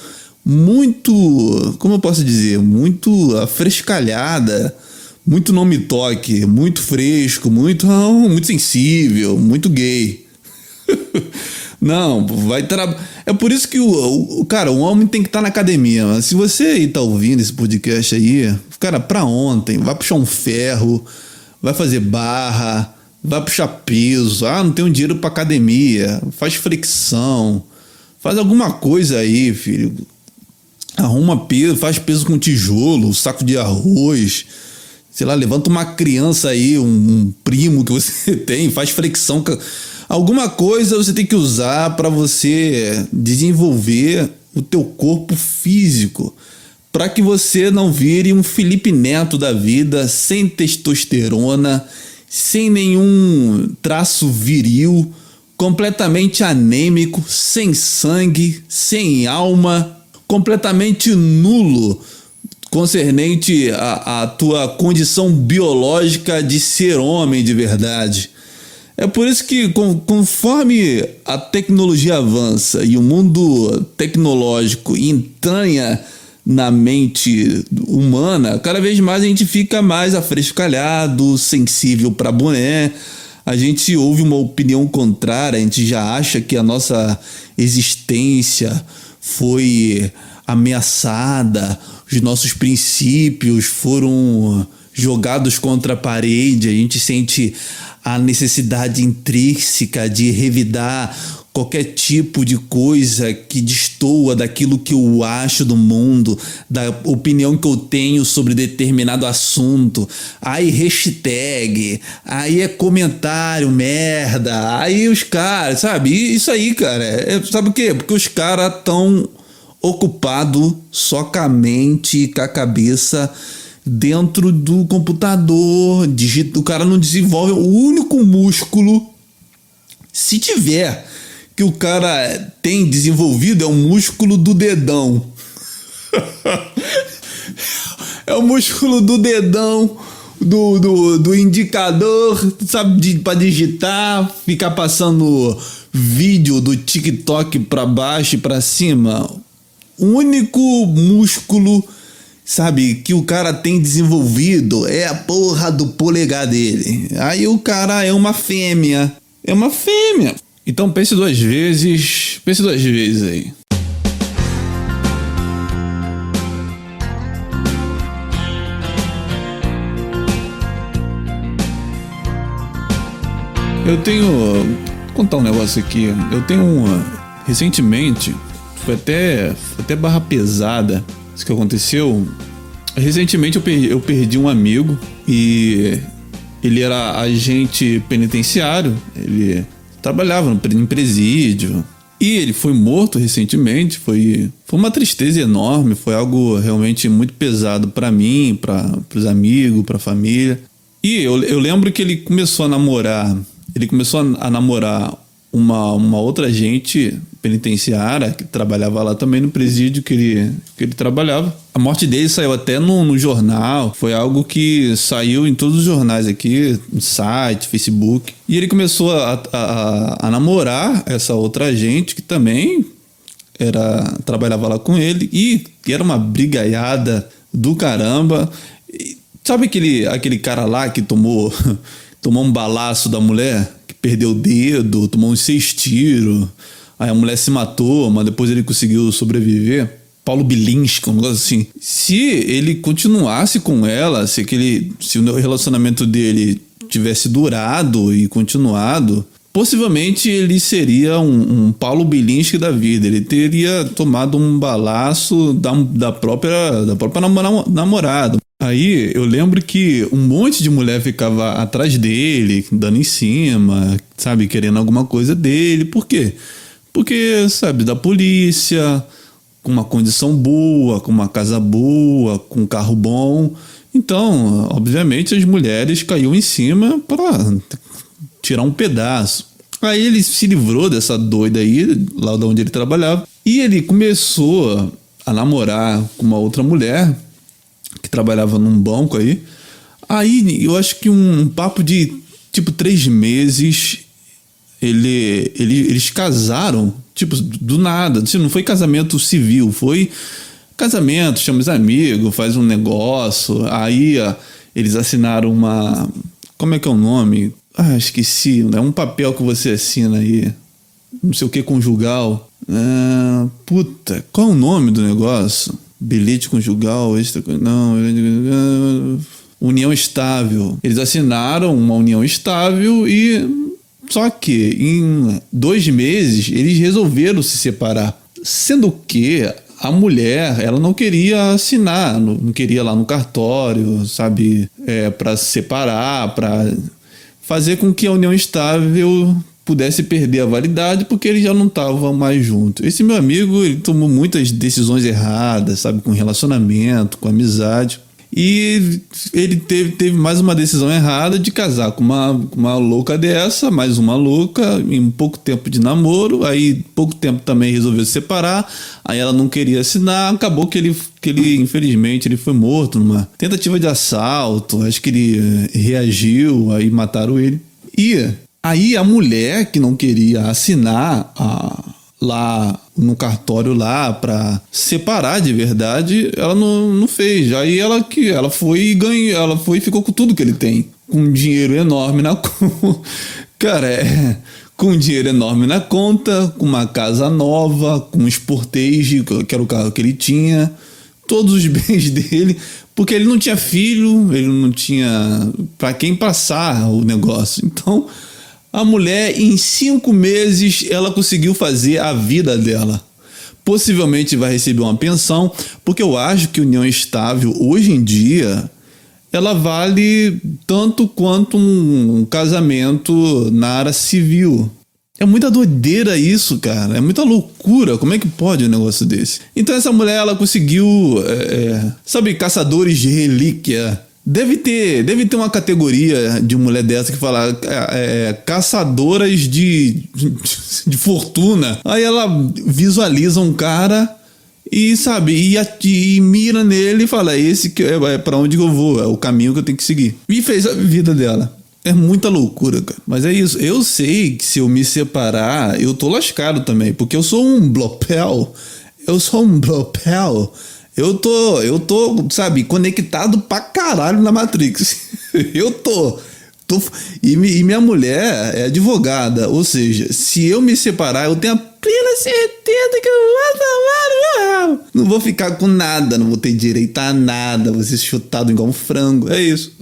muito, 0.44 1.76
como 1.78 1.94
eu 1.94 1.98
posso 2.00 2.24
dizer, 2.24 2.58
muito 2.58 3.36
afrescalhada, 3.36 4.74
muito 5.24 5.52
não 5.52 5.64
me 5.64 5.78
toque, 5.78 6.44
muito 6.44 6.82
fresco, 6.82 7.50
muito, 7.50 7.86
muito 8.28 8.46
sensível, 8.48 9.38
muito 9.38 9.68
gay. 9.68 10.26
Não, 11.80 12.26
vai 12.26 12.66
trabalhar. 12.66 13.00
É 13.24 13.32
por 13.32 13.52
isso 13.52 13.68
que 13.68 13.78
o, 13.78 14.40
o, 14.40 14.44
cara, 14.44 14.70
o 14.70 14.78
homem 14.78 15.06
tem 15.06 15.22
que 15.22 15.28
estar 15.28 15.38
tá 15.38 15.42
na 15.42 15.48
academia. 15.48 16.20
Se 16.20 16.34
você 16.34 16.64
aí 16.64 16.88
tá 16.88 17.00
ouvindo 17.00 17.40
esse 17.40 17.52
podcast 17.52 18.14
aí, 18.14 18.54
cara, 18.80 18.98
pra 18.98 19.24
ontem, 19.24 19.78
vai 19.78 19.94
puxar 19.94 20.16
um 20.16 20.26
ferro, 20.26 21.04
vai 21.62 21.72
fazer 21.72 22.00
barra, 22.00 22.94
vai 23.22 23.42
puxar 23.44 23.68
peso. 23.68 24.44
Ah, 24.44 24.64
não 24.64 24.72
tenho 24.72 24.90
dinheiro 24.90 25.16
pra 25.16 25.28
academia. 25.28 26.20
Faz 26.32 26.54
flexão. 26.54 27.62
Faz 28.18 28.36
alguma 28.36 28.72
coisa 28.72 29.18
aí, 29.18 29.54
filho. 29.54 29.94
Arruma 30.96 31.46
peso, 31.46 31.76
faz 31.76 31.96
peso 31.96 32.26
com 32.26 32.36
tijolo, 32.36 33.14
saco 33.14 33.44
de 33.44 33.56
arroz. 33.56 34.46
Sei 35.12 35.24
lá, 35.24 35.34
levanta 35.34 35.70
uma 35.70 35.84
criança 35.84 36.48
aí, 36.48 36.76
um, 36.76 36.84
um 36.84 37.34
primo 37.44 37.84
que 37.84 37.92
você 37.92 38.34
tem, 38.46 38.70
faz 38.70 38.90
flexão. 38.90 39.44
Alguma 40.08 40.48
coisa 40.48 40.96
você 40.96 41.12
tem 41.12 41.26
que 41.26 41.34
usar 41.34 41.94
para 41.96 42.08
você 42.08 43.06
desenvolver 43.12 44.30
o 44.54 44.62
teu 44.62 44.82
corpo 44.82 45.36
físico, 45.36 46.34
para 46.90 47.08
que 47.08 47.20
você 47.20 47.70
não 47.70 47.92
vire 47.92 48.32
um 48.32 48.42
Felipe 48.42 48.90
Neto 48.90 49.36
da 49.36 49.52
vida 49.52 50.08
sem 50.08 50.48
testosterona, 50.48 51.86
sem 52.28 52.70
nenhum 52.70 53.70
traço 53.82 54.28
viril, 54.30 55.12
completamente 55.56 56.42
anêmico, 56.42 57.22
sem 57.28 57.74
sangue, 57.74 58.62
sem 58.66 59.26
alma, 59.26 59.98
completamente 60.26 61.14
nulo 61.14 62.00
concernente 62.70 63.70
à, 63.72 64.26
tua 64.38 64.68
condição 64.68 65.32
biológica 65.32 66.42
de 66.42 66.60
ser 66.60 66.98
homem 66.98 67.42
de 67.42 67.54
verdade. 67.54 68.30
É 69.00 69.06
por 69.06 69.28
isso 69.28 69.44
que, 69.44 69.68
conforme 70.06 71.04
a 71.24 71.38
tecnologia 71.38 72.16
avança 72.16 72.84
e 72.84 72.96
o 72.96 73.02
mundo 73.02 73.80
tecnológico 73.96 74.96
entranha 74.96 76.00
na 76.44 76.68
mente 76.68 77.64
humana, 77.86 78.58
cada 78.58 78.80
vez 78.80 78.98
mais 78.98 79.22
a 79.22 79.26
gente 79.26 79.46
fica 79.46 79.80
mais 79.80 80.16
afrescalhado, 80.16 81.38
sensível 81.38 82.10
para 82.10 82.32
boné. 82.32 82.90
A 83.46 83.56
gente 83.56 83.96
ouve 83.96 84.22
uma 84.22 84.34
opinião 84.34 84.84
contrária, 84.88 85.60
a 85.60 85.62
gente 85.62 85.86
já 85.86 86.16
acha 86.16 86.40
que 86.40 86.56
a 86.56 86.62
nossa 86.64 87.16
existência 87.56 88.84
foi 89.20 90.10
ameaçada, 90.44 91.78
os 92.10 92.20
nossos 92.20 92.52
princípios 92.52 93.64
foram 93.64 94.66
jogados 94.92 95.56
contra 95.56 95.92
a 95.92 95.96
parede, 95.96 96.68
a 96.68 96.72
gente 96.72 96.98
sente 96.98 97.54
a 98.04 98.18
necessidade 98.18 99.02
intrínseca 99.02 100.08
de 100.08 100.30
revidar 100.30 101.16
qualquer 101.58 101.82
tipo 101.82 102.44
de 102.44 102.56
coisa 102.56 103.34
que 103.34 103.60
destoa 103.60 104.36
daquilo 104.36 104.78
que 104.78 104.94
eu 104.94 105.24
acho 105.24 105.64
do 105.64 105.76
mundo, 105.76 106.38
da 106.70 106.88
opinião 107.04 107.56
que 107.56 107.66
eu 107.66 107.76
tenho 107.76 108.24
sobre 108.24 108.54
determinado 108.54 109.26
assunto. 109.26 110.08
Aí 110.40 110.70
hashtag, 110.70 112.00
aí 112.24 112.60
é 112.60 112.68
comentário 112.68 113.68
merda, 113.70 114.78
aí 114.78 115.08
os 115.08 115.24
caras, 115.24 115.80
sabe? 115.80 116.10
Isso 116.10 116.48
aí, 116.52 116.74
cara, 116.76 117.02
é, 117.02 117.42
sabe 117.42 117.70
o 117.70 117.72
quê? 117.72 117.92
Porque 117.92 118.14
os 118.14 118.28
caras 118.28 118.72
tão 118.84 119.28
ocupado 119.82 120.80
só 120.92 121.24
com 121.24 121.40
a 121.40 121.48
mente 121.48 122.18
e 122.18 122.28
com 122.28 122.40
a 122.40 122.48
cabeça 122.48 123.32
dentro 123.88 124.52
do 124.52 124.84
computador. 124.86 126.06
O 126.56 126.62
cara 126.62 126.84
não 126.84 126.98
desenvolve 126.98 127.52
o 127.52 127.66
único 127.66 128.22
músculo. 128.24 129.10
Se 130.12 130.38
tiver 130.38 131.06
que 131.56 131.64
o 131.64 131.72
cara 131.72 132.52
tem 132.62 132.88
desenvolvido 132.88 133.64
é 133.64 133.66
o 133.66 133.72
músculo 133.72 134.36
do 134.36 134.54
dedão. 134.54 135.24
é 138.26 138.34
o 138.34 138.42
músculo 138.42 139.00
do 139.00 139.18
dedão, 139.18 139.96
do, 140.40 140.78
do, 140.78 141.18
do 141.18 141.34
indicador, 141.34 142.54
sabe, 142.66 143.00
de, 143.00 143.18
para 143.18 143.38
digitar, 143.38 144.30
ficar 144.46 144.70
passando 144.70 145.58
vídeo 145.92 146.60
do 146.60 146.76
TikTok 146.76 147.58
para 147.60 147.86
baixo 147.86 148.36
e 148.36 148.38
para 148.38 148.60
cima. 148.60 149.28
O 149.98 150.06
único 150.06 150.60
músculo, 150.86 151.84
sabe, 152.48 152.94
que 152.94 153.12
o 153.12 153.22
cara 153.24 153.52
tem 153.52 153.78
desenvolvido 153.78 154.88
é 154.88 155.06
a 155.06 155.14
porra 155.14 155.70
do 155.70 155.88
polegar 155.88 156.46
dele. 156.46 157.06
Aí 157.18 157.46
o 157.46 157.58
cara 157.58 158.02
é 158.02 158.10
uma 158.10 158.32
fêmea. 158.32 159.12
É 159.44 159.52
uma 159.52 159.68
fêmea. 159.68 160.34
Então 160.66 160.90
pense 160.90 161.14
duas 161.14 161.38
vezes, 161.38 162.40
pense 162.42 162.62
duas 162.62 162.80
vezes 162.80 163.22
aí. 163.22 163.52
Eu 173.86 173.98
tenho. 174.02 174.26
Vou 174.26 175.14
contar 175.14 175.36
um 175.36 175.42
negócio 175.42 175.82
aqui. 175.82 176.14
Eu 176.32 176.42
tenho 176.46 176.64
uma. 176.64 177.04
Recentemente, 177.46 178.34
foi 178.86 178.94
até, 178.94 179.54
foi 179.54 179.84
até 179.84 179.94
barra 179.94 180.20
pesada 180.20 181.04
isso 181.38 181.46
que 181.46 181.52
aconteceu. 181.52 182.26
Recentemente 182.96 183.56
eu 183.56 183.62
perdi, 183.62 183.86
eu 183.88 184.00
perdi 184.00 184.36
um 184.36 184.48
amigo 184.48 184.98
e 185.26 185.98
ele 186.62 186.80
era 186.80 187.20
agente 187.20 188.02
penitenciário. 188.08 188.96
Ele 189.14 189.64
trabalhava 190.02 190.50
em 190.74 190.86
presídio. 190.86 191.84
E 192.20 192.30
ele 192.30 192.52
foi 192.52 192.72
morto 192.72 193.18
recentemente. 193.18 193.98
Foi, 193.98 194.50
foi 194.64 194.78
uma 194.78 194.90
tristeza 194.90 195.40
enorme. 195.40 195.94
Foi 195.94 196.14
algo 196.14 196.58
realmente 196.58 197.08
muito 197.08 197.32
pesado 197.34 197.88
para 197.88 198.10
mim, 198.10 198.58
para 198.60 198.98
os 199.14 199.24
amigos, 199.24 199.84
para 199.84 199.96
a 199.96 200.00
família. 200.00 200.60
E 201.02 201.22
eu, 201.22 201.40
eu 201.44 201.60
lembro 201.60 201.92
que 201.92 202.02
ele 202.02 202.16
começou 202.16 202.66
a 202.66 202.68
namorar. 202.68 203.38
Ele 203.76 203.86
começou 203.86 204.36
a 204.40 204.50
namorar 204.50 205.16
uma, 205.52 205.92
uma 205.92 206.18
outra 206.20 206.52
gente 206.52 207.18
penitenciária 207.40 208.32
que 208.32 208.44
trabalhava 208.44 209.02
lá 209.02 209.14
também 209.14 209.40
no 209.40 209.50
presídio 209.50 210.02
que 210.02 210.12
ele, 210.12 210.52
que 210.76 210.84
ele 210.84 210.94
trabalhava. 210.94 211.54
A 211.72 211.78
morte 211.78 212.06
dele 212.06 212.28
saiu 212.28 212.52
até 212.52 212.78
no, 212.78 213.04
no 213.04 213.16
jornal, 213.16 213.94
foi 213.94 214.12
algo 214.12 214.44
que 214.44 214.96
saiu 214.96 215.46
em 215.46 215.54
todos 215.54 215.78
os 215.78 215.84
jornais 215.84 216.26
aqui, 216.26 216.78
no 216.92 217.00
site, 217.00 217.68
Facebook. 217.68 218.34
E 218.48 218.56
ele 218.56 218.66
começou 218.66 219.12
a, 219.12 219.42
a, 219.52 220.26
a 220.26 220.30
namorar 220.30 221.02
essa 221.06 221.34
outra 221.34 221.74
gente 221.74 222.14
que 222.14 222.22
também 222.22 222.84
era 223.58 224.04
trabalhava 224.24 224.68
lá 224.68 224.78
com 224.78 224.96
ele 224.96 225.28
e 225.32 225.64
era 225.92 226.02
uma 226.02 226.18
brigaiada 226.18 227.28
do 227.52 227.74
caramba. 227.74 228.50
E, 228.92 229.18
sabe 229.44 229.66
aquele, 229.66 230.06
aquele 230.06 230.38
cara 230.38 230.64
lá 230.64 230.88
que 230.88 231.00
tomou, 231.00 231.52
tomou 232.20 232.44
um 232.44 232.52
balaço 232.52 233.08
da 233.08 233.20
mulher? 233.20 233.77
Perdeu 234.00 234.30
o 234.30 234.34
dedo, 234.34 235.08
tomou 235.08 235.30
uns 235.30 235.40
seis 235.40 235.72
tiros 235.72 236.46
Aí 236.98 237.10
a 237.10 237.14
mulher 237.14 237.36
se 237.36 237.50
matou, 237.50 238.10
mas 238.10 238.24
depois 238.24 238.50
ele 238.50 238.62
conseguiu 238.62 239.12
sobreviver. 239.12 239.98
Paulo 240.24 240.42
Bilinski, 240.42 241.08
um 241.08 241.14
negócio 241.14 241.36
assim. 241.36 241.66
Se 241.80 242.16
ele 242.16 242.76
continuasse 242.76 243.60
com 243.60 243.86
ela, 243.86 244.26
se, 244.26 244.40
aquele, 244.40 244.92
se 245.00 245.18
o 245.18 245.34
relacionamento 245.36 246.04
dele 246.04 246.60
tivesse 246.88 247.28
durado 247.28 248.12
e 248.12 248.26
continuado, 248.26 249.24
possivelmente 249.52 250.28
ele 250.28 250.58
seria 250.58 251.18
um, 251.20 251.68
um 251.68 251.72
Paulo 251.72 252.04
Bilinski 252.04 252.58
da 252.58 252.70
vida. 252.70 253.06
Ele 253.06 253.20
teria 253.20 253.84
tomado 253.94 254.36
um 254.36 254.58
balaço 254.58 255.54
da, 255.54 255.72
da 255.72 256.12
própria, 256.12 256.84
da 256.84 256.96
própria 256.96 257.22
namorada. 257.68 258.38
Aí 258.60 259.12
eu 259.14 259.24
lembro 259.24 259.62
que 259.62 260.08
um 260.10 260.16
monte 260.16 260.64
de 260.64 260.68
mulher 260.68 261.00
ficava 261.00 261.52
atrás 261.52 261.96
dele, 261.96 262.66
dando 262.72 262.98
em 262.98 263.04
cima, 263.04 263.96
sabe, 264.16 264.48
querendo 264.48 264.80
alguma 264.80 265.04
coisa 265.04 265.32
dele. 265.32 265.84
Por 265.84 266.04
quê? 266.08 266.34
Porque, 266.92 267.48
sabe, 267.48 267.84
da 267.84 267.94
polícia, 267.94 269.04
com 269.62 269.70
uma 269.70 269.84
condição 269.84 270.34
boa, 270.34 271.00
com 271.00 271.12
uma 271.12 271.28
casa 271.28 271.60
boa, 271.60 272.36
com 272.36 272.62
um 272.62 272.66
carro 272.66 272.96
bom. 272.96 273.54
Então, 273.94 274.66
obviamente, 274.72 275.36
as 275.36 275.44
mulheres 275.44 276.02
caíam 276.02 276.34
em 276.34 276.40
cima 276.40 277.00
para 277.06 277.54
tirar 278.42 278.62
um 278.62 278.72
pedaço. 278.72 279.46
Aí 279.80 280.04
ele 280.04 280.20
se 280.20 280.48
livrou 280.48 280.90
dessa 280.90 281.16
doida 281.16 281.60
aí, 281.60 281.86
lá 282.16 282.36
de 282.36 282.44
onde 282.44 282.62
ele 282.62 282.70
trabalhava, 282.70 283.24
e 283.46 283.60
ele 283.60 283.82
começou 283.82 284.92
a 285.24 285.32
namorar 285.32 286.02
com 286.16 286.26
uma 286.26 286.38
outra 286.38 286.64
mulher 286.64 287.16
trabalhava 288.18 288.58
num 288.58 288.76
banco 288.76 289.16
aí. 289.16 289.42
Aí 290.08 290.64
eu 290.64 290.76
acho 290.76 290.98
que 290.98 291.08
um 291.08 291.48
papo 291.48 291.82
de 291.84 292.12
tipo 292.50 292.72
três 292.72 293.06
meses 293.06 294.00
ele, 294.82 295.52
ele, 295.56 295.78
eles 295.80 296.10
casaram, 296.10 296.94
tipo, 297.14 297.36
do 297.36 297.78
nada. 297.78 298.20
Assim, 298.20 298.38
não 298.38 298.50
foi 298.50 298.62
casamento 298.62 299.18
civil, 299.18 299.70
foi 299.72 300.10
casamento, 300.76 301.40
chama 301.40 301.60
os 301.60 301.68
amigos, 301.68 302.34
faz 302.34 302.56
um 302.56 302.62
negócio. 302.62 303.66
Aí 303.72 304.18
ó, 304.18 304.34
eles 304.74 304.96
assinaram 304.96 305.52
uma. 305.52 306.08
Como 306.56 306.74
é 306.74 306.78
que 306.78 306.88
é 306.88 306.90
o 306.90 306.96
nome? 306.96 307.52
Ah, 307.76 307.96
esqueci. 307.96 308.66
É 308.74 308.80
um 308.80 308.90
papel 308.90 309.32
que 309.32 309.42
você 309.42 309.70
assina 309.70 310.18
aí. 310.18 310.52
Não 311.22 311.32
sei 311.32 311.46
o 311.46 311.50
que 311.50 311.62
conjugal. 311.62 312.50
Ah, 312.68 313.46
puta, 313.64 314.24
qual 314.32 314.48
é 314.48 314.50
o 314.50 314.54
nome 314.54 314.90
do 314.90 315.02
negócio? 315.02 315.72
Bilhete 316.00 316.48
conjugal, 316.48 317.18
extra. 317.18 317.42
Não. 317.58 317.96
União 319.60 319.92
estável. 319.92 320.78
Eles 320.82 320.98
assinaram 320.98 321.74
uma 321.74 321.94
união 321.94 322.24
estável 322.24 323.08
e 323.08 323.68
só 324.08 324.30
que 324.30 324.76
em 324.78 325.40
dois 325.52 325.86
meses 325.88 326.48
eles 326.50 326.78
resolveram 326.78 327.42
se 327.42 327.58
separar. 327.58 328.20
Sendo 328.42 328.90
que 329.06 329.42
a 329.80 329.90
mulher, 329.90 330.60
ela 330.60 330.78
não 330.78 330.92
queria 330.92 331.52
assinar, 331.52 332.18
não 332.18 332.52
queria 332.52 332.82
lá 332.82 332.94
no 332.94 333.04
cartório, 333.04 334.04
sabe, 334.06 334.68
é, 334.86 335.10
para 335.10 335.36
separar, 335.36 336.34
para 336.34 336.72
fazer 337.42 337.76
com 337.76 337.94
que 337.94 338.06
a 338.06 338.12
união 338.12 338.32
estável 338.32 339.36
pudesse 339.68 340.02
perder 340.02 340.40
a 340.40 340.46
validade 340.46 341.04
porque 341.04 341.28
eles 341.28 341.42
já 341.42 341.52
não 341.52 341.66
estavam 341.66 342.14
mais 342.14 342.42
juntos. 342.42 342.86
Esse 342.86 343.02
meu 343.02 343.16
amigo, 343.16 343.62
ele 343.62 343.76
tomou 343.76 344.08
muitas 344.08 344.50
decisões 344.50 345.04
erradas, 345.04 345.80
sabe, 345.80 346.00
com 346.00 346.10
relacionamento, 346.10 347.18
com 347.18 347.28
amizade. 347.28 348.00
E 348.34 349.00
ele 349.34 349.56
teve, 349.56 349.92
teve 349.92 350.16
mais 350.16 350.40
uma 350.40 350.54
decisão 350.54 350.90
errada 350.90 351.38
de 351.38 351.50
casar 351.50 351.92
com 351.92 352.02
uma, 352.02 352.30
uma 352.56 352.76
louca 352.78 353.18
dessa, 353.18 353.70
mais 353.70 353.98
uma 353.98 354.16
louca, 354.16 354.82
em 354.88 355.10
pouco 355.10 355.38
tempo 355.38 355.68
de 355.68 355.78
namoro. 355.78 356.46
Aí, 356.46 356.82
pouco 356.94 357.14
tempo 357.14 357.42
também 357.42 357.70
resolveu 357.70 358.06
se 358.06 358.12
separar. 358.12 358.70
Aí 359.04 359.18
ela 359.18 359.34
não 359.34 359.50
queria 359.50 359.80
assinar. 359.80 360.32
Acabou 360.32 360.66
que 360.66 360.78
ele, 360.78 360.96
que 361.20 361.28
ele 361.28 361.56
infelizmente, 361.56 362.26
ele 362.26 362.38
foi 362.38 362.54
morto 362.54 362.98
numa 362.98 363.28
tentativa 363.36 363.78
de 363.78 363.86
assalto. 363.86 364.82
Acho 364.82 365.02
que 365.02 365.10
ele 365.10 365.38
eh, 365.38 365.78
reagiu, 365.78 366.72
aí 366.72 366.90
mataram 366.90 367.38
ele. 367.38 367.60
E 367.96 368.28
aí 368.62 368.96
a 368.96 369.04
mulher 369.04 369.70
que 369.70 369.80
não 369.80 369.96
queria 369.96 370.46
assinar 370.46 371.32
a, 371.36 371.84
lá 372.20 372.78
no 372.96 373.14
cartório 373.16 373.72
lá 373.72 374.12
para 374.12 374.60
separar 374.72 375.40
de 375.40 375.52
verdade, 375.52 376.30
ela 376.36 376.54
não, 376.54 376.92
não 376.92 377.06
fez. 377.06 377.52
Aí 377.52 377.78
ela 377.78 378.02
que 378.02 378.28
ela 378.28 378.50
foi 378.50 378.80
e 378.80 378.94
ganhou, 378.94 379.40
ela 379.40 379.56
foi 379.56 379.78
e 379.78 379.80
ficou 379.80 380.02
com 380.02 380.12
tudo 380.12 380.34
que 380.34 380.42
ele 380.42 380.52
tem, 380.52 380.88
com 381.08 381.20
um 381.20 381.32
dinheiro 381.32 381.74
enorme 381.74 382.22
na 382.22 382.34
conta. 382.36 383.00
Cara, 383.58 383.88
é, 383.88 384.36
com 384.76 384.92
um 384.92 384.96
dinheiro 384.96 385.28
enorme 385.28 385.66
na 385.66 385.80
conta, 385.80 386.54
com 386.56 386.64
uma 386.64 386.86
casa 386.86 387.28
nova, 387.28 388.00
com 388.00 388.18
um 388.18 388.28
Sportage, 388.28 389.24
que 389.46 389.54
era 389.54 389.62
o 389.62 389.66
carro 389.66 389.90
que 389.90 390.00
ele 390.00 390.12
tinha, 390.12 390.72
todos 391.26 391.54
os 391.54 391.66
bens 391.68 392.10
dele, 392.10 392.56
porque 392.94 393.14
ele 393.14 393.24
não 393.24 393.38
tinha 393.38 393.56
filho, 393.56 394.32
ele 394.32 394.46
não 394.46 394.70
tinha 394.70 395.52
para 395.76 395.92
quem 395.92 396.14
passar 396.14 396.88
o 396.88 397.04
negócio. 397.04 397.66
Então, 397.66 398.06
A 398.72 398.84
mulher, 398.84 399.38
em 399.38 399.56
cinco 399.56 400.12
meses, 400.12 400.84
ela 400.90 401.10
conseguiu 401.10 401.54
fazer 401.54 401.98
a 401.98 402.12
vida 402.12 402.56
dela. 402.56 403.02
Possivelmente 403.64 404.36
vai 404.36 404.52
receber 404.52 404.82
uma 404.82 404.96
pensão, 404.96 405.52
porque 405.84 406.02
eu 406.02 406.16
acho 406.16 406.48
que 406.48 406.60
união 406.60 406.84
estável, 406.84 407.54
hoje 407.58 407.92
em 407.92 408.02
dia, 408.02 408.70
ela 409.32 409.52
vale 409.52 410.40
tanto 410.66 411.06
quanto 411.06 411.56
um 411.56 412.26
casamento 412.28 413.50
na 413.50 413.68
área 413.68 413.92
civil. 413.92 414.70
É 415.18 415.26
muita 415.26 415.50
doideira 415.50 416.16
isso, 416.16 416.58
cara. 416.58 416.96
É 416.96 417.00
muita 417.00 417.24
loucura. 417.24 417.98
Como 417.98 418.14
é 418.14 418.18
que 418.18 418.28
pode 418.28 418.64
um 418.64 418.68
negócio 418.68 419.04
desse? 419.04 419.40
Então 419.54 419.74
essa 419.74 419.92
mulher, 419.92 420.16
ela 420.16 420.36
conseguiu, 420.36 420.86
é, 421.26 421.32
é 421.32 421.92
sabe, 422.04 422.34
caçadores 422.34 422.98
de 422.98 423.08
relíquia. 423.08 424.00
Deve 424.30 424.58
ter, 424.58 425.02
deve 425.04 425.24
ter 425.24 425.36
uma 425.36 425.48
categoria 425.48 426.38
de 426.42 426.54
mulher 426.54 426.82
dessa 426.82 427.10
que 427.10 427.16
fala 427.16 427.58
é, 427.62 428.28
é, 428.28 428.32
caçadoras 428.34 429.40
de, 429.40 430.02
de 430.86 430.96
fortuna. 430.98 431.78
Aí 431.82 432.02
ela 432.02 432.26
visualiza 432.66 433.40
um 433.40 433.54
cara 433.54 434.14
e 434.70 434.94
sabe, 434.98 435.32
e, 435.32 435.56
e, 435.56 436.20
mira 436.20 436.62
nele 436.62 437.04
e 437.04 437.06
fala: 437.06 437.32
é 437.32 437.40
esse 437.40 437.70
que 437.70 437.82
é, 437.82 437.94
é 437.94 438.18
para 438.18 438.36
onde 438.36 438.58
eu 438.58 438.70
vou, 438.70 439.02
é 439.02 439.06
o 439.06 439.16
caminho 439.16 439.54
que 439.54 439.60
eu 439.60 439.62
tenho 439.62 439.78
que 439.78 439.84
seguir. 439.84 440.14
E 440.28 440.42
fez 440.42 440.66
a 440.66 440.74
vida 440.74 441.14
dela. 441.14 441.56
É 441.82 441.94
muita 441.94 442.28
loucura, 442.28 442.82
cara. 442.82 443.00
Mas 443.06 443.24
é 443.24 443.32
isso. 443.32 443.56
Eu 443.56 443.82
sei 443.82 444.36
que 444.36 444.44
se 444.44 444.58
eu 444.58 444.68
me 444.68 444.84
separar, 444.84 445.80
eu 445.80 445.94
tô 445.94 446.06
lascado 446.06 446.66
também. 446.66 446.92
Porque 446.92 447.16
eu 447.16 447.22
sou 447.22 447.42
um 447.42 447.66
blopel. 447.66 448.52
Eu 449.06 449.18
sou 449.18 449.42
um 449.42 449.58
blopel. 449.58 450.52
Eu 450.98 451.14
tô, 451.14 451.62
eu 451.62 451.78
tô, 451.78 452.26
sabe, 452.28 452.64
conectado 452.64 453.38
pra 453.38 453.60
caralho 453.60 454.20
na 454.20 454.32
Matrix. 454.32 454.96
eu 455.54 455.70
tô. 455.70 456.18
tô 456.66 456.82
e, 457.22 457.34
e, 457.34 457.62
minha 457.62 457.80
mulher 457.80 458.52
é 458.56 458.64
advogada. 458.64 459.48
Ou 459.48 459.62
seja, 459.62 460.12
se 460.12 460.44
eu 460.46 460.60
me 460.60 460.76
separar, 460.76 461.26
eu 461.26 461.36
tenho 461.36 461.54
a 461.54 461.56
plena 461.56 462.16
certeza 462.16 463.00
que 463.00 463.08
eu 463.08 463.14
vou 463.14 463.52
tomar. 463.60 464.88
Não 464.92 465.04
vou 465.04 465.20
ficar 465.20 465.52
com 465.52 465.68
nada, 465.68 466.18
não 466.18 466.26
vou 466.26 466.36
ter 466.36 466.52
direito 466.52 466.98
a 466.98 467.12
nada. 467.12 467.70
Vou 467.70 467.84
ser 467.84 467.98
chutado 467.98 468.50
igual 468.50 468.68
um 468.68 468.72
frango. 468.72 469.32
É 469.32 469.40
isso. 469.40 469.76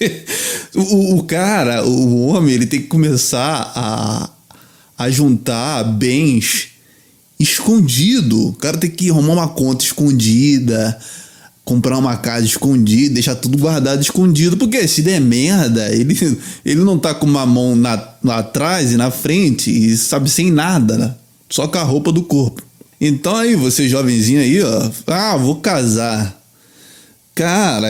o, 0.76 1.16
o, 1.16 1.24
cara, 1.24 1.82
o 1.82 2.26
homem, 2.26 2.54
ele 2.54 2.66
tem 2.66 2.82
que 2.82 2.88
começar 2.88 3.72
a, 3.74 4.30
a 4.98 5.08
juntar 5.08 5.82
bens 5.82 6.75
escondido. 7.38 8.48
O 8.48 8.52
cara 8.52 8.76
tem 8.76 8.90
que 8.90 9.10
arrumar 9.10 9.34
uma 9.34 9.48
conta 9.48 9.84
escondida, 9.84 10.98
comprar 11.64 11.98
uma 11.98 12.16
casa 12.16 12.44
escondida, 12.44 13.14
deixar 13.14 13.34
tudo 13.34 13.58
guardado 13.58 14.00
escondido. 14.00 14.56
Porque 14.56 14.86
se 14.86 15.02
der 15.02 15.20
merda, 15.20 15.88
ele, 15.90 16.16
ele 16.64 16.80
não 16.82 16.98
tá 16.98 17.14
com 17.14 17.26
uma 17.26 17.46
mão 17.46 17.76
na, 17.76 18.02
lá 18.22 18.38
atrás 18.38 18.92
e 18.92 18.96
na 18.96 19.10
frente 19.10 19.70
e 19.70 19.96
sabe 19.96 20.30
sem 20.30 20.50
nada, 20.50 20.96
né? 20.96 21.14
Só 21.48 21.68
com 21.68 21.78
a 21.78 21.82
roupa 21.82 22.10
do 22.10 22.22
corpo. 22.22 22.62
Então 23.00 23.36
aí, 23.36 23.54
você 23.54 23.88
jovenzinho 23.88 24.40
aí, 24.40 24.62
ó. 24.62 24.90
Ah, 25.06 25.36
vou 25.36 25.56
casar. 25.56 26.40
Cara, 27.34 27.88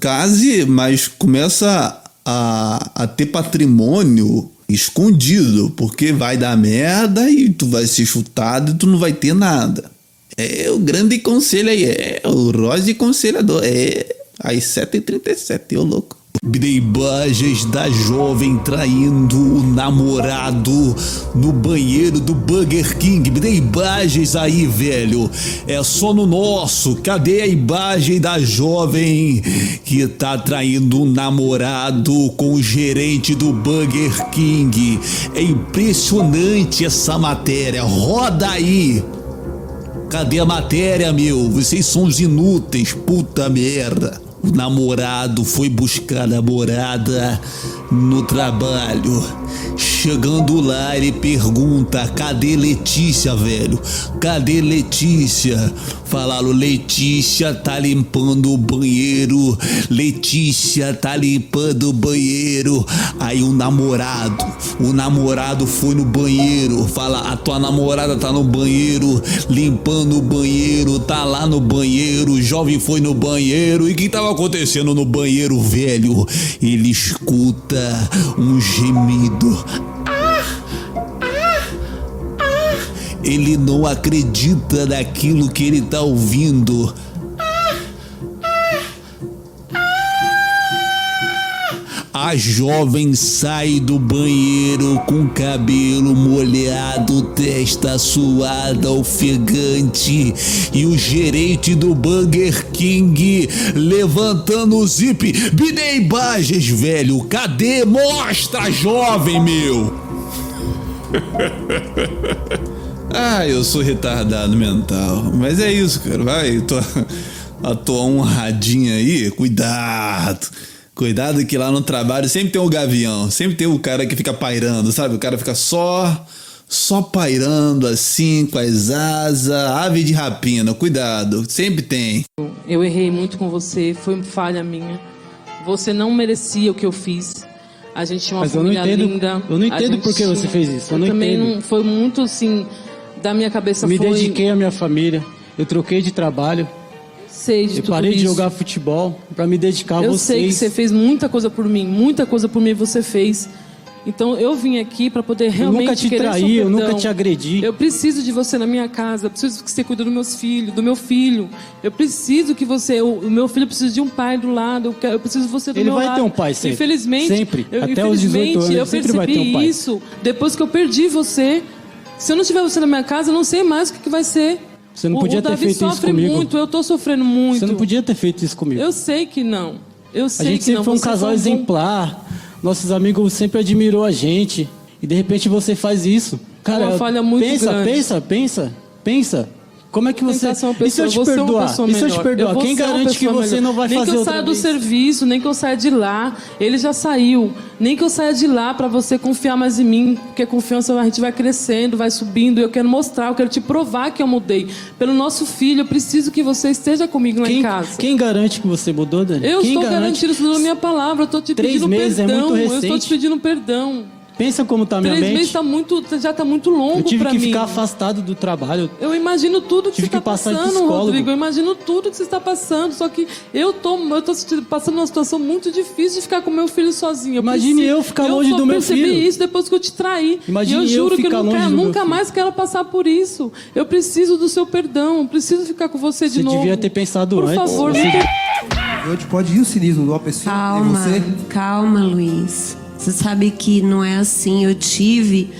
case, 0.00 0.66
mas 0.66 1.06
começa 1.06 2.02
a, 2.24 2.90
a 2.94 3.06
ter 3.06 3.26
patrimônio 3.26 4.50
escondido, 4.72 5.70
porque 5.70 6.12
vai 6.12 6.36
dar 6.36 6.56
merda 6.56 7.28
e 7.30 7.50
tu 7.50 7.66
vai 7.66 7.86
ser 7.86 8.06
chutado 8.06 8.72
e 8.72 8.74
tu 8.74 8.86
não 8.86 8.98
vai 8.98 9.12
ter 9.12 9.34
nada. 9.34 9.90
É 10.36 10.70
o 10.70 10.78
grande 10.78 11.18
conselho 11.18 11.68
aí, 11.68 11.84
é 11.84 12.22
o 12.24 12.50
Rose 12.50 12.94
Conselhador, 12.94 13.62
é 13.64 14.06
às 14.38 14.64
7h37, 14.64 15.76
ô 15.78 15.82
louco. 15.82 16.19
Imagens 16.42 17.66
da 17.66 17.90
jovem 17.90 18.56
traindo 18.56 19.36
o 19.36 19.62
namorado 19.62 20.96
no 21.34 21.52
banheiro 21.52 22.18
do 22.18 22.34
Burger 22.34 22.96
King. 22.96 23.30
Imagens 23.46 24.34
aí, 24.34 24.66
velho. 24.66 25.30
É 25.66 25.82
só 25.82 26.14
no 26.14 26.26
nosso. 26.26 26.96
Cadê 27.02 27.42
a 27.42 27.46
imagem 27.46 28.18
da 28.18 28.38
jovem 28.38 29.42
que 29.84 30.06
tá 30.08 30.38
traindo 30.38 31.02
o 31.02 31.06
namorado 31.06 32.30
com 32.38 32.54
o 32.54 32.62
gerente 32.62 33.34
do 33.34 33.52
Burger 33.52 34.30
King? 34.30 34.98
É 35.34 35.42
impressionante 35.42 36.86
essa 36.86 37.18
matéria. 37.18 37.82
Roda 37.82 38.48
aí. 38.48 39.04
Cadê 40.08 40.38
a 40.38 40.46
matéria, 40.46 41.12
meu? 41.12 41.50
Vocês 41.50 41.84
são 41.84 42.04
os 42.04 42.18
inúteis, 42.18 42.94
puta 42.94 43.46
merda. 43.50 44.29
O 44.42 44.50
namorado 44.54 45.44
foi 45.44 45.68
buscar 45.68 46.22
a 46.22 46.26
namorada 46.26 47.40
no 47.90 48.22
trabalho. 48.22 49.22
Chegando 50.02 50.62
lá, 50.62 50.96
ele 50.96 51.12
pergunta: 51.12 52.08
cadê 52.16 52.56
Letícia, 52.56 53.36
velho? 53.36 53.78
Cadê 54.18 54.62
Letícia? 54.62 55.70
Falaram: 56.06 56.52
Letícia 56.52 57.52
tá 57.52 57.78
limpando 57.78 58.50
o 58.50 58.56
banheiro. 58.56 59.58
Letícia 59.90 60.94
tá 60.94 61.14
limpando 61.14 61.90
o 61.90 61.92
banheiro. 61.92 62.82
Aí 63.18 63.42
o 63.42 63.52
namorado, 63.52 64.42
o 64.80 64.90
namorado 64.94 65.66
foi 65.66 65.94
no 65.94 66.06
banheiro. 66.06 66.88
Fala: 66.88 67.32
a 67.32 67.36
tua 67.36 67.58
namorada 67.58 68.16
tá 68.16 68.32
no 68.32 68.42
banheiro, 68.42 69.22
limpando 69.50 70.16
o 70.16 70.22
banheiro, 70.22 70.98
tá 70.98 71.24
lá 71.24 71.46
no 71.46 71.60
banheiro. 71.60 72.32
O 72.32 72.42
jovem 72.42 72.80
foi 72.80 73.02
no 73.02 73.12
banheiro. 73.12 73.86
E 73.86 73.92
o 73.92 73.94
que 73.94 74.08
tava 74.08 74.30
acontecendo 74.30 74.94
no 74.94 75.04
banheiro, 75.04 75.60
velho? 75.60 76.26
Ele 76.62 76.88
escuta 76.88 78.08
um 78.38 78.58
gemido. 78.58 79.89
Ele 83.30 83.56
não 83.56 83.86
acredita 83.86 84.86
naquilo 84.86 85.48
que 85.48 85.62
ele 85.62 85.78
está 85.78 86.00
ouvindo. 86.00 86.92
A 92.12 92.34
jovem 92.34 93.14
sai 93.14 93.78
do 93.78 94.00
banheiro 94.00 95.00
com 95.06 95.28
cabelo 95.28 96.12
molhado, 96.12 97.22
testa 97.36 97.96
suada, 98.00 98.90
ofegante. 98.90 100.34
E 100.72 100.84
o 100.84 100.98
gerente 100.98 101.76
do 101.76 101.94
Burger 101.94 102.66
King 102.72 103.48
levantando 103.76 104.76
o 104.76 104.86
zip. 104.88 105.50
Bidei 105.52 106.00
Bages, 106.00 106.66
velho. 106.66 107.22
Cadê? 107.28 107.84
Mostra, 107.84 108.68
jovem, 108.72 109.40
meu. 109.40 109.94
Ah, 113.12 113.46
eu 113.46 113.64
sou 113.64 113.82
retardado 113.82 114.56
mental. 114.56 115.24
Mas 115.34 115.58
é 115.60 115.72
isso, 115.72 116.00
cara. 116.00 116.22
Vai, 116.22 116.60
tô, 116.60 116.76
a 117.62 117.74
tua 117.74 118.02
honradinha 118.02 118.94
aí, 118.94 119.30
cuidado. 119.30 120.48
Cuidado 120.94 121.44
que 121.46 121.56
lá 121.56 121.70
no 121.70 121.80
trabalho 121.80 122.28
sempre 122.28 122.50
tem 122.50 122.60
o 122.60 122.68
gavião, 122.68 123.30
sempre 123.30 123.56
tem 123.56 123.66
o 123.66 123.78
cara 123.78 124.04
que 124.04 124.14
fica 124.14 124.34
pairando, 124.34 124.92
sabe? 124.92 125.14
O 125.14 125.18
cara 125.18 125.38
fica 125.38 125.54
só 125.54 126.26
só 126.68 127.02
pairando 127.02 127.86
assim, 127.86 128.46
com 128.46 128.58
as 128.58 128.90
asas, 128.90 129.50
ave 129.50 130.04
de 130.04 130.12
rapina. 130.12 130.72
Cuidado, 130.72 131.44
sempre 131.48 131.82
tem. 131.82 132.24
Eu 132.68 132.84
errei 132.84 133.10
muito 133.10 133.38
com 133.38 133.48
você, 133.48 133.92
foi 133.92 134.22
falha 134.22 134.62
minha. 134.62 135.00
Você 135.66 135.92
não 135.92 136.12
merecia 136.12 136.70
o 136.70 136.74
que 136.74 136.86
eu 136.86 136.92
fiz. 136.92 137.44
A 137.94 138.04
gente 138.04 138.24
tinha 138.24 138.36
uma 138.38 138.44
Mas 138.44 138.52
família 138.52 138.78
eu 138.78 138.84
não 138.84 138.92
entendo, 138.92 139.12
linda. 139.12 139.42
Eu 139.50 139.58
não 139.58 139.66
entendo 139.66 139.98
por 139.98 140.14
que 140.14 140.24
você 140.26 140.46
fez 140.46 140.68
isso. 140.68 140.94
Eu, 140.94 140.98
eu 140.98 141.06
também 141.06 141.34
entendo. 141.34 141.54
não 141.54 141.60
foi 141.60 141.82
muito 141.82 142.22
assim 142.22 142.66
da 143.22 143.34
minha 143.34 143.50
cabeça 143.50 143.86
Me 143.86 143.96
foi... 143.96 144.10
dediquei 144.10 144.48
à 144.48 144.56
minha 144.56 144.70
família. 144.70 145.24
Eu 145.58 145.66
troquei 145.66 146.00
de 146.02 146.10
trabalho. 146.10 146.68
Sei 147.28 147.66
de 147.66 147.76
eu 147.78 147.82
tudo 147.82 147.94
parei 147.94 148.10
isso. 148.10 148.18
de 148.20 148.24
jogar 148.24 148.50
futebol 148.50 149.18
para 149.34 149.46
me 149.46 149.56
dedicar 149.56 149.98
a 149.98 150.04
eu 150.04 150.12
vocês. 150.12 150.30
Eu 150.30 150.36
sei 150.36 150.46
que 150.48 150.52
você 150.54 150.70
fez 150.70 150.92
muita 150.92 151.28
coisa 151.28 151.48
por 151.48 151.66
mim, 151.66 151.86
muita 151.86 152.26
coisa 152.26 152.48
por 152.48 152.60
mim 152.60 152.74
você 152.74 153.02
fez. 153.02 153.48
Então 154.06 154.38
eu 154.38 154.54
vim 154.54 154.78
aqui 154.78 155.10
para 155.10 155.22
poder 155.22 155.50
realmente 155.50 155.82
Eu 155.82 155.90
nunca 155.90 155.96
te 155.96 156.10
traí, 156.16 156.56
eu 156.56 156.70
nunca 156.70 156.94
te 156.94 157.06
agredi. 157.06 157.62
Eu 157.62 157.72
preciso 157.72 158.22
de 158.22 158.32
você 158.32 158.56
na 158.56 158.66
minha 158.66 158.88
casa, 158.88 159.26
eu 159.26 159.30
preciso 159.30 159.62
que 159.62 159.70
você 159.70 159.84
cuide 159.84 160.04
dos 160.04 160.12
meus 160.12 160.36
filhos, 160.36 160.74
do 160.74 160.82
meu 160.82 160.96
filho. 160.96 161.48
Eu 161.82 161.90
preciso 161.90 162.54
que 162.54 162.64
você, 162.64 163.02
o, 163.02 163.20
meu 163.30 163.46
filho 163.46 163.66
precisa 163.66 163.92
de 163.92 164.00
um 164.00 164.08
pai 164.08 164.38
do 164.38 164.52
lado, 164.52 164.88
eu, 164.88 164.92
quero, 164.94 165.14
eu 165.14 165.20
preciso 165.20 165.44
de 165.44 165.52
você 165.52 165.72
do 165.72 165.78
ele 165.78 165.84
meu 165.84 165.94
lado. 165.94 166.04
Ele 166.04 166.08
vai 166.08 166.20
ter 166.20 166.26
um 166.26 166.30
pai 166.30 166.54
sempre. 166.54 166.74
Infelizmente, 166.74 167.28
sempre. 167.28 167.66
Eu, 167.70 167.84
Até 167.84 168.06
os 168.06 168.20
18 168.20 168.58
anos, 168.58 168.70
eu 168.70 168.86
sempre 168.86 169.12
vai 169.12 169.26
ter 169.26 169.38
um 169.38 169.52
pai. 169.52 169.66
isso 169.66 170.00
depois 170.22 170.56
que 170.56 170.62
eu 170.62 170.68
perdi 170.68 171.08
você. 171.08 171.62
Se 172.20 172.32
eu 172.32 172.36
não 172.36 172.44
tiver 172.44 172.60
você 172.60 172.78
na 172.78 172.86
minha 172.86 173.02
casa, 173.02 173.30
eu 173.30 173.34
não 173.34 173.42
sei 173.42 173.62
mais 173.62 173.88
o 173.88 173.94
que, 173.94 174.00
que 174.00 174.10
vai 174.10 174.22
ser. 174.22 174.60
Você 174.94 175.08
não 175.08 175.16
o, 175.16 175.20
podia 175.20 175.38
o 175.38 175.42
ter 175.42 175.56
feito 175.56 175.86
isso 175.86 176.00
comigo. 176.02 176.34
muito, 176.34 176.56
eu 176.58 176.66
tô 176.66 176.82
sofrendo 176.82 177.24
muito. 177.24 177.60
Você 177.60 177.66
não 177.66 177.76
podia 177.76 178.02
ter 178.02 178.14
feito 178.14 178.44
isso 178.44 178.54
comigo. 178.54 178.78
Eu 178.78 178.92
sei 178.92 179.24
que 179.24 179.42
não. 179.42 179.76
Eu 180.12 180.28
sei 180.28 180.46
a 180.46 180.50
gente 180.50 180.58
que 180.58 180.64
sempre 180.64 180.78
não. 180.78 180.84
foi 180.84 180.94
um 180.94 180.96
você 180.98 181.04
casal 181.04 181.30
foi 181.30 181.30
um 181.30 181.34
exemplar. 181.34 182.28
Nossos 182.62 182.92
amigos 182.92 183.32
sempre 183.32 183.60
admirou 183.60 184.04
a 184.04 184.10
gente. 184.10 184.68
E 185.00 185.06
de 185.06 185.14
repente 185.14 185.48
você 185.48 185.74
faz 185.74 186.04
isso. 186.04 186.38
Cara, 186.62 186.88
uma 186.88 186.98
falha 186.98 187.22
muito 187.22 187.42
pensa, 187.42 187.72
grande. 187.72 187.90
pensa, 187.90 188.20
pensa, 188.20 188.72
pensa. 189.02 189.48
Como 189.90 190.08
é 190.08 190.12
que 190.12 190.22
você. 190.22 190.40
Tentar 190.46 190.54
ser 190.54 190.66
uma 190.66 190.72
e 190.86 190.90
se 190.90 191.00
eu 191.00 191.06
pessoa- 191.06 191.24
te 191.24 191.30
perdoar? 191.34 191.66
pessoa 191.68 191.88
E 191.88 191.94
se 191.94 192.00
eu 192.00 192.06
te 192.06 192.10
melhor. 192.12 192.22
perdoar? 192.22 192.54
vou 192.54 192.62
Quem 192.62 192.76
garante 192.76 193.18
que 193.18 193.26
pessoa 193.26 193.42
você 193.42 193.54
melhor. 193.56 193.62
não 193.62 193.72
vai 193.72 193.88
nem 193.88 193.98
fazer 193.98 194.10
que 194.10 194.14
eu 194.16 194.18
outra 194.20 194.32
saia 194.32 194.42
do 194.44 194.52
vez? 194.52 194.58
serviço, 194.58 195.26
nem 195.26 195.40
que 195.40 195.46
eu 195.48 195.54
saia 195.54 195.76
de 195.76 195.90
lá. 195.90 196.36
Ele 196.60 196.78
já 196.78 196.92
saiu. 196.92 197.52
Nem 197.80 197.96
que 197.96 198.04
eu 198.04 198.08
saia 198.08 198.32
de 198.32 198.46
lá 198.46 198.72
para 198.72 198.86
você 198.86 199.18
confiar 199.18 199.56
mais 199.56 199.80
em 199.80 199.84
mim, 199.84 200.18
porque 200.26 200.42
a 200.42 200.46
confiança 200.46 200.94
a 201.00 201.04
gente 201.04 201.20
vai 201.20 201.32
crescendo, 201.32 201.96
vai 201.96 202.10
subindo. 202.10 202.60
Eu 202.60 202.68
quero 202.68 202.88
mostrar, 202.88 203.28
eu 203.28 203.34
quero 203.34 203.48
te 203.48 203.60
provar 203.60 204.12
que 204.12 204.22
eu 204.22 204.28
mudei. 204.28 204.68
Pelo 204.96 205.12
nosso 205.12 205.44
filho, 205.44 205.80
eu 205.80 205.86
preciso 205.86 206.30
que 206.30 206.42
você 206.42 206.70
esteja 206.70 207.08
comigo 207.08 207.40
lá 207.40 207.48
em 207.48 207.54
Quem, 207.54 207.62
casa. 207.62 207.96
quem 207.98 208.16
garante 208.16 208.60
que 208.60 208.68
você 208.68 208.92
mudou, 208.92 209.24
Dani? 209.24 209.44
Eu 209.44 209.60
quem 209.60 209.74
estou 209.74 209.90
garantindo 209.90 210.32
isso 210.32 210.42
na 210.52 210.58
minha 210.60 210.76
palavra. 210.76 211.22
Eu 211.22 211.26
estou 211.26 211.42
te 211.42 211.52
Três 211.54 211.72
pedindo 211.72 211.88
meses 211.88 212.18
é 212.20 212.26
perdão. 212.26 212.50
muito 212.50 212.60
eu 212.60 212.64
estou 212.66 212.80
recente. 212.90 213.00
te 213.00 213.08
pedindo 213.08 213.36
perdão. 213.38 214.04
Pensa 214.40 214.64
como 214.64 214.86
tá 214.86 214.96
a 214.96 215.00
minha 215.02 215.12
Três 215.12 215.26
mente. 215.26 215.36
meses 215.36 215.52
tá 215.52 215.62
muito, 215.62 216.02
já 216.18 216.30
está 216.30 216.46
muito 216.46 216.70
longo 216.70 217.00
eu 217.00 217.02
tive 217.02 217.22
para 217.24 217.30
que 217.32 217.38
mim. 217.38 217.44
ficar 217.48 217.64
afastado 217.64 218.22
do 218.22 218.34
trabalho. 218.34 218.90
Eu 218.98 219.14
imagino 219.14 219.60
tudo 219.60 219.90
que 219.90 219.96
Tive 219.96 220.08
você 220.08 220.16
está 220.16 220.20
passando. 220.22 220.86
Rodrigo. 220.88 221.28
Eu 221.28 221.34
imagino 221.34 221.74
tudo 221.74 222.08
que 222.10 222.16
você 222.16 222.22
está 222.22 222.40
passando. 222.40 222.94
Só 222.94 223.06
que 223.10 223.28
eu 223.52 223.74
tô, 223.74 223.98
eu 223.98 224.22
tô 224.22 224.32
passando 224.70 224.94
uma 224.94 225.06
situação 225.06 225.38
muito 225.38 225.70
difícil 225.70 226.16
de 226.16 226.22
ficar 226.22 226.40
com 226.40 226.50
meu 226.50 226.66
filho 226.68 226.90
sozinho. 226.90 227.34
Eu 227.36 227.42
Imagine 227.42 227.82
eu 227.84 228.02
ficar 228.02 228.28
longe 228.28 228.48
só 228.48 228.56
do 228.56 228.64
meu 228.64 228.76
percebi 228.76 229.02
filho. 229.02 229.28
isso 229.28 229.38
depois 229.38 229.68
que 229.68 229.74
eu 229.74 229.78
te 229.78 229.92
traí. 229.92 230.40
Imagine 230.48 230.74
e 230.74 230.78
eu 230.78 230.82
eu 230.84 230.88
juro 231.04 231.16
que 231.16 231.20
eu 231.20 231.26
ficar 231.26 231.42
nunca, 231.42 231.58
longe 231.58 231.68
do 231.76 231.76
nunca 231.76 232.04
mais 232.06 232.30
quero 232.30 232.50
passar 232.50 232.84
por 232.84 233.06
isso. 233.06 233.52
Eu 233.74 233.84
preciso 233.84 234.38
do 234.38 234.48
seu 234.48 234.64
perdão. 234.66 235.18
Eu 235.18 235.26
preciso 235.28 235.66
ficar 235.66 235.90
com 235.90 235.98
você 235.98 236.28
de 236.30 236.36
Você 236.36 236.42
novo. 236.42 236.56
devia 236.60 236.78
ter 236.78 236.88
pensado 236.88 237.36
por 237.36 237.44
antes. 237.44 237.56
favor, 237.56 237.92
Você- 237.92 238.10
Hoje 239.10 239.26
pode 239.30 239.54
ir 239.54 239.60
o 239.60 239.64
cinismo 239.66 240.04
uma 240.04 240.18
pessoa 240.18 240.54
Calma, 240.54 240.98
você. 240.98 241.22
calma, 241.48 242.00
Luiz. 242.00 242.76
Você 243.00 243.12
sabe 243.12 243.50
que 243.50 243.80
não 243.80 244.04
é 244.04 244.18
assim. 244.18 244.62
Eu 244.62 244.74
tive 244.74 245.50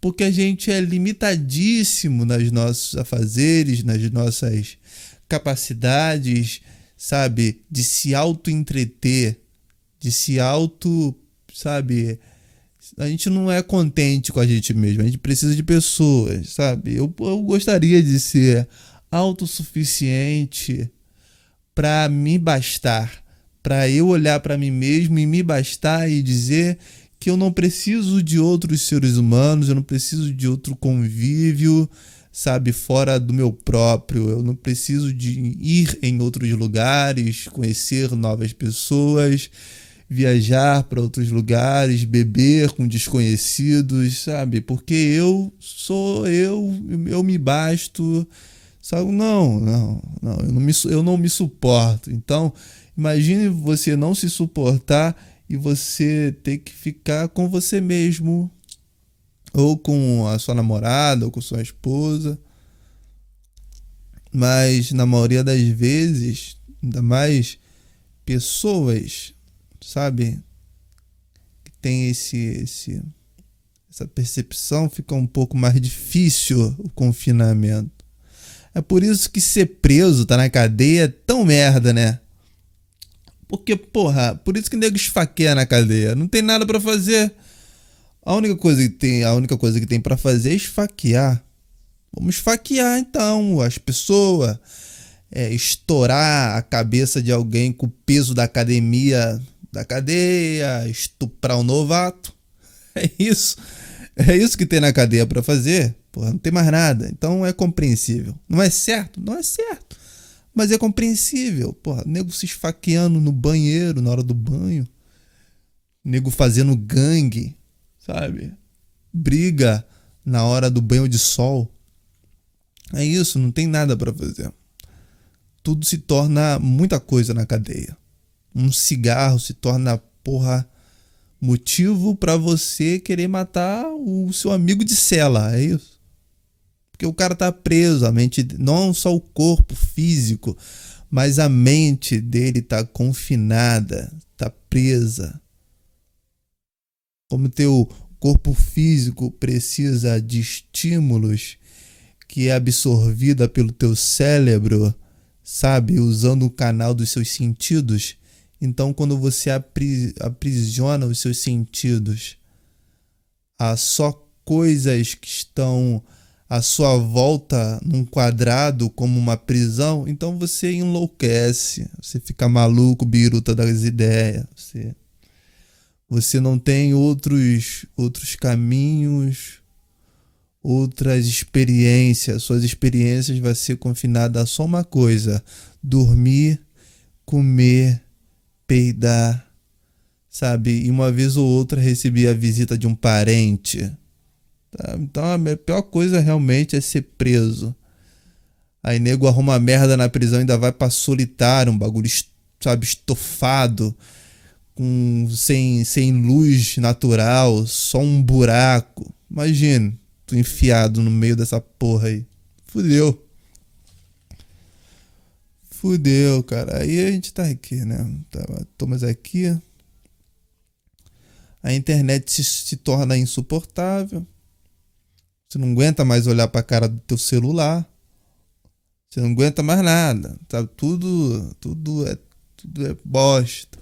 Porque 0.00 0.24
a 0.24 0.30
gente 0.30 0.70
é 0.70 0.80
limitadíssimo 0.80 2.24
nos 2.24 2.50
nossos 2.50 2.96
afazeres, 2.96 3.84
nas 3.84 4.10
nossas 4.10 4.78
capacidades, 5.28 6.62
sabe, 6.96 7.62
de 7.70 7.84
se 7.84 8.14
auto-entreter, 8.14 9.38
de 9.98 10.10
se 10.10 10.40
auto, 10.40 11.14
sabe, 11.54 12.18
a 12.98 13.06
gente 13.08 13.28
não 13.28 13.50
é 13.50 13.62
contente 13.62 14.32
com 14.32 14.40
a 14.40 14.46
gente 14.46 14.72
mesmo, 14.74 15.02
a 15.02 15.04
gente 15.04 15.18
precisa 15.18 15.54
de 15.54 15.62
pessoas, 15.62 16.50
sabe? 16.50 16.96
Eu, 16.96 17.14
eu 17.20 17.42
gostaria 17.42 18.02
de 18.02 18.18
ser 18.18 18.66
autossuficiente 19.10 20.90
para 21.74 22.08
me 22.08 22.38
bastar, 22.38 23.22
para 23.62 23.88
eu 23.88 24.08
olhar 24.08 24.40
para 24.40 24.56
mim 24.56 24.70
mesmo 24.70 25.18
e 25.18 25.26
me 25.26 25.42
bastar 25.42 26.10
e 26.10 26.22
dizer 26.22 26.78
que 27.18 27.28
eu 27.28 27.36
não 27.36 27.52
preciso 27.52 28.22
de 28.22 28.38
outros 28.38 28.82
seres 28.82 29.16
humanos, 29.16 29.68
eu 29.68 29.74
não 29.74 29.82
preciso 29.82 30.32
de 30.32 30.48
outro 30.48 30.74
convívio, 30.74 31.88
sabe, 32.32 32.72
fora 32.72 33.20
do 33.20 33.34
meu 33.34 33.52
próprio. 33.52 34.30
Eu 34.30 34.42
não 34.42 34.54
preciso 34.54 35.12
de 35.12 35.56
ir 35.60 35.98
em 36.02 36.20
outros 36.22 36.50
lugares, 36.52 37.46
conhecer 37.48 38.10
novas 38.12 38.54
pessoas, 38.54 39.50
viajar 40.08 40.84
para 40.84 41.02
outros 41.02 41.30
lugares, 41.30 42.04
beber 42.04 42.70
com 42.70 42.88
desconhecidos, 42.88 44.22
sabe? 44.22 44.62
Porque 44.62 44.94
eu 44.94 45.52
sou 45.58 46.26
eu, 46.26 46.72
eu 47.06 47.22
me 47.22 47.36
basto. 47.36 48.26
Sabe? 48.82 49.12
Não, 49.12 49.60
não, 49.60 50.02
não, 50.22 50.36
eu 50.38 50.52
não 50.52 50.60
me, 50.60 50.72
eu 50.86 51.02
não 51.02 51.18
me 51.18 51.28
suporto. 51.28 52.10
Então, 52.10 52.50
Imagine 53.00 53.48
você 53.48 53.96
não 53.96 54.14
se 54.14 54.28
suportar 54.28 55.16
e 55.48 55.56
você 55.56 56.36
ter 56.42 56.58
que 56.58 56.70
ficar 56.70 57.30
com 57.30 57.48
você 57.48 57.80
mesmo, 57.80 58.50
ou 59.54 59.78
com 59.78 60.28
a 60.28 60.38
sua 60.38 60.54
namorada, 60.54 61.24
ou 61.24 61.30
com 61.30 61.40
sua 61.40 61.62
esposa. 61.62 62.38
Mas 64.30 64.92
na 64.92 65.06
maioria 65.06 65.42
das 65.42 65.62
vezes, 65.62 66.58
ainda 66.82 67.00
mais 67.00 67.58
pessoas, 68.26 69.32
sabe, 69.80 70.38
que 71.64 71.72
tem 71.80 72.10
esse, 72.10 72.36
esse 72.36 73.02
essa 73.90 74.06
percepção, 74.06 74.90
fica 74.90 75.14
um 75.14 75.26
pouco 75.26 75.56
mais 75.56 75.80
difícil 75.80 76.76
o 76.78 76.90
confinamento. 76.90 78.04
É 78.74 78.82
por 78.82 79.02
isso 79.02 79.30
que 79.30 79.40
ser 79.40 79.80
preso, 79.80 80.26
tá 80.26 80.36
na 80.36 80.50
cadeia, 80.50 81.04
é 81.04 81.08
tão 81.08 81.46
merda, 81.46 81.94
né? 81.94 82.20
Porque, 83.50 83.74
porra, 83.74 84.40
por 84.44 84.56
isso 84.56 84.70
que 84.70 84.76
nego 84.76 84.94
esfaqueia 84.94 85.56
na 85.56 85.66
cadeia. 85.66 86.14
Não 86.14 86.28
tem 86.28 86.40
nada 86.40 86.64
para 86.64 86.80
fazer. 86.80 87.34
A 88.24 88.36
única 88.36 88.54
coisa 88.54 88.80
que 88.80 88.90
tem, 88.90 89.24
a 89.24 89.34
única 89.34 89.58
coisa 89.58 89.80
que 89.80 89.86
tem 89.86 90.00
para 90.00 90.16
fazer 90.16 90.52
é 90.52 90.54
esfaquear. 90.54 91.42
Vamos 92.14 92.36
esfaquear 92.36 93.00
então 93.00 93.60
as 93.60 93.76
pessoas. 93.76 94.56
É, 95.32 95.52
estourar 95.52 96.56
a 96.56 96.62
cabeça 96.62 97.20
de 97.20 97.32
alguém 97.32 97.72
com 97.72 97.86
o 97.86 97.90
peso 98.06 98.34
da 98.34 98.44
academia 98.44 99.40
da 99.72 99.84
cadeia, 99.84 100.86
estuprar 100.88 101.58
um 101.58 101.64
novato. 101.64 102.32
É 102.92 103.08
isso. 103.20 103.56
É 104.16 104.36
isso 104.36 104.58
que 104.58 104.66
tem 104.66 104.80
na 104.80 104.92
cadeia 104.92 105.24
para 105.24 105.44
fazer. 105.44 105.94
Porra, 106.10 106.30
não 106.30 106.38
tem 106.38 106.52
mais 106.52 106.66
nada. 106.66 107.08
Então 107.08 107.46
é 107.46 107.52
compreensível. 107.52 108.34
Não 108.48 108.60
é 108.60 108.68
certo? 108.68 109.20
Não 109.20 109.38
é 109.38 109.42
certo. 109.44 109.96
Mas 110.54 110.70
é 110.70 110.78
compreensível. 110.78 111.72
Porra, 111.72 112.02
nego 112.06 112.30
se 112.32 112.46
esfaqueando 112.46 113.20
no 113.20 113.32
banheiro 113.32 114.00
na 114.00 114.10
hora 114.10 114.22
do 114.22 114.34
banho. 114.34 114.86
Nego 116.04 116.30
fazendo 116.30 116.76
gangue, 116.76 117.56
sabe? 117.98 118.52
Briga 119.12 119.86
na 120.24 120.44
hora 120.44 120.70
do 120.70 120.80
banho 120.80 121.08
de 121.08 121.18
sol. 121.18 121.70
É 122.92 123.04
isso, 123.04 123.38
não 123.38 123.52
tem 123.52 123.66
nada 123.66 123.96
para 123.96 124.12
fazer. 124.12 124.52
Tudo 125.62 125.84
se 125.84 125.98
torna 125.98 126.58
muita 126.58 126.98
coisa 126.98 127.34
na 127.34 127.46
cadeia. 127.46 127.96
Um 128.54 128.72
cigarro 128.72 129.38
se 129.38 129.54
torna, 129.54 129.98
porra, 130.24 130.68
motivo 131.40 132.16
para 132.16 132.36
você 132.36 132.98
querer 132.98 133.28
matar 133.28 133.86
o 133.86 134.32
seu 134.32 134.50
amigo 134.50 134.84
de 134.84 134.96
cela, 134.96 135.54
é 135.54 135.62
isso? 135.62 135.99
Porque 137.00 137.06
o 137.06 137.14
cara 137.14 137.34
tá 137.34 137.50
preso, 137.50 138.04
a 138.04 138.12
mente, 138.12 138.46
não 138.58 138.92
só 138.92 139.16
o 139.16 139.22
corpo 139.22 139.74
físico, 139.74 140.54
mas 141.10 141.38
a 141.38 141.48
mente 141.48 142.20
dele 142.20 142.60
tá 142.60 142.84
confinada, 142.84 144.12
tá 144.36 144.50
presa. 144.68 145.40
Como 147.26 147.48
teu 147.48 147.88
corpo 148.18 148.52
físico 148.52 149.30
precisa 149.30 150.20
de 150.20 150.40
estímulos 150.40 151.56
que 152.28 152.48
é 152.48 152.52
absorvida 152.52 153.48
pelo 153.48 153.72
teu 153.72 153.96
cérebro, 153.96 154.94
sabe, 155.42 155.98
usando 155.98 156.44
o 156.44 156.50
canal 156.50 156.92
dos 156.92 157.08
seus 157.08 157.30
sentidos. 157.30 158.18
Então, 158.60 158.92
quando 158.92 159.16
você 159.16 159.48
aprisiona 160.20 161.06
os 161.06 161.18
seus 161.18 161.38
sentidos 161.38 162.36
a 163.58 163.74
só 163.74 164.12
coisas 164.44 165.14
que 165.14 165.28
estão 165.28 166.04
à 166.50 166.60
sua 166.60 166.96
volta 166.96 167.80
num 167.80 168.04
quadrado 168.04 168.90
como 168.90 169.16
uma 169.16 169.36
prisão, 169.36 170.08
então 170.08 170.36
você 170.36 170.72
enlouquece, 170.72 171.88
você 172.02 172.18
fica 172.18 172.48
maluco, 172.48 173.06
biruta 173.06 173.54
das 173.54 173.84
ideias, 173.84 174.44
você 174.56 174.92
você 176.08 176.40
não 176.40 176.58
tem 176.58 176.92
outros 176.92 177.86
outros 177.96 178.34
caminhos, 178.34 179.60
outras 180.60 181.24
experiências. 181.26 182.42
Suas 182.42 182.64
experiências 182.64 183.38
vai 183.38 183.54
ser 183.54 183.76
confinada 183.76 184.42
a 184.42 184.46
só 184.46 184.64
uma 184.64 184.82
coisa: 184.82 185.40
dormir, 185.80 186.60
comer, 187.24 188.02
peidar, 188.66 189.48
sabe? 190.28 190.84
E 190.84 190.90
uma 190.90 191.12
vez 191.12 191.36
ou 191.36 191.46
outra 191.46 191.80
recebi 191.80 192.26
a 192.26 192.32
visita 192.32 192.76
de 192.76 192.88
um 192.88 192.94
parente. 192.94 193.88
Tá? 194.70 194.96
Então 194.98 195.24
a 195.24 195.56
pior 195.56 195.82
coisa 195.82 196.20
realmente 196.20 196.76
é 196.76 196.80
ser 196.80 197.02
preso. 197.16 197.74
Aí 198.82 198.98
nego 198.98 199.26
arruma 199.26 199.58
merda 199.58 199.96
na 199.96 200.08
prisão 200.08 200.40
ainda 200.40 200.56
vai 200.56 200.72
pra 200.72 200.88
solitário, 200.88 201.72
um 201.72 201.78
bagulho, 201.78 202.08
sabe, 202.60 202.84
estofado 202.86 203.94
com 204.74 205.28
sem, 205.30 205.84
sem 205.84 206.12
luz 206.12 206.78
natural, 206.78 207.66
só 207.66 208.00
um 208.00 208.22
buraco. 208.22 209.12
Imagina, 209.30 209.92
tu 210.26 210.36
enfiado 210.36 211.02
no 211.02 211.10
meio 211.10 211.36
dessa 211.36 211.60
porra 211.60 212.08
aí. 212.08 212.24
Fudeu. 212.64 213.26
Fudeu, 215.70 216.42
cara. 216.42 216.78
Aí 216.82 217.04
a 217.04 217.10
gente 217.10 217.32
tá 217.32 217.44
aqui, 217.44 217.84
né? 217.84 218.10
Tá, 218.30 218.44
aqui. 219.10 219.54
A 221.62 221.74
internet 221.74 222.32
se, 222.32 222.44
se 222.44 222.76
torna 222.76 223.18
insuportável. 223.18 224.26
Você 225.50 225.58
não 225.58 225.72
aguenta 225.72 226.04
mais 226.04 226.28
olhar 226.28 226.46
pra 226.46 226.62
cara 226.62 226.88
do 226.88 227.00
teu 227.00 227.18
celular. 227.18 227.84
Você 229.10 229.20
não 229.20 229.32
aguenta 229.32 229.62
mais 229.62 229.82
nada. 229.82 230.38
Tá? 230.46 230.64
Tudo, 230.64 231.52
tudo 231.60 232.06
é, 232.06 232.16
tudo 232.56 232.86
é 232.86 232.96
bosta 233.04 233.79